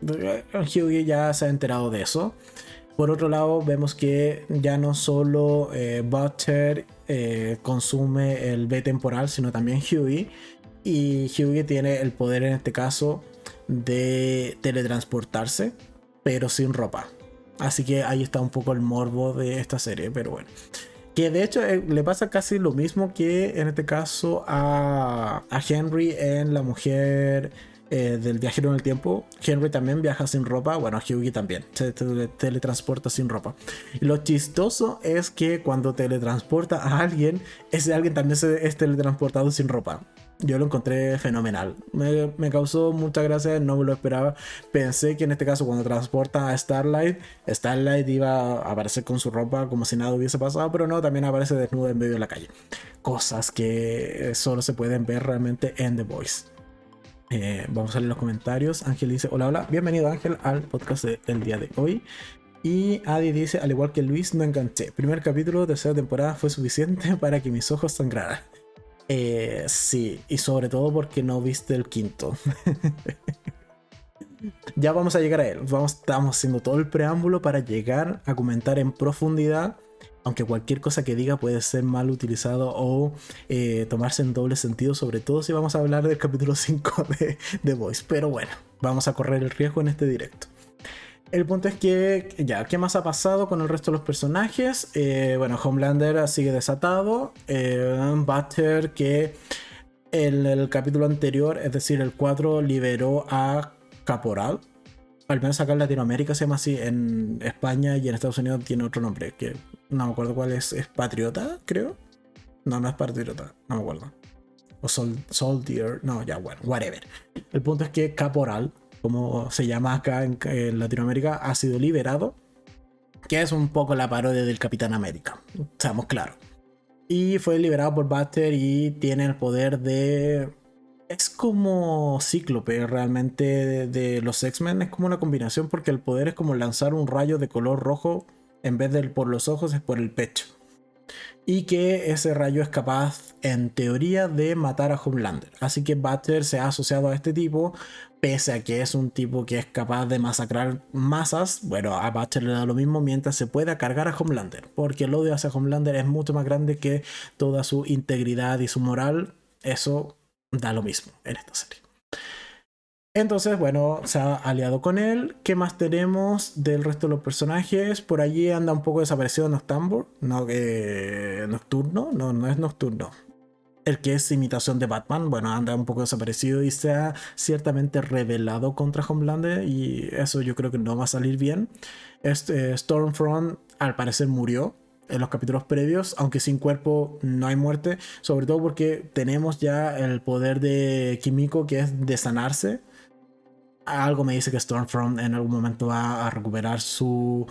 Hugh 0.01 1.05
ya 1.05 1.33
se 1.33 1.45
ha 1.45 1.49
enterado 1.49 1.89
de 1.89 2.01
eso. 2.01 2.33
Por 2.95 3.09
otro 3.09 3.29
lado, 3.29 3.61
vemos 3.61 3.95
que 3.95 4.45
ya 4.49 4.77
no 4.77 4.93
solo 4.93 5.69
Butcher 6.03 6.85
eh, 7.07 7.57
consume 7.61 8.53
el 8.53 8.67
B 8.67 8.81
temporal, 8.81 9.27
sino 9.27 9.51
también 9.51 9.79
Hughie. 9.79 10.29
Y 10.83 11.25
Hughie 11.25 11.63
tiene 11.63 11.99
el 11.99 12.11
poder 12.11 12.43
en 12.43 12.53
este 12.53 12.71
caso 12.71 13.23
de 13.67 14.57
teletransportarse, 14.61 15.73
pero 16.23 16.47
sin 16.49 16.73
ropa. 16.73 17.07
Así 17.59 17.83
que 17.83 18.03
ahí 18.03 18.23
está 18.23 18.39
un 18.39 18.49
poco 18.49 18.71
el 18.71 18.81
morbo 18.81 19.33
de 19.33 19.59
esta 19.59 19.77
serie, 19.77 20.09
pero 20.09 20.31
bueno. 20.31 20.47
Que 21.15 21.29
de 21.29 21.43
hecho 21.43 21.61
eh, 21.63 21.83
le 21.87 22.03
pasa 22.03 22.29
casi 22.29 22.57
lo 22.57 22.71
mismo 22.71 23.13
que 23.13 23.59
en 23.59 23.67
este 23.67 23.85
caso 23.85 24.45
a, 24.47 25.43
a 25.49 25.61
Henry 25.67 26.15
en 26.17 26.53
La 26.53 26.61
Mujer 26.61 27.51
eh, 27.93 28.17
del 28.17 28.39
viajero 28.39 28.69
en 28.69 28.75
el 28.75 28.83
tiempo, 28.83 29.25
Henry 29.45 29.69
también 29.69 30.01
viaja 30.01 30.25
sin 30.25 30.45
ropa, 30.45 30.77
bueno, 30.77 30.97
Hughie 30.97 31.33
también, 31.33 31.65
se 31.73 31.91
teletransporta 31.91 33.09
sin 33.09 33.27
ropa. 33.27 33.53
Lo 33.99 34.15
chistoso 34.15 35.01
es 35.03 35.29
que 35.29 35.61
cuando 35.61 35.93
teletransporta 35.93 36.77
a 36.77 36.99
alguien, 36.99 37.41
ese 37.69 37.93
alguien 37.93 38.13
también 38.13 38.37
se 38.37 38.65
es 38.65 38.77
teletransportado 38.77 39.51
sin 39.51 39.67
ropa. 39.67 39.99
Yo 40.41 40.57
lo 40.57 40.65
encontré 40.65 41.17
fenomenal. 41.19 41.75
Me, 41.93 42.49
causó 42.49 42.91
mucha 42.93 43.21
gracia, 43.21 43.59
no 43.59 43.77
me 43.77 43.85
lo 43.85 43.93
esperaba. 43.93 44.35
Pensé 44.71 45.15
que 45.17 45.25
en 45.25 45.31
este 45.31 45.45
caso, 45.45 45.65
cuando 45.65 45.83
transporta 45.83 46.49
a 46.49 46.57
Starlight, 46.57 47.19
Starlight 47.47 48.07
iba 48.09 48.59
a 48.61 48.71
aparecer 48.71 49.03
con 49.03 49.19
su 49.19 49.29
ropa 49.29 49.69
como 49.69 49.85
si 49.85 49.95
nada 49.95 50.13
hubiese 50.13 50.39
pasado, 50.39 50.71
pero 50.71 50.87
no, 50.87 51.01
también 51.01 51.25
aparece 51.25 51.55
desnuda 51.55 51.91
en 51.91 51.97
medio 51.97 52.13
de 52.13 52.19
la 52.19 52.27
calle. 52.27 52.49
Cosas 53.01 53.51
que 53.51 54.31
solo 54.33 54.61
se 54.61 54.73
pueden 54.73 55.05
ver 55.05 55.23
realmente 55.23 55.73
en 55.77 55.95
The 55.95 56.03
Voice. 56.03 56.45
Eh, 57.29 57.65
vamos 57.69 57.95
a 57.95 57.99
leer 57.99 58.09
los 58.09 58.17
comentarios. 58.17 58.83
Ángel 58.83 59.09
dice: 59.09 59.29
Hola, 59.31 59.47
hola. 59.47 59.67
Bienvenido, 59.69 60.09
Ángel, 60.09 60.37
al 60.43 60.63
podcast 60.63 61.05
del 61.05 61.43
día 61.43 61.57
de 61.57 61.69
hoy. 61.75 62.03
Y 62.63 63.01
Adi 63.05 63.31
dice: 63.31 63.59
Al 63.59 63.71
igual 63.71 63.91
que 63.91 64.01
Luis, 64.01 64.33
no 64.33 64.43
enganché. 64.43 64.91
Primer 64.91 65.21
capítulo, 65.21 65.65
tercera 65.65 65.95
temporada 65.95 66.35
fue 66.35 66.49
suficiente 66.49 67.15
para 67.19 67.41
que 67.41 67.49
mis 67.49 67.71
ojos 67.71 67.93
sangraran. 67.93 68.39
Eh, 69.07 69.65
sí, 69.67 70.21
y 70.27 70.37
sobre 70.37 70.69
todo 70.69 70.93
porque 70.93 71.23
no 71.23 71.41
viste 71.41 71.75
el 71.75 71.89
quinto. 71.89 72.37
ya 74.75 74.93
vamos 74.93 75.15
a 75.15 75.19
llegar 75.19 75.41
a 75.41 75.47
él. 75.47 75.59
Vamos, 75.69 75.93
estamos 75.93 76.37
haciendo 76.37 76.61
todo 76.61 76.79
el 76.79 76.89
preámbulo 76.89 77.41
para 77.41 77.59
llegar 77.59 78.21
a 78.25 78.35
comentar 78.35 78.79
en 78.79 78.91
profundidad 78.91 79.77
aunque 80.23 80.43
cualquier 80.43 80.81
cosa 80.81 81.03
que 81.03 81.15
diga 81.15 81.37
puede 81.37 81.61
ser 81.61 81.83
mal 81.83 82.09
utilizado 82.09 82.71
o 82.75 83.13
eh, 83.49 83.85
tomarse 83.89 84.21
en 84.21 84.33
doble 84.33 84.55
sentido, 84.55 84.93
sobre 84.93 85.19
todo 85.19 85.43
si 85.43 85.53
vamos 85.53 85.75
a 85.75 85.79
hablar 85.79 86.07
del 86.07 86.17
capítulo 86.17 86.55
5 86.55 87.07
de 87.19 87.37
The 87.63 87.73
Voice. 87.73 88.03
Pero 88.07 88.29
bueno, 88.29 88.51
vamos 88.81 89.07
a 89.07 89.13
correr 89.13 89.43
el 89.43 89.49
riesgo 89.49 89.81
en 89.81 89.87
este 89.87 90.05
directo. 90.05 90.47
El 91.31 91.45
punto 91.45 91.69
es 91.69 91.75
que, 91.75 92.35
ya, 92.39 92.65
¿qué 92.65 92.77
más 92.77 92.97
ha 92.97 93.03
pasado 93.03 93.47
con 93.47 93.61
el 93.61 93.69
resto 93.69 93.89
de 93.89 93.97
los 93.97 94.05
personajes? 94.05 94.89
Eh, 94.95 95.35
bueno, 95.37 95.57
Homelander 95.63 96.27
sigue 96.27 96.51
desatado. 96.51 97.33
Eh, 97.47 98.13
Butter, 98.25 98.91
que 98.91 99.35
en 100.11 100.45
el 100.45 100.67
capítulo 100.67 101.05
anterior, 101.05 101.57
es 101.57 101.71
decir, 101.71 102.01
el 102.01 102.11
4, 102.11 102.61
liberó 102.61 103.25
a 103.29 103.71
Caporal, 104.03 104.59
al 105.29 105.39
menos 105.39 105.61
acá 105.61 105.71
en 105.71 105.79
Latinoamérica 105.79 106.35
se 106.35 106.43
llama 106.43 106.55
así, 106.55 106.77
en 106.77 107.39
España 107.41 107.95
y 107.95 108.09
en 108.09 108.15
Estados 108.15 108.37
Unidos 108.37 108.65
tiene 108.65 108.83
otro 108.83 109.01
nombre, 109.01 109.31
que 109.31 109.55
no 109.89 110.07
me 110.07 110.11
acuerdo 110.11 110.35
cuál 110.35 110.51
es, 110.51 110.73
es 110.73 110.87
Patriota, 110.87 111.59
creo. 111.65 111.95
No, 112.65 112.81
no 112.81 112.89
es 112.89 112.95
Patriota, 112.95 113.53
no 113.69 113.77
me 113.77 113.81
acuerdo. 113.81 114.11
O 114.81 114.89
Soldier, 114.89 116.01
no, 116.03 116.23
ya, 116.23 116.37
bueno, 116.37 116.59
whatever. 116.65 117.07
El 117.53 117.61
punto 117.61 117.85
es 117.85 117.91
que 117.91 118.13
Caporal, 118.13 118.73
como 119.01 119.49
se 119.51 119.67
llama 119.67 119.95
acá 119.95 120.23
en, 120.23 120.79
Latinoamérica, 120.79 121.35
ha 121.35 121.55
sido 121.55 121.79
liberado, 121.79 122.35
que 123.27 123.41
es 123.41 123.51
un 123.51 123.69
poco 123.69 123.95
la 123.95 124.09
parodia 124.09 124.43
del 124.43 124.59
Capitán 124.59 124.93
América, 124.93 125.41
seamos 125.77 126.05
claros. 126.05 126.35
Y 127.07 127.39
fue 127.39 127.59
liberado 127.59 127.95
por 127.95 128.07
Buster 128.07 128.53
y 128.53 128.91
tiene 128.91 129.25
el 129.25 129.35
poder 129.35 129.79
de 129.79 130.49
es 131.11 131.29
como 131.29 132.19
Cíclope 132.21 132.87
realmente 132.87 133.87
de, 133.87 134.21
los 134.21 134.41
X-Men. 134.41 134.83
Es 134.83 134.89
como 134.89 135.07
una 135.07 135.19
combinación 135.19 135.67
porque 135.67 135.91
el 135.91 135.99
poder 135.99 136.29
es 136.29 136.33
como 136.35 136.55
lanzar 136.55 136.93
un 136.93 137.05
rayo 137.05 137.37
de 137.37 137.49
color 137.49 137.81
rojo 137.81 138.25
en 138.63 138.77
vez 138.77 138.91
de 138.91 139.03
por 139.09 139.27
los 139.27 139.49
ojos 139.49 139.73
es 139.73 139.81
por 139.81 139.97
el 139.97 140.11
pecho. 140.11 140.45
Y 141.45 141.63
que 141.63 142.11
ese 142.11 142.33
rayo 142.33 142.61
es 142.61 142.69
capaz, 142.69 143.35
en 143.41 143.71
teoría, 143.71 144.29
de 144.29 144.55
matar 144.55 144.93
a 144.93 145.01
Homelander. 145.03 145.51
Así 145.59 145.83
que 145.83 145.95
Butter 145.95 146.45
se 146.45 146.59
ha 146.59 146.67
asociado 146.67 147.09
a 147.09 147.15
este 147.15 147.33
tipo, 147.33 147.73
pese 148.21 148.53
a 148.53 148.63
que 148.63 148.81
es 148.81 148.95
un 148.95 149.09
tipo 149.09 149.45
que 149.45 149.57
es 149.57 149.65
capaz 149.65 150.05
de 150.05 150.19
masacrar 150.19 150.83
masas. 150.93 151.59
Bueno, 151.63 151.95
a 151.97 152.11
Butter 152.11 152.43
le 152.43 152.53
da 152.53 152.65
lo 152.65 152.75
mismo 152.75 153.01
mientras 153.01 153.35
se 153.35 153.47
pueda 153.47 153.77
cargar 153.77 154.07
a 154.07 154.15
Homelander. 154.15 154.69
Porque 154.73 155.05
el 155.05 155.13
odio 155.15 155.33
hacia 155.33 155.49
Homelander 155.49 155.95
es 155.95 156.05
mucho 156.05 156.33
más 156.33 156.45
grande 156.45 156.77
que 156.77 157.03
toda 157.37 157.63
su 157.63 157.85
integridad 157.85 158.59
y 158.59 158.67
su 158.67 158.79
moral. 158.79 159.33
Eso 159.63 160.15
da 160.51 160.71
lo 160.71 160.83
mismo 160.83 161.11
en 161.25 161.35
esta 161.35 161.55
serie. 161.55 161.81
Entonces, 163.13 163.59
bueno, 163.59 164.01
se 164.05 164.19
ha 164.19 164.35
aliado 164.35 164.81
con 164.81 164.97
él. 164.97 165.35
¿Qué 165.43 165.55
más 165.55 165.77
tenemos 165.77 166.63
del 166.63 166.83
resto 166.83 167.07
de 167.07 167.15
los 167.15 167.23
personajes? 167.23 168.01
Por 168.01 168.21
allí 168.21 168.51
anda 168.51 168.71
un 168.71 168.83
poco 168.83 169.01
desaparecido 169.01 169.49
Noctambur. 169.49 170.07
No, 170.21 170.45
eh, 170.47 171.45
Nocturno. 171.49 172.11
No, 172.13 172.31
no 172.31 172.47
es 172.47 172.57
Nocturno. 172.57 173.11
El 173.85 173.99
que 173.99 174.13
es 174.13 174.31
imitación 174.31 174.79
de 174.79 174.85
Batman. 174.85 175.29
Bueno, 175.29 175.51
anda 175.51 175.75
un 175.75 175.85
poco 175.85 176.01
desaparecido 176.01 176.63
y 176.63 176.71
se 176.71 176.91
ha 176.91 177.15
ciertamente 177.35 178.01
revelado 178.01 178.75
contra 178.75 179.03
Homelander. 179.03 179.67
Y 179.67 180.09
eso 180.11 180.41
yo 180.41 180.55
creo 180.55 180.71
que 180.71 180.77
no 180.77 180.95
va 180.95 181.05
a 181.05 181.07
salir 181.07 181.37
bien. 181.37 181.67
Este, 182.23 182.77
Stormfront 182.77 183.57
al 183.79 183.95
parecer 183.95 184.27
murió 184.27 184.75
en 185.11 185.19
los 185.19 185.29
capítulos 185.29 185.63
previos, 185.65 186.15
aunque 186.17 186.39
sin 186.39 186.57
cuerpo 186.57 187.19
no 187.21 187.47
hay 187.47 187.55
muerte, 187.55 187.97
sobre 188.21 188.45
todo 188.45 188.61
porque 188.61 189.09
tenemos 189.13 189.59
ya 189.59 189.97
el 189.97 190.21
poder 190.21 190.59
de 190.59 191.19
Kimiko 191.21 191.67
que 191.67 191.79
es 191.79 192.05
de 192.05 192.17
sanarse. 192.17 192.81
Algo 193.85 194.23
me 194.23 194.33
dice 194.33 194.51
que 194.51 194.59
Stormfront 194.59 195.19
en 195.19 195.33
algún 195.35 195.51
momento 195.51 195.87
va 195.87 196.27
a 196.27 196.29
recuperar 196.29 196.79
su 196.81 197.47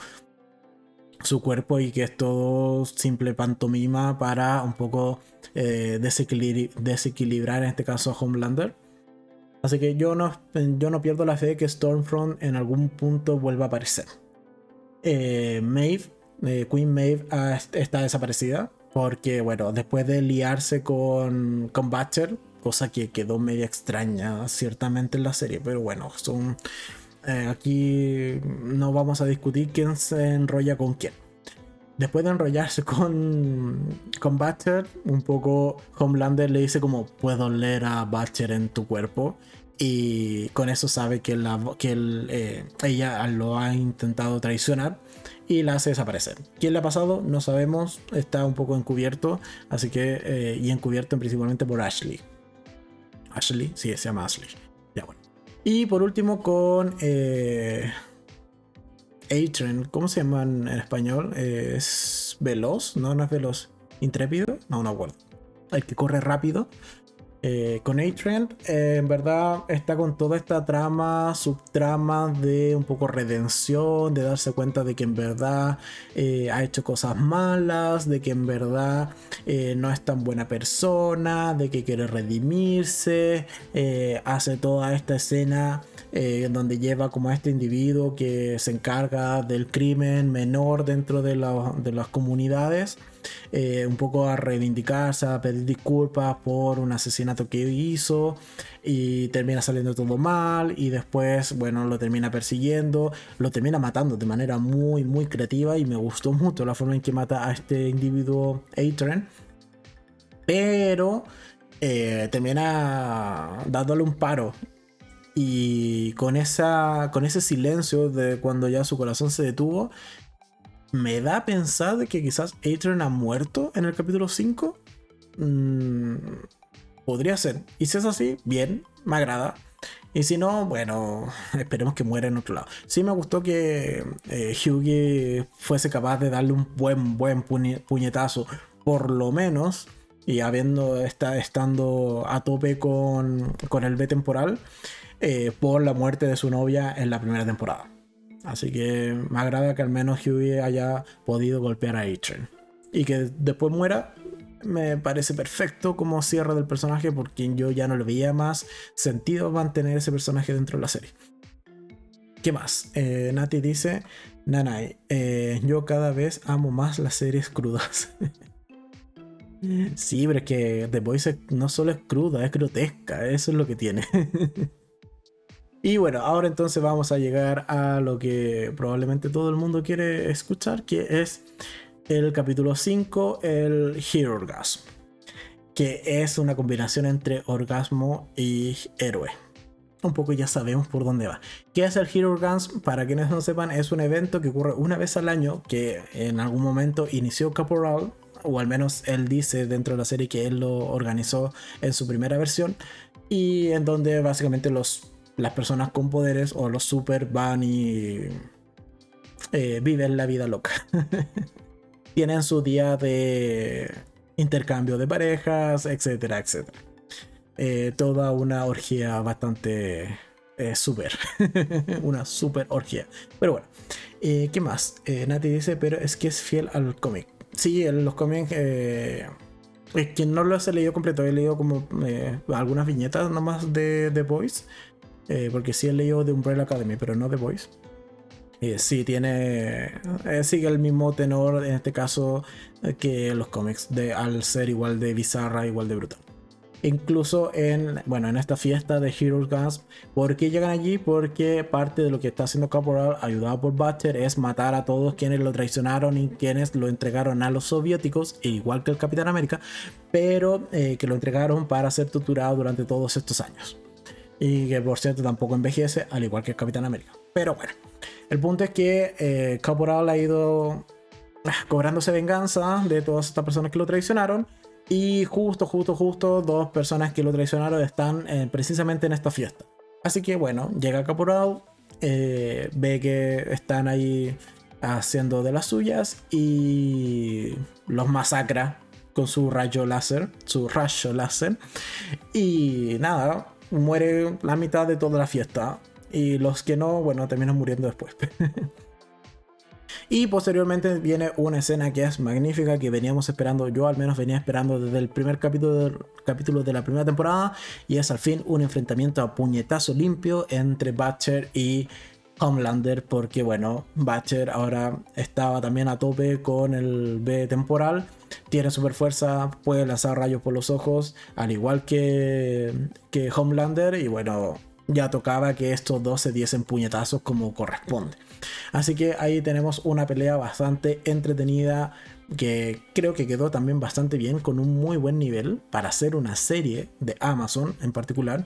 su 1.23 1.41
cuerpo 1.43 1.81
y 1.81 1.93
que 1.93 2.05
es 2.05 2.17
todo 2.17 2.85
simple 2.85 3.35
pantomima 3.35 4.19
para 4.19 4.63
un 4.63 4.75
poco 4.75 5.21
eh, 5.55 5.99
desequilibrar 6.01 7.63
en 7.63 7.69
este 7.69 7.85
caso 7.85 8.11
a 8.11 8.15
Homelander. 8.15 8.75
Así 9.63 9.79
que 9.79 9.97
yo 9.97 10.15
no, 10.15 10.41
yo 10.55 10.91
no 10.91 11.03
pierdo 11.03 11.25
la 11.25 11.37
fe 11.37 11.47
de 11.47 11.57
que 11.57 11.69
Stormfront 11.69 12.43
en 12.43 12.57
algún 12.57 12.89
punto 12.89 13.39
vuelva 13.39 13.67
a 13.67 13.69
aparecer. 13.69 14.07
Eh, 15.03 15.61
Maeve 15.63 16.05
eh, 16.43 16.67
Queen 16.71 16.93
Maeve 16.93 17.27
está 17.73 18.03
desaparecida. 18.03 18.71
Porque, 18.93 19.41
bueno, 19.41 19.73
después 19.73 20.07
de 20.07 20.21
liarse 20.21 20.83
con, 20.83 21.71
con 21.73 21.91
Butcher, 21.91 22.37
cosa 22.61 22.91
que 22.91 23.11
quedó 23.11 23.39
media 23.39 23.65
extraña, 23.65 24.49
ciertamente 24.49 25.17
en 25.17 25.25
la 25.25 25.33
serie, 25.33 25.61
pero 25.63 25.81
bueno, 25.81 26.11
son. 26.17 26.57
Eh, 27.27 27.47
aquí 27.49 28.41
no 28.65 28.93
vamos 28.93 29.21
a 29.21 29.27
discutir 29.27 29.71
quién 29.73 29.97
se 29.97 30.35
enrolla 30.35 30.77
con 30.77 30.95
quién. 30.95 31.13
Después 31.99 32.25
de 32.25 32.31
enrollarse 32.31 32.83
con, 32.83 33.79
con 34.21 34.39
Butcher, 34.39 34.87
un 35.05 35.21
poco 35.21 35.77
Homelander 35.99 36.51
le 36.51 36.61
dice 36.61 36.81
como 36.81 37.05
puedo 37.05 37.51
leer 37.51 37.85
a 37.85 38.05
Butcher 38.05 38.53
en 38.53 38.71
tu 38.71 38.87
cuerpo 38.87 39.37
y 39.77 40.49
con 40.51 40.69
eso 40.69 40.89
sabe 40.89 41.21
que, 41.21 41.37
la, 41.37 41.59
que 41.79 41.97
eh, 42.29 42.65
ella 42.85 43.27
lo 43.27 43.59
ha 43.59 43.75
intentado 43.75 44.41
traicionar 44.41 44.99
y 45.49 45.63
la 45.63 45.75
hace 45.75 45.91
desaparecer. 45.91 46.37
¿Quién 46.59 46.75
le 46.75 46.79
ha 46.79 46.83
pasado? 46.83 47.23
No 47.27 47.41
sabemos, 47.41 48.01
está 48.13 48.45
un 48.45 48.55
poco 48.55 48.77
encubierto, 48.77 49.41
así 49.69 49.91
que, 49.91 50.21
eh, 50.23 50.59
y 50.61 50.71
encubierto 50.71 51.19
principalmente 51.19 51.67
por 51.67 51.81
Ashley. 51.81 52.21
Ashley, 53.33 53.73
sí, 53.75 53.89
se 53.97 54.05
llama 54.05 54.27
Ashley. 54.27 54.49
Y 55.65 55.87
por 55.87 56.03
último 56.03 56.43
con 56.43 56.97
eh, 57.01 57.93
¿cómo 59.91 60.09
se 60.09 60.21
llama 60.21 60.43
en 60.43 60.69
español? 60.69 61.35
¿Es 61.37 62.37
veloz? 62.41 62.97
No, 62.97 63.15
no 63.15 63.25
es 63.25 63.31
veloz. 63.31 63.71
¿Intrépido? 64.01 64.59
No, 64.69 64.83
no 64.83 64.91
acuerdo. 64.91 65.15
El 65.71 65.85
que 65.85 65.95
corre 65.95 66.21
rápido. 66.21 66.69
Eh, 67.43 67.81
con 67.83 67.99
A-Trend, 68.01 68.53
eh, 68.69 68.97
en 68.99 69.09
verdad 69.09 69.61
está 69.69 69.97
con 69.97 70.19
toda 70.19 70.37
esta 70.37 70.67
trama, 70.67 71.35
subtrama 71.35 72.29
de 72.29 72.77
un 72.77 72.85
poco 72.85 73.07
redención, 73.07 74.13
de 74.13 74.23
darse 74.23 74.53
cuenta 74.53 74.85
de 74.85 74.95
que 74.95 75.05
en 75.05 75.15
verdad 75.15 75.79
eh, 76.15 76.51
ha 76.51 76.63
hecho 76.63 76.85
cosas 76.85 77.17
malas, 77.17 78.07
de 78.07 78.21
que 78.21 78.33
en 78.33 78.47
verdad 78.47 79.11
no 79.77 79.91
es 79.91 80.01
tan 80.03 80.23
buena 80.23 80.49
persona, 80.49 81.55
de 81.55 81.71
que 81.71 81.83
quiere 81.83 82.07
redimirse, 82.07 83.47
hace 84.25 84.57
toda 84.57 84.95
esta 84.95 85.17
escena 85.17 85.83
en 86.13 86.53
donde 86.53 86.79
lleva 86.79 87.11
como 87.11 87.31
a 87.31 87.35
este 87.35 87.51
individuo 87.51 88.15
que 88.15 88.59
se 88.59 88.71
encarga 88.71 89.43
del 89.43 89.67
crimen 89.67 90.31
menor 90.31 90.85
dentro 90.85 91.23
de, 91.23 91.37
de 91.37 91.93
las 91.93 92.09
comunidades. 92.09 92.99
Eh, 93.53 93.87
un 93.87 93.97
poco 93.97 94.29
a 94.29 94.37
reivindicarse, 94.37 95.27
a 95.27 95.41
pedir 95.41 95.65
disculpas 95.65 96.37
por 96.45 96.79
un 96.79 96.93
asesinato 96.93 97.49
que 97.49 97.59
hizo 97.59 98.37
y 98.83 99.29
termina 99.29 99.61
saliendo 99.61 99.95
todo 99.95 100.17
mal 100.17 100.75
y 100.77 100.91
después, 100.91 101.57
bueno, 101.59 101.85
lo 101.85 101.99
termina 101.99 102.31
persiguiendo, 102.31 103.13
lo 103.39 103.51
termina 103.51 103.79
matando 103.79 104.17
de 104.17 104.27
manera 104.27 104.59
muy, 104.59 105.05
muy 105.05 105.27
creativa 105.27 105.77
y 105.79 105.85
me 105.85 105.97
gustó 105.97 106.33
mucho 106.33 106.65
la 106.65 106.75
forma 106.75 106.95
en 106.95 107.01
que 107.01 107.13
mata 107.13 107.49
a 107.49 107.53
este 107.53 107.89
individuo 107.89 108.63
Atren. 108.73 109.27
Pero 110.47 111.25
eh, 111.81 112.29
termina 112.31 113.59
dándole 113.67 114.03
un 114.03 114.15
paro 114.15 114.53
y 115.35 116.13
con, 116.15 116.37
esa, 116.37 117.11
con 117.13 117.25
ese 117.25 117.41
silencio 117.41 118.11
de 118.11 118.41
cuando 118.41 118.69
ya 118.69 118.85
su 118.85 118.97
corazón 118.97 119.31
se 119.31 119.43
detuvo, 119.43 119.91
me 120.93 121.21
da 121.21 121.45
pensar 121.45 122.07
que 122.09 122.23
quizás 122.23 122.55
Adrian 122.65 123.03
ha 123.03 123.09
muerto 123.09 123.73
en 123.75 123.85
el 123.85 123.95
capítulo 123.95 124.29
5. 124.29 124.79
Mm, 125.39 126.17
podría 127.05 127.37
ser. 127.37 127.63
Y 127.79 127.87
si 127.87 127.99
es 127.99 128.05
así, 128.05 128.37
bien, 128.45 128.85
me 129.05 129.17
agrada. 129.17 129.55
Y 130.13 130.25
si 130.25 130.39
no, 130.39 130.67
bueno, 130.67 131.29
esperemos 131.59 131.95
que 131.95 132.05
muera 132.05 132.29
en 132.29 132.37
otro 132.37 132.55
lado. 132.55 132.67
Sí 132.87 133.03
me 133.05 133.13
gustó 133.13 133.43
que 133.43 134.05
eh, 134.29 134.57
Hughie 134.67 135.49
fuese 135.59 135.91
capaz 135.91 136.19
de 136.19 136.31
darle 136.31 136.53
un 136.53 136.67
buen, 136.77 137.17
buen 137.17 137.43
puñetazo, 137.43 138.47
por 138.85 139.11
lo 139.11 139.31
menos, 139.31 139.89
y 140.27 140.41
habiendo 140.41 141.01
está, 141.01 141.39
estando 141.39 142.25
a 142.27 142.43
tope 142.43 142.79
con, 142.79 143.55
con 143.69 143.85
el 143.85 143.97
B 143.97 144.07
temporal, 144.07 144.59
eh, 145.21 145.53
por 145.59 145.83
la 145.83 145.95
muerte 145.95 146.27
de 146.27 146.37
su 146.37 146.51
novia 146.51 146.93
en 146.97 147.11
la 147.11 147.21
primera 147.21 147.45
temporada. 147.47 147.89
Así 148.45 148.71
que 148.71 149.19
me 149.29 149.39
agrada 149.39 149.75
que 149.75 149.83
al 149.83 149.91
menos 149.91 150.27
Hughie 150.27 150.63
haya 150.63 151.05
podido 151.27 151.61
golpear 151.61 151.97
a 151.97 152.03
Atren. 152.03 152.49
Y 152.93 153.05
que 153.05 153.31
después 153.39 153.73
muera, 153.73 154.15
me 154.65 154.97
parece 154.97 155.35
perfecto 155.35 155.97
como 155.97 156.23
cierre 156.23 156.55
del 156.55 156.67
personaje 156.67 157.13
porque 157.13 157.51
yo 157.55 157.71
ya 157.71 157.89
no 157.89 157.97
le 157.97 158.05
veía 158.05 158.33
más 158.33 158.67
sentido 158.95 159.51
mantener 159.51 159.97
ese 159.97 160.11
personaje 160.11 160.55
dentro 160.55 160.79
de 160.79 160.83
la 160.83 160.89
serie. 160.89 161.11
¿Qué 162.43 162.53
más? 162.53 162.91
Eh, 162.95 163.31
Nati 163.35 163.61
dice, 163.61 164.03
Nanai, 164.47 164.99
eh, 165.09 165.61
yo 165.65 165.85
cada 165.85 166.11
vez 166.11 166.41
amo 166.47 166.71
más 166.71 166.99
las 166.99 167.15
series 167.15 167.51
crudas. 167.51 168.15
sí, 169.95 170.27
pero 170.27 170.39
es 170.39 170.45
que 170.45 170.89
The 170.91 171.01
Voice 171.01 171.39
no 171.51 171.69
solo 171.69 171.93
es 171.93 171.99
cruda, 172.07 172.45
es 172.45 172.51
grotesca, 172.51 173.27
eso 173.27 173.51
es 173.51 173.57
lo 173.57 173.67
que 173.67 173.77
tiene. 173.77 174.05
Y 175.83 175.97
bueno, 175.97 176.21
ahora 176.21 176.47
entonces 176.47 176.83
vamos 176.83 177.11
a 177.11 177.17
llegar 177.17 177.65
a 177.69 178.01
lo 178.01 178.19
que 178.19 178.71
probablemente 178.77 179.31
todo 179.31 179.49
el 179.49 179.57
mundo 179.57 179.83
quiere 179.83 180.31
escuchar, 180.31 180.83
que 180.83 181.23
es 181.23 181.43
el 182.07 182.35
capítulo 182.35 182.75
5, 182.75 183.41
el 183.43 184.05
Hero 184.13 184.35
Orgasm, 184.35 184.83
que 185.75 186.03
es 186.05 186.37
una 186.37 186.55
combinación 186.55 187.07
entre 187.07 187.43
orgasmo 187.47 188.29
y 188.37 188.77
héroe. 188.99 189.31
Un 190.03 190.13
poco 190.13 190.35
ya 190.35 190.47
sabemos 190.47 190.87
por 190.87 191.03
dónde 191.03 191.29
va. 191.29 191.41
¿Qué 191.73 191.85
es 191.85 191.97
el 191.97 192.09
Hero 192.13 192.33
Orgasm? 192.33 192.81
Para 192.81 193.07
quienes 193.07 193.31
no 193.31 193.41
sepan, 193.41 193.71
es 193.71 193.91
un 193.91 194.01
evento 194.01 194.43
que 194.43 194.49
ocurre 194.49 194.75
una 194.75 194.99
vez 194.99 195.17
al 195.17 195.31
año, 195.31 195.63
que 195.67 196.03
en 196.13 196.41
algún 196.41 196.61
momento 196.61 197.09
inició 197.11 197.53
Caporal, 197.53 198.13
o 198.43 198.61
al 198.61 198.67
menos 198.67 199.03
él 199.07 199.29
dice 199.29 199.67
dentro 199.67 199.95
de 199.95 199.99
la 199.99 200.05
serie 200.05 200.29
que 200.29 200.47
él 200.47 200.61
lo 200.61 200.77
organizó 200.77 201.55
en 201.81 201.95
su 201.95 202.07
primera 202.07 202.37
versión, 202.37 202.77
y 203.31 203.69
en 203.69 203.87
donde 203.87 204.21
básicamente 204.21 204.69
los, 204.69 205.10
las 205.41 205.53
personas 205.55 205.91
con 205.91 206.11
poderes 206.11 206.53
o 206.55 206.69
los 206.69 206.85
super 206.85 207.27
van 207.27 207.63
y 207.63 208.29
eh, 209.53 209.81
viven 209.83 210.17
la 210.17 210.27
vida 210.27 210.47
loca. 210.47 210.71
Tienen 212.15 212.43
su 212.43 212.63
día 212.63 212.97
de 212.97 213.93
intercambio 214.37 214.99
de 214.99 215.07
parejas, 215.07 215.87
etcétera, 215.87 216.39
etcétera. 216.39 216.79
Eh, 217.57 217.93
toda 217.95 218.31
una 218.31 218.65
orgía 218.65 219.21
bastante 219.21 220.19
eh, 220.57 220.75
super. 220.77 221.13
una 222.03 222.25
super 222.25 222.67
orgía. 222.69 223.07
Pero 223.39 223.53
bueno, 223.53 223.67
¿qué 224.21 224.61
más? 224.61 224.97
Nati 225.27 225.49
dice, 225.49 225.77
pero 225.77 225.99
es 225.99 226.17
que 226.17 226.29
es 226.29 226.41
fiel 226.41 226.71
al 226.73 226.97
cómic. 226.97 227.27
Sí, 227.53 227.85
los 227.91 228.15
cómics... 228.15 228.51
quien 228.51 230.33
no 230.33 230.45
lo 230.45 230.57
ha 230.57 230.73
leído 230.73 230.93
completo, 230.93 231.25
he 231.25 231.33
leído 231.33 231.57
como 231.57 231.89
algunas 232.53 232.87
viñetas 232.87 233.31
nomás 233.31 233.73
de 233.73 234.11
The 234.15 234.23
Voice. 234.23 234.65
Porque 235.53 235.73
sí 235.73 235.87
he 235.87 235.93
leído 235.93 236.25
de 236.25 236.33
Umbrella 236.33 236.65
Academy, 236.65 236.97
pero 236.97 237.15
no 237.15 237.29
The 237.29 237.37
Voice. 237.37 237.69
Eh, 238.61 238.79
sí, 238.79 239.05
tiene. 239.05 239.87
Eh, 240.27 240.45
sigue 240.45 240.69
el 240.69 240.79
mismo 240.79 241.13
tenor 241.15 241.65
en 241.65 241.73
este 241.73 241.93
caso 241.93 242.45
eh, 242.83 242.95
que 242.95 243.35
los 243.35 243.49
cómics, 243.49 243.89
de, 243.91 244.13
al 244.13 244.43
ser 244.43 244.69
igual 244.69 245.01
de 245.01 245.15
bizarra, 245.15 245.67
igual 245.67 245.89
de 245.89 245.97
brutal. 245.97 246.19
Incluso 246.83 247.53
en, 247.55 248.03
bueno, 248.07 248.29
en 248.29 248.39
esta 248.39 248.57
fiesta 248.57 249.01
de 249.01 249.15
Heroes 249.19 249.51
Guns, 249.51 249.83
¿por 250.15 250.37
qué 250.37 250.51
llegan 250.51 250.71
allí? 250.71 250.97
Porque 250.97 251.63
parte 251.63 252.03
de 252.03 252.11
lo 252.11 252.21
que 252.21 252.29
está 252.29 252.45
haciendo 252.45 252.71
Caporal, 252.71 253.17
ayudado 253.21 253.61
por 253.61 253.73
Butcher, 253.73 254.17
es 254.17 254.39
matar 254.39 254.75
a 254.75 254.87
todos 254.87 255.15
quienes 255.15 255.41
lo 255.41 255.53
traicionaron 255.53 256.17
y 256.17 256.29
quienes 256.29 256.75
lo 256.75 256.89
entregaron 256.89 257.43
a 257.43 257.51
los 257.51 257.65
soviéticos, 257.65 258.39
igual 258.43 258.83
que 258.83 258.93
el 258.93 258.97
Capitán 258.97 259.29
América, 259.29 259.61
pero 260.11 260.69
que 260.71 261.07
lo 261.07 261.15
entregaron 261.15 261.69
para 261.69 261.91
ser 261.91 262.09
torturado 262.09 262.57
durante 262.57 262.87
todos 262.87 263.15
estos 263.15 263.43
años. 263.43 263.79
Y 264.41 264.69
que 264.69 264.81
por 264.81 264.99
cierto 264.99 265.23
tampoco 265.23 265.55
envejece, 265.55 266.07
al 266.11 266.25
igual 266.25 266.43
que 266.43 266.57
Capitán 266.57 266.85
América. 266.85 267.13
Pero 267.33 267.55
bueno. 267.55 267.73
El 268.31 268.41
punto 268.41 268.65
es 268.65 268.71
que 268.71 269.15
eh, 269.19 269.59
Caporal 269.61 270.09
ha 270.09 270.17
ido 270.17 270.87
ah, 271.45 271.55
cobrándose 271.69 272.11
venganza 272.11 272.83
de 272.89 273.03
todas 273.03 273.27
estas 273.27 273.45
personas 273.45 273.71
que 273.71 273.79
lo 273.79 273.87
traicionaron. 273.87 274.47
Y 274.89 275.25
justo, 275.25 275.67
justo, 275.67 275.95
justo, 275.95 276.43
dos 276.43 276.71
personas 276.71 277.13
que 277.13 277.23
lo 277.23 277.33
traicionaron 277.33 277.83
están 277.83 278.27
eh, 278.29 278.49
precisamente 278.51 279.07
en 279.07 279.13
esta 279.13 279.31
fiesta. 279.31 279.65
Así 280.03 280.23
que 280.23 280.37
bueno, 280.37 280.71
llega 280.81 281.05
Caporal, 281.05 281.63
eh, 282.01 282.71
ve 282.75 282.99
que 282.99 283.47
están 283.53 283.87
ahí 283.87 284.37
haciendo 284.81 285.43
de 285.43 285.53
las 285.53 285.67
suyas 285.67 286.23
y 286.31 287.55
los 287.87 288.09
masacra 288.09 288.79
con 289.13 289.27
su 289.27 289.51
rayo 289.51 289.87
láser, 289.87 290.31
su 290.45 290.69
rayo 290.69 291.13
láser. 291.13 291.59
Y 292.33 292.97
nada, 293.01 293.49
muere 293.71 294.39
la 294.43 294.57
mitad 294.57 294.87
de 294.87 294.97
toda 294.97 295.19
la 295.19 295.27
fiesta. 295.27 295.79
Y 296.13 296.39
los 296.39 296.63
que 296.63 296.77
no, 296.77 297.03
bueno, 297.03 297.29
terminan 297.29 297.57
muriendo 297.57 297.87
después. 297.87 298.17
y 300.09 300.27
posteriormente 300.27 300.99
viene 300.99 301.31
una 301.37 301.59
escena 301.59 301.93
que 301.93 302.03
es 302.03 302.19
magnífica, 302.19 302.79
que 302.79 302.91
veníamos 302.91 303.29
esperando, 303.29 303.69
yo 303.69 303.87
al 303.87 303.97
menos 303.97 304.19
venía 304.19 304.37
esperando 304.37 304.81
desde 304.81 304.99
el 304.99 305.09
primer 305.09 305.39
capítulo, 305.39 306.09
capítulo 306.25 306.65
de 306.65 306.73
la 306.73 306.83
primera 306.83 307.05
temporada, 307.05 307.53
y 307.87 307.99
es 307.99 308.11
al 308.11 308.19
fin 308.19 308.43
un 308.47 308.63
enfrentamiento 308.63 309.23
a 309.23 309.37
puñetazo 309.37 309.95
limpio 309.95 310.47
entre 310.51 310.91
Butcher 310.91 311.49
y 311.55 311.89
Homelander, 312.41 313.05
porque 313.05 313.43
bueno, 313.43 313.85
Butcher 313.95 314.51
ahora 314.51 314.99
estaba 315.15 315.61
también 315.61 315.89
a 315.89 315.99
tope 315.99 316.43
con 316.43 316.75
el 316.75 317.19
B 317.21 317.47
temporal, 317.47 318.07
tiene 318.49 318.71
super 318.71 318.95
fuerza, 318.95 319.51
puede 319.63 319.87
lanzar 319.87 320.19
rayos 320.19 320.43
por 320.43 320.53
los 320.53 320.71
ojos, 320.71 321.15
al 321.37 321.53
igual 321.53 321.85
que, 321.85 322.73
que 323.11 323.31
Homelander, 323.31 323.95
y 323.95 324.09
bueno, 324.09 324.55
ya 324.87 325.11
tocaba 325.11 325.55
que 325.55 325.73
estos 325.73 326.03
dos 326.03 326.21
se 326.21 326.33
diesen 326.33 326.65
puñetazos 326.65 327.23
como 327.23 327.55
corresponde. 327.55 328.17
Así 328.73 328.95
que 328.95 329.15
ahí 329.19 329.43
tenemos 329.43 329.81
una 329.85 330.07
pelea 330.07 330.37
bastante 330.37 331.01
entretenida 331.05 331.93
que 332.37 332.83
creo 332.95 333.15
que 333.15 333.27
quedó 333.27 333.51
también 333.51 333.81
bastante 333.81 334.17
bien 334.17 334.39
con 334.39 334.61
un 334.61 334.77
muy 334.77 334.97
buen 334.97 335.19
nivel 335.19 335.61
para 335.71 335.89
hacer 335.89 336.15
una 336.15 336.37
serie 336.37 336.89
de 337.01 337.17
Amazon 337.21 337.75
en 337.83 337.93
particular. 337.93 338.45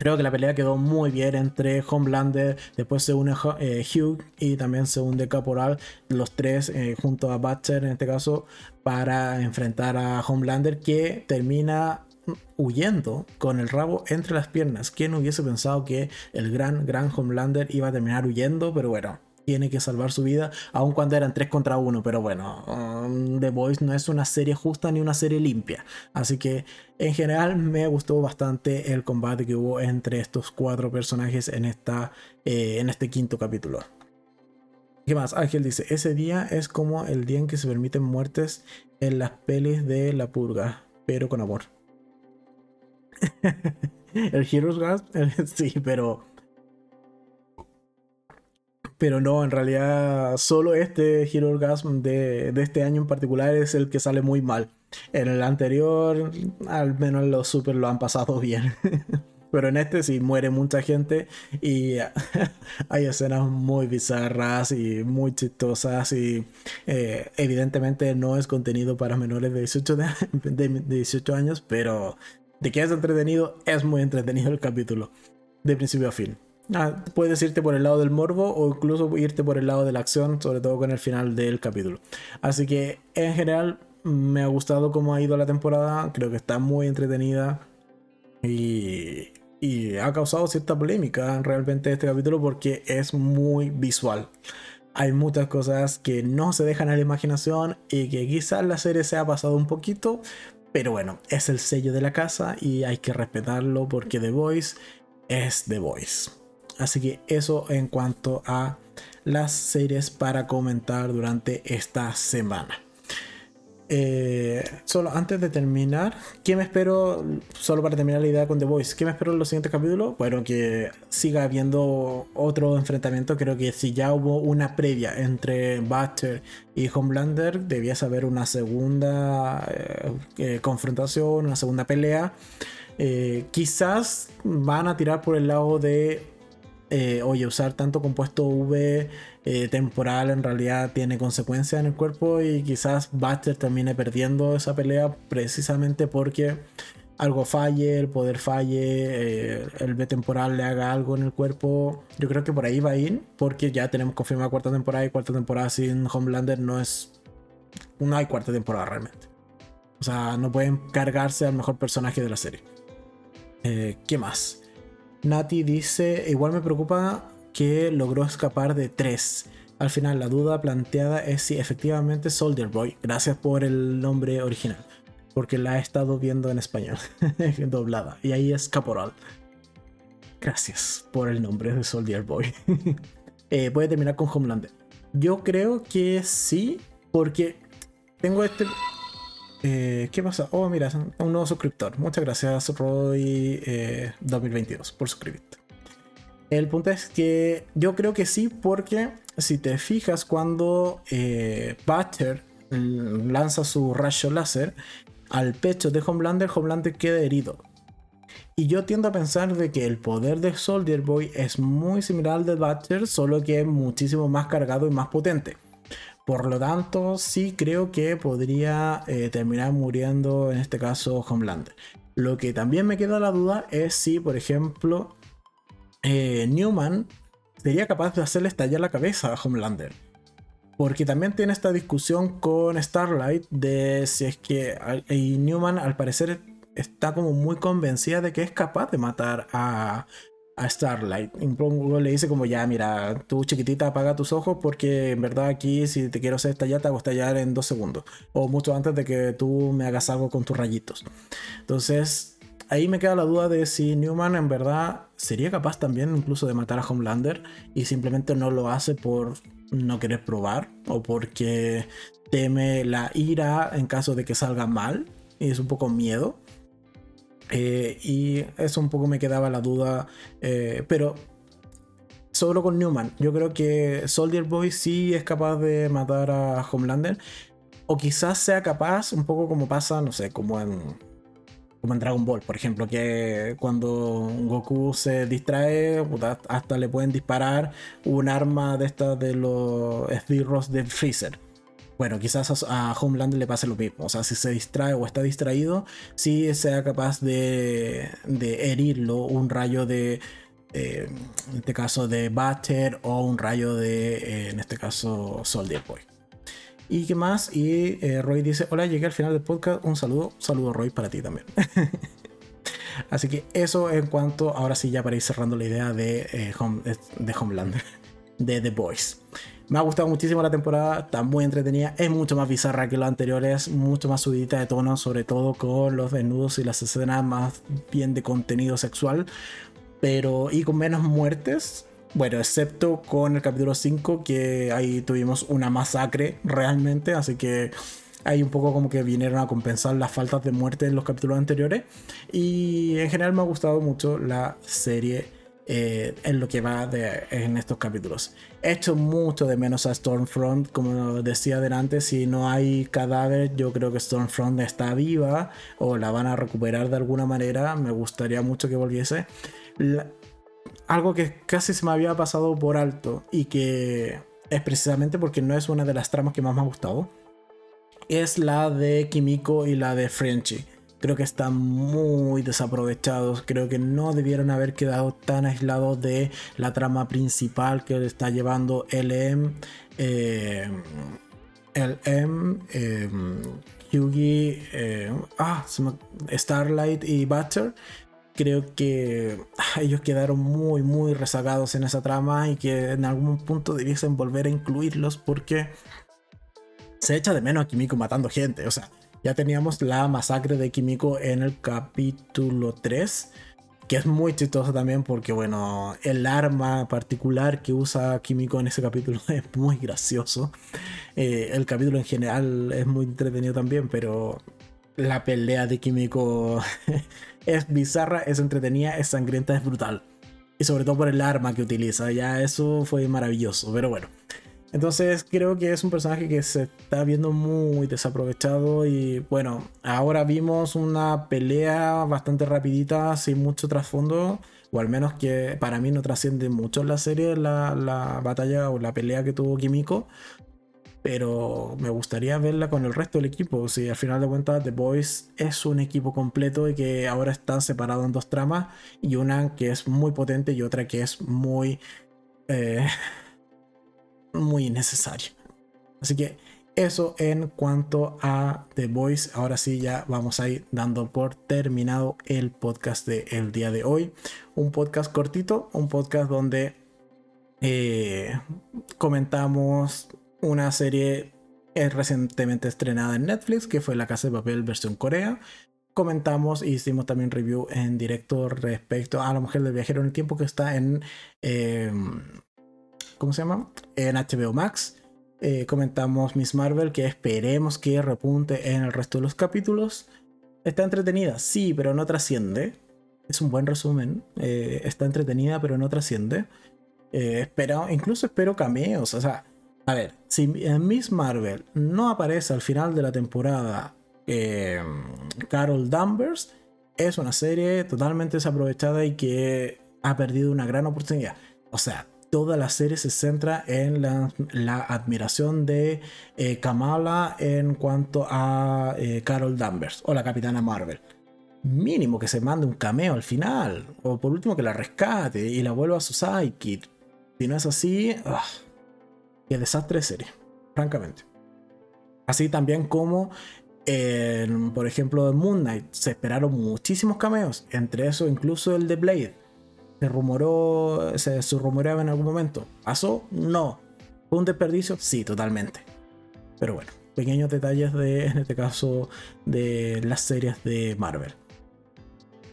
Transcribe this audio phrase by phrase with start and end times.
[0.00, 4.56] Creo que la pelea quedó muy bien entre Homelander, después se une eh, Hugh y
[4.56, 5.78] también se une Caporal,
[6.08, 8.46] los tres eh, junto a Butcher en este caso,
[8.82, 12.06] para enfrentar a Homelander que termina
[12.56, 14.90] huyendo con el rabo entre las piernas.
[14.90, 18.72] ¿Quién hubiese pensado que el gran, gran Homelander iba a terminar huyendo?
[18.72, 19.18] Pero bueno,
[19.50, 22.04] tiene que salvar su vida, aun cuando eran 3 contra 1.
[22.04, 25.84] Pero bueno, um, The Voice no es una serie justa ni una serie limpia.
[26.12, 26.64] Así que
[27.00, 32.12] en general me gustó bastante el combate que hubo entre estos cuatro personajes en, esta,
[32.44, 33.80] eh, en este quinto capítulo.
[35.04, 35.34] ¿Qué más?
[35.34, 38.64] Ángel dice, ese día es como el día en que se permiten muertes
[39.00, 41.62] en las pelis de la purga, pero con amor.
[44.14, 45.08] el Heroes Gasp,
[45.56, 46.29] sí, pero.
[49.00, 53.74] Pero no, en realidad solo este Hero Gasm de, de, este año en particular es
[53.74, 54.68] el que sale muy mal.
[55.14, 56.30] En el anterior,
[56.68, 58.74] al menos los super lo han pasado bien.
[59.50, 61.28] Pero en este sí muere mucha gente
[61.62, 61.94] y
[62.90, 66.46] hay escenas muy bizarras y muy chistosas y
[66.86, 72.18] eh, evidentemente no es contenido para menores de 18, de 18 años, pero
[72.60, 75.10] de que es entretenido, es muy entretenido el capítulo,
[75.64, 76.36] de principio a fin.
[76.74, 79.92] Ah, puedes irte por el lado del morbo o incluso irte por el lado de
[79.92, 82.00] la acción, sobre todo con el final del capítulo.
[82.42, 86.58] Así que en general me ha gustado cómo ha ido la temporada, creo que está
[86.58, 87.66] muy entretenida
[88.42, 94.28] y, y ha causado cierta polémica realmente este capítulo porque es muy visual.
[94.94, 99.04] Hay muchas cosas que no se dejan a la imaginación y que quizás la serie
[99.04, 100.20] se ha pasado un poquito,
[100.72, 104.76] pero bueno, es el sello de la casa y hay que respetarlo porque The Voice
[105.28, 106.39] es The Voice.
[106.80, 108.78] Así que eso en cuanto a
[109.24, 112.80] las series para comentar durante esta semana.
[113.92, 116.14] Eh, solo antes de terminar,
[116.44, 117.24] ¿qué me espero?
[117.52, 120.16] Solo para terminar la idea con The Voice, ¿qué me espero en los siguientes capítulos?
[120.16, 123.36] Bueno, que siga habiendo otro enfrentamiento.
[123.36, 126.40] Creo que si ya hubo una previa entre Butcher
[126.76, 132.32] y Homelander, debía haber una segunda eh, eh, confrontación, una segunda pelea.
[133.50, 136.22] quizás van a tirar por el lado de
[137.24, 139.08] oye, usar tanto compuesto V
[139.44, 144.74] eh, temporal en realidad tiene consecuencias en el cuerpo y quizás Buster termine perdiendo esa
[144.74, 146.56] pelea precisamente porque
[147.20, 152.02] algo falle, el poder falle, eh, el B temporal le haga algo en el cuerpo.
[152.18, 155.10] Yo creo que por ahí va a ir, porque ya tenemos confirmada cuarta temporada y
[155.10, 157.12] cuarta temporada sin Homelander no es.
[157.98, 159.28] No hay cuarta temporada realmente.
[160.00, 162.64] O sea, no pueden cargarse al mejor personaje de la serie.
[163.64, 164.62] Eh, ¿Qué más?
[165.22, 169.46] Nati dice: Igual me preocupa que logró escapar de tres.
[169.78, 172.96] Al final, la duda planteada es si efectivamente Soldier Boy.
[173.02, 174.84] Gracias por el nombre original
[175.34, 176.98] porque la he estado viendo en español,
[177.66, 178.18] doblada.
[178.22, 179.12] Y ahí es Caporal.
[180.40, 182.52] Gracias por el nombre de Soldier Boy.
[183.50, 184.70] eh, voy a terminar con Homelander.
[185.12, 187.56] Yo creo que sí, porque
[188.20, 188.64] tengo este.
[189.62, 190.48] Eh, ¿Qué pasa?
[190.52, 191.98] Oh, mira, un nuevo suscriptor.
[191.98, 193.62] Muchas gracias, Roy
[194.20, 195.58] 2022, eh, por suscribirte.
[196.50, 202.42] El punto es que yo creo que sí, porque si te fijas, cuando eh, Butcher
[202.70, 204.74] lanza su rayo láser,
[205.28, 207.58] al pecho de Homelander, Homelander queda herido.
[208.56, 212.34] Y yo tiendo a pensar de que el poder de Soldier Boy es muy similar
[212.34, 215.56] al de Butcher, solo que es muchísimo más cargado y más potente.
[216.30, 221.74] Por lo tanto, sí creo que podría eh, terminar muriendo en este caso Homelander.
[222.14, 225.16] Lo que también me queda la duda es si, por ejemplo,
[226.04, 227.08] eh, Newman
[227.60, 229.92] sería capaz de hacerle estallar la cabeza a Homelander.
[230.78, 234.78] Porque también tiene esta discusión con Starlight de si es que
[235.08, 236.42] y Newman al parecer
[236.76, 240.06] está como muy convencida de que es capaz de matar a,
[240.60, 241.32] a Starlight.
[241.40, 245.86] Y le dice como ya, mira, tú chiquitita apaga tus ojos porque en verdad aquí
[245.86, 248.04] si te quiero hacer estallar te hago estallar en dos segundos.
[248.32, 251.04] O mucho antes de que tú me hagas algo con tus rayitos.
[251.60, 252.38] Entonces
[252.68, 256.54] ahí me queda la duda de si Newman en verdad sería capaz también incluso de
[256.54, 257.42] matar a Homelander
[257.74, 259.34] y simplemente no lo hace por
[259.70, 261.86] no querer probar o porque
[262.30, 265.06] teme la ira en caso de que salga mal
[265.38, 266.38] y es un poco miedo.
[267.50, 270.06] Eh, y eso un poco me quedaba la duda,
[270.40, 271.14] eh, pero
[272.32, 273.12] solo con Newman.
[273.18, 277.18] Yo creo que Soldier Boy sí es capaz de matar a Homelander.
[277.86, 280.80] O quizás sea capaz, un poco como pasa, no sé, como en
[281.80, 286.04] como en Dragon Ball, por ejemplo, que cuando Goku se distrae,
[286.48, 287.72] hasta le pueden disparar
[288.04, 291.38] un arma de estas de los esbirros de Freezer.
[292.00, 294.06] Bueno, quizás a, Homelander le pase lo mismo.
[294.06, 295.84] O sea, si se distrae o está distraído,
[296.14, 300.18] sí sea capaz de, de herirlo un rayo de,
[300.72, 301.10] eh,
[301.50, 306.00] en este caso, de Butter o un rayo de, eh, en este caso, Soldier Boy.
[306.88, 307.54] ¿Y qué más?
[307.54, 311.10] Y eh, Roy dice, hola, llegué al final del podcast, un saludo, saludo Roy para
[311.10, 311.44] ti también.
[313.10, 316.54] Así que eso en cuanto, ahora sí ya para ir cerrando la idea de, eh,
[317.18, 317.84] de Homelander,
[318.38, 319.20] de The Boys.
[319.70, 323.06] Me ha gustado muchísimo la temporada, está muy entretenida, es mucho más bizarra que los
[323.06, 327.62] anteriores, mucho más subidita de tono, sobre todo con los desnudos y las escenas más
[327.92, 329.26] bien de contenido sexual,
[330.00, 335.70] pero y con menos muertes, bueno, excepto con el capítulo 5, que ahí tuvimos una
[335.70, 337.70] masacre realmente, así que
[338.24, 341.38] ahí un poco como que vinieron a compensar las faltas de muerte en los capítulos
[341.38, 341.84] anteriores.
[342.32, 346.88] Y en general me ha gustado mucho la serie eh, en lo que va
[347.30, 348.34] en estos capítulos.
[348.62, 353.72] He hecho mucho de menos a Stormfront, como decía adelante, si no hay cadáver, yo
[353.72, 357.76] creo que Stormfront está viva o la van a recuperar de alguna manera.
[357.76, 359.26] Me gustaría mucho que volviese
[360.86, 365.56] algo que casi se me había pasado por alto y que es precisamente porque no
[365.56, 367.08] es una de las tramas que más me ha gustado,
[368.08, 370.64] es la de Kimiko y la de Frenchy.
[371.00, 373.42] Creo que están muy desaprovechados.
[373.42, 378.86] Creo que no debieron haber quedado tan aislados de la trama principal que está llevando
[378.90, 379.54] LM,
[379.98, 380.70] eh,
[381.74, 383.08] LM, eh,
[383.90, 385.64] Hyugi, eh, ah,
[386.32, 387.74] Starlight y Butcher
[388.40, 393.36] creo que ah, ellos quedaron muy, muy rezagados en esa trama y que en algún
[393.44, 395.68] punto debiesen volver a incluirlos porque
[397.00, 398.66] se echa de menos a Kimiko matando gente.
[398.66, 398.90] O sea,
[399.22, 403.32] ya teníamos la masacre de Kimiko en el capítulo 3,
[403.88, 408.82] que es muy chistoso también porque, bueno, el arma particular que usa Kimiko en ese
[408.82, 410.52] capítulo es muy gracioso.
[411.16, 414.40] Eh, el capítulo en general es muy entretenido también, pero
[414.96, 416.62] la pelea de Kimiko
[417.46, 420.02] es bizarra, es entretenida, es sangrienta, es brutal.
[420.58, 424.08] Y sobre todo por el arma que utiliza, ya eso fue maravilloso, pero bueno.
[424.72, 430.22] Entonces creo que es un personaje que se está viendo muy desaprovechado y bueno, ahora
[430.24, 434.38] vimos una pelea bastante rapidita, sin mucho trasfondo,
[434.70, 438.70] o al menos que para mí no trasciende mucho en la serie la, la batalla
[438.70, 440.06] o la pelea que tuvo Kimiko,
[441.02, 443.68] pero me gustaría verla con el resto del equipo.
[443.68, 447.60] Si al final de cuentas The Boys es un equipo completo y que ahora está
[447.60, 448.68] separado en dos tramas
[449.00, 451.80] y una que es muy potente y otra que es muy
[452.48, 452.86] eh,
[454.32, 455.30] muy innecesaria.
[456.00, 456.36] Así que
[456.76, 459.32] eso en cuanto a The Boys.
[459.34, 464.12] Ahora sí ya vamos a ir dando por terminado el podcast del día de hoy.
[464.54, 466.76] Un podcast cortito, un podcast donde
[467.60, 468.40] eh,
[468.96, 470.08] comentamos
[470.40, 471.32] una serie
[471.74, 475.40] recientemente estrenada en Netflix, que fue La Casa de Papel versión Corea.
[475.92, 480.12] Comentamos y hicimos también review en directo respecto a La Mujer del Viajero en el
[480.12, 481.02] Tiempo, que está en.
[481.42, 482.22] Em,
[483.20, 483.68] ¿Cómo se llama?
[483.96, 484.96] En HBO Max.
[485.42, 490.08] Eh, comentamos Miss Marvel, que esperemos que repunte en el resto de los capítulos.
[490.64, 492.72] Está entretenida, sí, pero no trasciende.
[493.28, 494.24] Es un buen resumen.
[494.36, 496.46] Eh, está entretenida, pero no trasciende.
[497.12, 499.12] Eh, espero, incluso espero cameos.
[499.12, 499.44] O sea,
[499.84, 503.94] a ver, si Miss Marvel no aparece al final de la temporada
[505.50, 506.54] Carol Danvers,
[506.96, 511.36] es una serie totalmente desaprovechada y que ha perdido una gran oportunidad.
[511.70, 516.00] O sea, toda la serie se centra en la, admiración de
[516.36, 521.00] eh, Kamala en cuanto a eh, Carol Danvers o la Capitana Marvel.
[521.62, 525.62] Mínimo que se mande un cameo al final, o por último que la rescate y
[525.62, 526.88] la vuelva a su sidekick.
[527.38, 528.42] Si no es así, ah,
[529.50, 530.26] Qué desastre de serie,
[530.76, 531.24] francamente.
[532.28, 533.30] Así también como,
[534.74, 539.39] por ejemplo, en Moon Knight se esperaron muchísimos cameos, entre eso incluso el de Blade.
[540.00, 542.66] Se rumoró, se, rumoreaba en algún momento.
[542.84, 543.24] ¿Pasó?
[543.30, 543.80] No.
[544.28, 544.96] ¿Fue un desperdicio?
[544.98, 545.80] Sí, totalmente.
[546.58, 549.08] Pero bueno, pequeños detalles de, en este caso,
[549.44, 551.34] de las series de Marvel.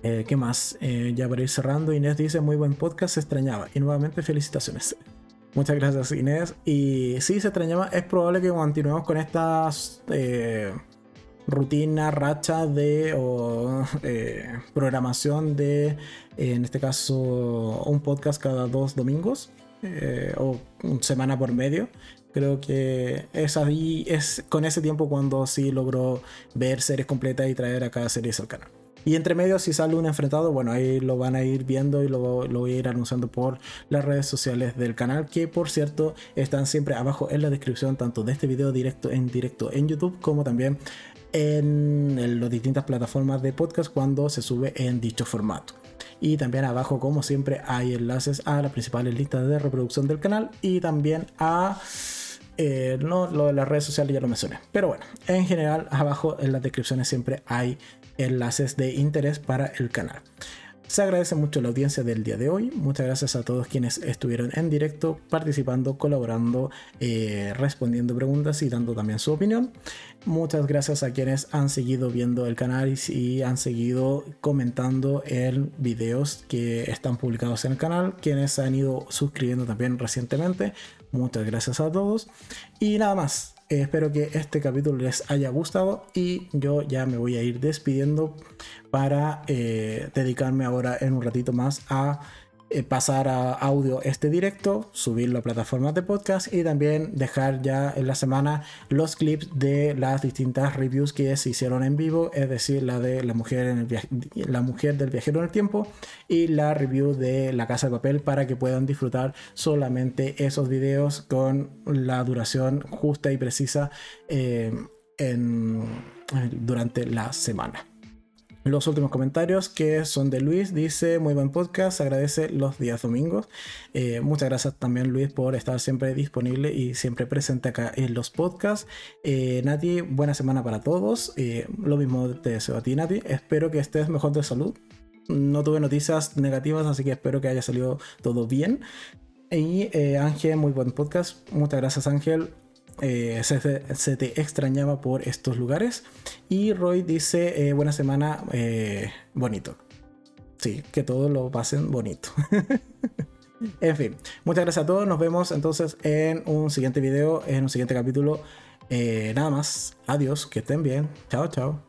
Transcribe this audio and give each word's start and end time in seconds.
Eh, 0.03 0.25
¿Qué 0.27 0.35
más? 0.35 0.77
Eh, 0.81 1.13
ya 1.15 1.27
para 1.27 1.41
ir 1.41 1.49
cerrando, 1.49 1.93
Inés 1.93 2.17
dice, 2.17 2.41
muy 2.41 2.55
buen 2.55 2.73
podcast, 2.73 3.15
se 3.15 3.21
extrañaba. 3.21 3.67
Y 3.73 3.79
nuevamente 3.79 4.21
felicitaciones. 4.21 4.95
Muchas 5.53 5.75
gracias, 5.77 6.11
Inés. 6.11 6.55
Y 6.65 7.15
sí, 7.21 7.39
se 7.39 7.47
extrañaba. 7.47 7.87
Es 7.87 8.03
probable 8.03 8.41
que 8.41 8.49
continuemos 8.49 9.03
con 9.03 9.17
estas 9.17 10.03
eh, 10.09 10.73
rutinas, 11.47 12.13
rachas 12.13 12.73
de 12.73 13.13
o, 13.17 13.85
eh, 14.03 14.59
programación 14.73 15.55
de, 15.55 15.97
en 16.37 16.65
este 16.65 16.79
caso, 16.79 17.83
un 17.85 18.01
podcast 18.01 18.41
cada 18.41 18.67
dos 18.67 18.95
domingos 18.95 19.49
eh, 19.81 20.33
o 20.37 20.59
semana 21.01 21.37
por 21.37 21.53
medio. 21.53 21.87
Creo 22.33 22.61
que 22.61 23.25
es 23.33 23.57
ahí, 23.57 24.05
es 24.07 24.43
con 24.49 24.65
ese 24.65 24.81
tiempo 24.81 25.09
cuando 25.09 25.47
sí 25.47 25.71
logro 25.71 26.21
ver 26.53 26.81
series 26.81 27.07
completas 27.07 27.49
y 27.49 27.55
traer 27.55 27.83
a 27.83 27.89
cada 27.89 28.09
serie 28.09 28.31
al 28.37 28.47
canal. 28.47 28.69
Y 29.05 29.15
entre 29.15 29.35
medio, 29.35 29.57
si 29.57 29.71
sale 29.71 29.95
un 29.95 30.05
enfrentado, 30.05 30.51
bueno, 30.51 30.73
ahí 30.73 30.99
lo 30.99 31.17
van 31.17 31.37
a 31.37 31.41
ir 31.41 31.63
viendo 31.63 32.03
y 32.03 32.09
lo, 32.09 32.45
lo, 32.45 32.59
voy 32.59 32.73
a 32.73 32.77
ir 32.79 32.89
anunciando 32.89 33.29
por 33.29 33.57
las 33.87 34.03
redes 34.03 34.25
sociales 34.25 34.75
del 34.75 34.95
canal, 34.95 35.27
que 35.27 35.47
por 35.47 35.69
cierto 35.69 36.13
están 36.35 36.65
siempre 36.65 36.93
abajo 36.93 37.29
en 37.31 37.41
la 37.41 37.49
descripción, 37.49 37.95
tanto 37.95 38.23
de 38.23 38.33
este 38.33 38.47
video 38.47 38.73
directo 38.73 39.09
en 39.09 39.27
directo 39.27 39.71
en 39.71 39.87
YouTube, 39.87 40.19
como 40.19 40.43
también 40.43 40.77
en 41.33 42.39
las 42.39 42.49
distintas 42.49 42.83
plataformas 42.83 43.41
de 43.41 43.53
podcast 43.53 43.91
cuando 43.91 44.29
se 44.29 44.41
sube 44.41 44.73
en 44.75 45.01
dicho 45.01 45.25
formato. 45.25 45.75
Y 46.19 46.37
también 46.37 46.65
abajo, 46.65 46.99
como 46.99 47.21
siempre, 47.23 47.61
hay 47.65 47.93
enlaces 47.93 48.41
a 48.45 48.61
las 48.61 48.71
principales 48.71 49.13
listas 49.13 49.47
de 49.47 49.59
reproducción 49.59 50.07
del 50.07 50.19
canal 50.19 50.49
y 50.61 50.79
también 50.79 51.27
a... 51.37 51.79
Eh, 52.59 52.97
no, 52.99 53.27
lo 53.27 53.47
de 53.47 53.53
las 53.53 53.67
redes 53.67 53.83
sociales 53.83 54.15
ya 54.15 54.19
lo 54.19 54.27
mencioné. 54.27 54.59
Pero 54.71 54.87
bueno, 54.87 55.05
en 55.27 55.45
general, 55.45 55.87
abajo 55.91 56.37
en 56.39 56.51
las 56.51 56.63
descripciones 56.63 57.07
siempre 57.07 57.43
hay 57.45 57.77
enlaces 58.17 58.77
de 58.77 58.95
interés 58.95 59.37
para 59.37 59.67
el 59.77 59.89
canal. 59.89 60.21
Se 60.87 61.01
agradece 61.01 61.35
mucho 61.35 61.61
la 61.61 61.67
audiencia 61.67 62.01
del 62.03 62.23
día 62.23 62.37
de 62.37 62.49
hoy. 62.49 62.71
Muchas 62.73 63.05
gracias 63.05 63.35
a 63.35 63.43
todos 63.43 63.67
quienes 63.67 63.97
estuvieron 63.97 64.51
en 64.53 64.69
directo, 64.69 65.19
participando, 65.29 65.97
colaborando, 65.97 66.71
eh, 67.01 67.53
respondiendo 67.55 68.15
preguntas 68.15 68.61
y 68.61 68.69
dando 68.69 68.95
también 68.95 69.19
su 69.19 69.33
opinión. 69.33 69.73
Muchas 70.25 70.65
gracias 70.65 71.03
a 71.03 71.11
quienes 71.11 71.49
han 71.51 71.69
seguido 71.69 72.09
viendo 72.09 72.45
el 72.47 72.55
canal 72.55 72.95
y 73.09 73.41
han 73.41 73.57
seguido 73.57 74.23
comentando 74.39 75.23
en 75.25 75.73
videos 75.77 76.45
que 76.47 76.89
están 76.89 77.17
publicados 77.17 77.65
en 77.65 77.73
el 77.73 77.77
canal, 77.77 78.15
quienes 78.15 78.57
han 78.57 78.73
ido 78.73 79.05
suscribiendo 79.09 79.65
también 79.65 79.99
recientemente. 79.99 80.73
Muchas 81.11 81.45
gracias 81.45 81.81
a 81.81 81.91
todos. 81.91 82.29
Y 82.79 82.97
nada 82.97 83.15
más. 83.15 83.56
Espero 83.69 84.13
que 84.13 84.29
este 84.33 84.61
capítulo 84.61 84.97
les 84.97 85.29
haya 85.29 85.49
gustado 85.49 86.05
y 86.13 86.47
yo 86.53 86.83
ya 86.83 87.05
me 87.05 87.17
voy 87.17 87.35
a 87.35 87.43
ir 87.43 87.59
despidiendo 87.59 88.37
para 88.91 89.41
eh, 89.47 90.09
dedicarme 90.13 90.63
ahora 90.63 90.97
en 91.01 91.11
un 91.11 91.21
ratito 91.21 91.51
más 91.51 91.81
a 91.89 92.21
pasar 92.87 93.27
a 93.27 93.53
audio 93.53 94.01
este 94.01 94.29
directo, 94.29 94.89
subirlo 94.91 95.39
a 95.39 95.41
plataformas 95.41 95.93
de 95.93 96.01
podcast 96.01 96.53
y 96.53 96.63
también 96.63 97.15
dejar 97.15 97.61
ya 97.61 97.93
en 97.95 98.07
la 98.07 98.15
semana 98.15 98.63
los 98.89 99.15
clips 99.15 99.49
de 99.55 99.95
las 99.95 100.21
distintas 100.21 100.75
reviews 100.75 101.13
que 101.13 101.35
se 101.37 101.51
hicieron 101.51 101.83
en 101.83 101.95
vivo, 101.95 102.31
es 102.33 102.49
decir, 102.49 102.83
la 102.83 102.99
de 102.99 103.23
la 103.23 103.33
mujer, 103.33 103.67
en 103.67 103.87
la 104.35 104.61
mujer 104.61 104.97
del 104.97 105.09
viajero 105.09 105.39
en 105.39 105.45
el 105.45 105.51
tiempo 105.51 105.87
y 106.27 106.47
la 106.47 106.73
review 106.73 107.13
de 107.13 107.53
la 107.53 107.67
casa 107.67 107.87
de 107.87 107.91
papel 107.91 108.19
para 108.19 108.47
que 108.47 108.55
puedan 108.55 108.85
disfrutar 108.85 109.33
solamente 109.53 110.45
esos 110.45 110.69
videos 110.69 111.21
con 111.21 111.69
la 111.85 112.23
duración 112.23 112.81
justa 112.81 113.31
y 113.31 113.37
precisa 113.37 113.91
eh, 114.27 114.73
durante 116.51 117.05
la 117.05 117.33
semana. 117.33 117.85
Los 118.67 118.85
últimos 118.85 119.11
comentarios 119.11 119.69
que 119.69 120.03
son 120.03 120.29
de 120.29 120.41
Luis, 120.41 120.73
dice 120.73 121.19
muy 121.19 121.33
buen 121.33 121.51
podcast, 121.51 122.01
agradece 122.01 122.49
los 122.49 122.77
días 122.77 123.01
domingos. 123.01 123.47
Eh, 123.93 124.19
muchas 124.19 124.49
gracias 124.49 124.75
también 124.77 125.07
Luis 125.07 125.31
por 125.31 125.55
estar 125.55 125.79
siempre 125.79 126.13
disponible 126.13 126.73
y 126.73 126.93
siempre 126.93 127.25
presente 127.25 127.69
acá 127.69 127.93
en 127.95 128.13
los 128.13 128.29
podcasts. 128.29 128.85
Eh, 129.23 129.61
Nati, 129.63 130.01
buena 130.01 130.33
semana 130.33 130.65
para 130.65 130.81
todos. 130.81 131.31
Eh, 131.37 131.65
lo 131.81 131.95
mismo 131.95 132.27
te 132.41 132.49
deseo 132.49 132.75
a 132.75 132.83
ti 132.83 132.93
Nati, 132.93 133.21
espero 133.25 133.71
que 133.71 133.79
estés 133.79 134.09
mejor 134.09 134.33
de 134.33 134.43
salud. 134.43 134.77
No 135.29 135.63
tuve 135.63 135.79
noticias 135.79 136.35
negativas, 136.35 136.85
así 136.87 137.05
que 137.05 137.11
espero 137.11 137.39
que 137.39 137.47
haya 137.47 137.61
salido 137.61 137.99
todo 138.21 138.47
bien. 138.47 138.81
Y 139.49 139.89
Ángel, 140.17 140.57
muy 140.57 140.73
buen 140.73 140.91
podcast. 140.91 141.49
Muchas 141.53 141.79
gracias 141.79 142.05
Ángel. 142.05 142.49
Eh, 143.01 143.41
se, 143.43 144.17
te 144.17 144.41
extrañaba 144.41 145.01
por 145.01 145.27
estos 145.27 145.57
lugares. 145.57 146.03
Y 146.49 146.73
Roy 146.73 147.03
dice, 147.03 147.67
eh, 147.67 147.73
buena 147.73 147.91
semana, 147.91 148.43
eh, 148.51 149.11
bonito. 149.33 149.77
Sí, 150.57 150.83
que 150.91 151.03
todos 151.03 151.29
lo 151.29 151.51
pasen 151.51 151.91
bonito. 151.91 152.29
en 153.81 153.95
fin, 153.95 154.15
muchas 154.43 154.65
gracias 154.65 154.83
a 154.83 154.87
todos. 154.87 155.07
Nos 155.07 155.19
vemos 155.19 155.51
entonces 155.51 155.97
en 156.03 156.43
un 156.45 156.71
siguiente 156.71 156.99
video, 156.99 157.43
en 157.45 157.63
un 157.63 157.69
siguiente 157.69 157.93
capítulo. 157.93 158.41
nada 158.89 159.49
más, 159.49 159.97
adiós, 160.07 160.47
que 160.47 160.59
estén 160.59 160.81
bien. 160.81 161.09
Chao, 161.29 161.47
chao. 161.47 161.86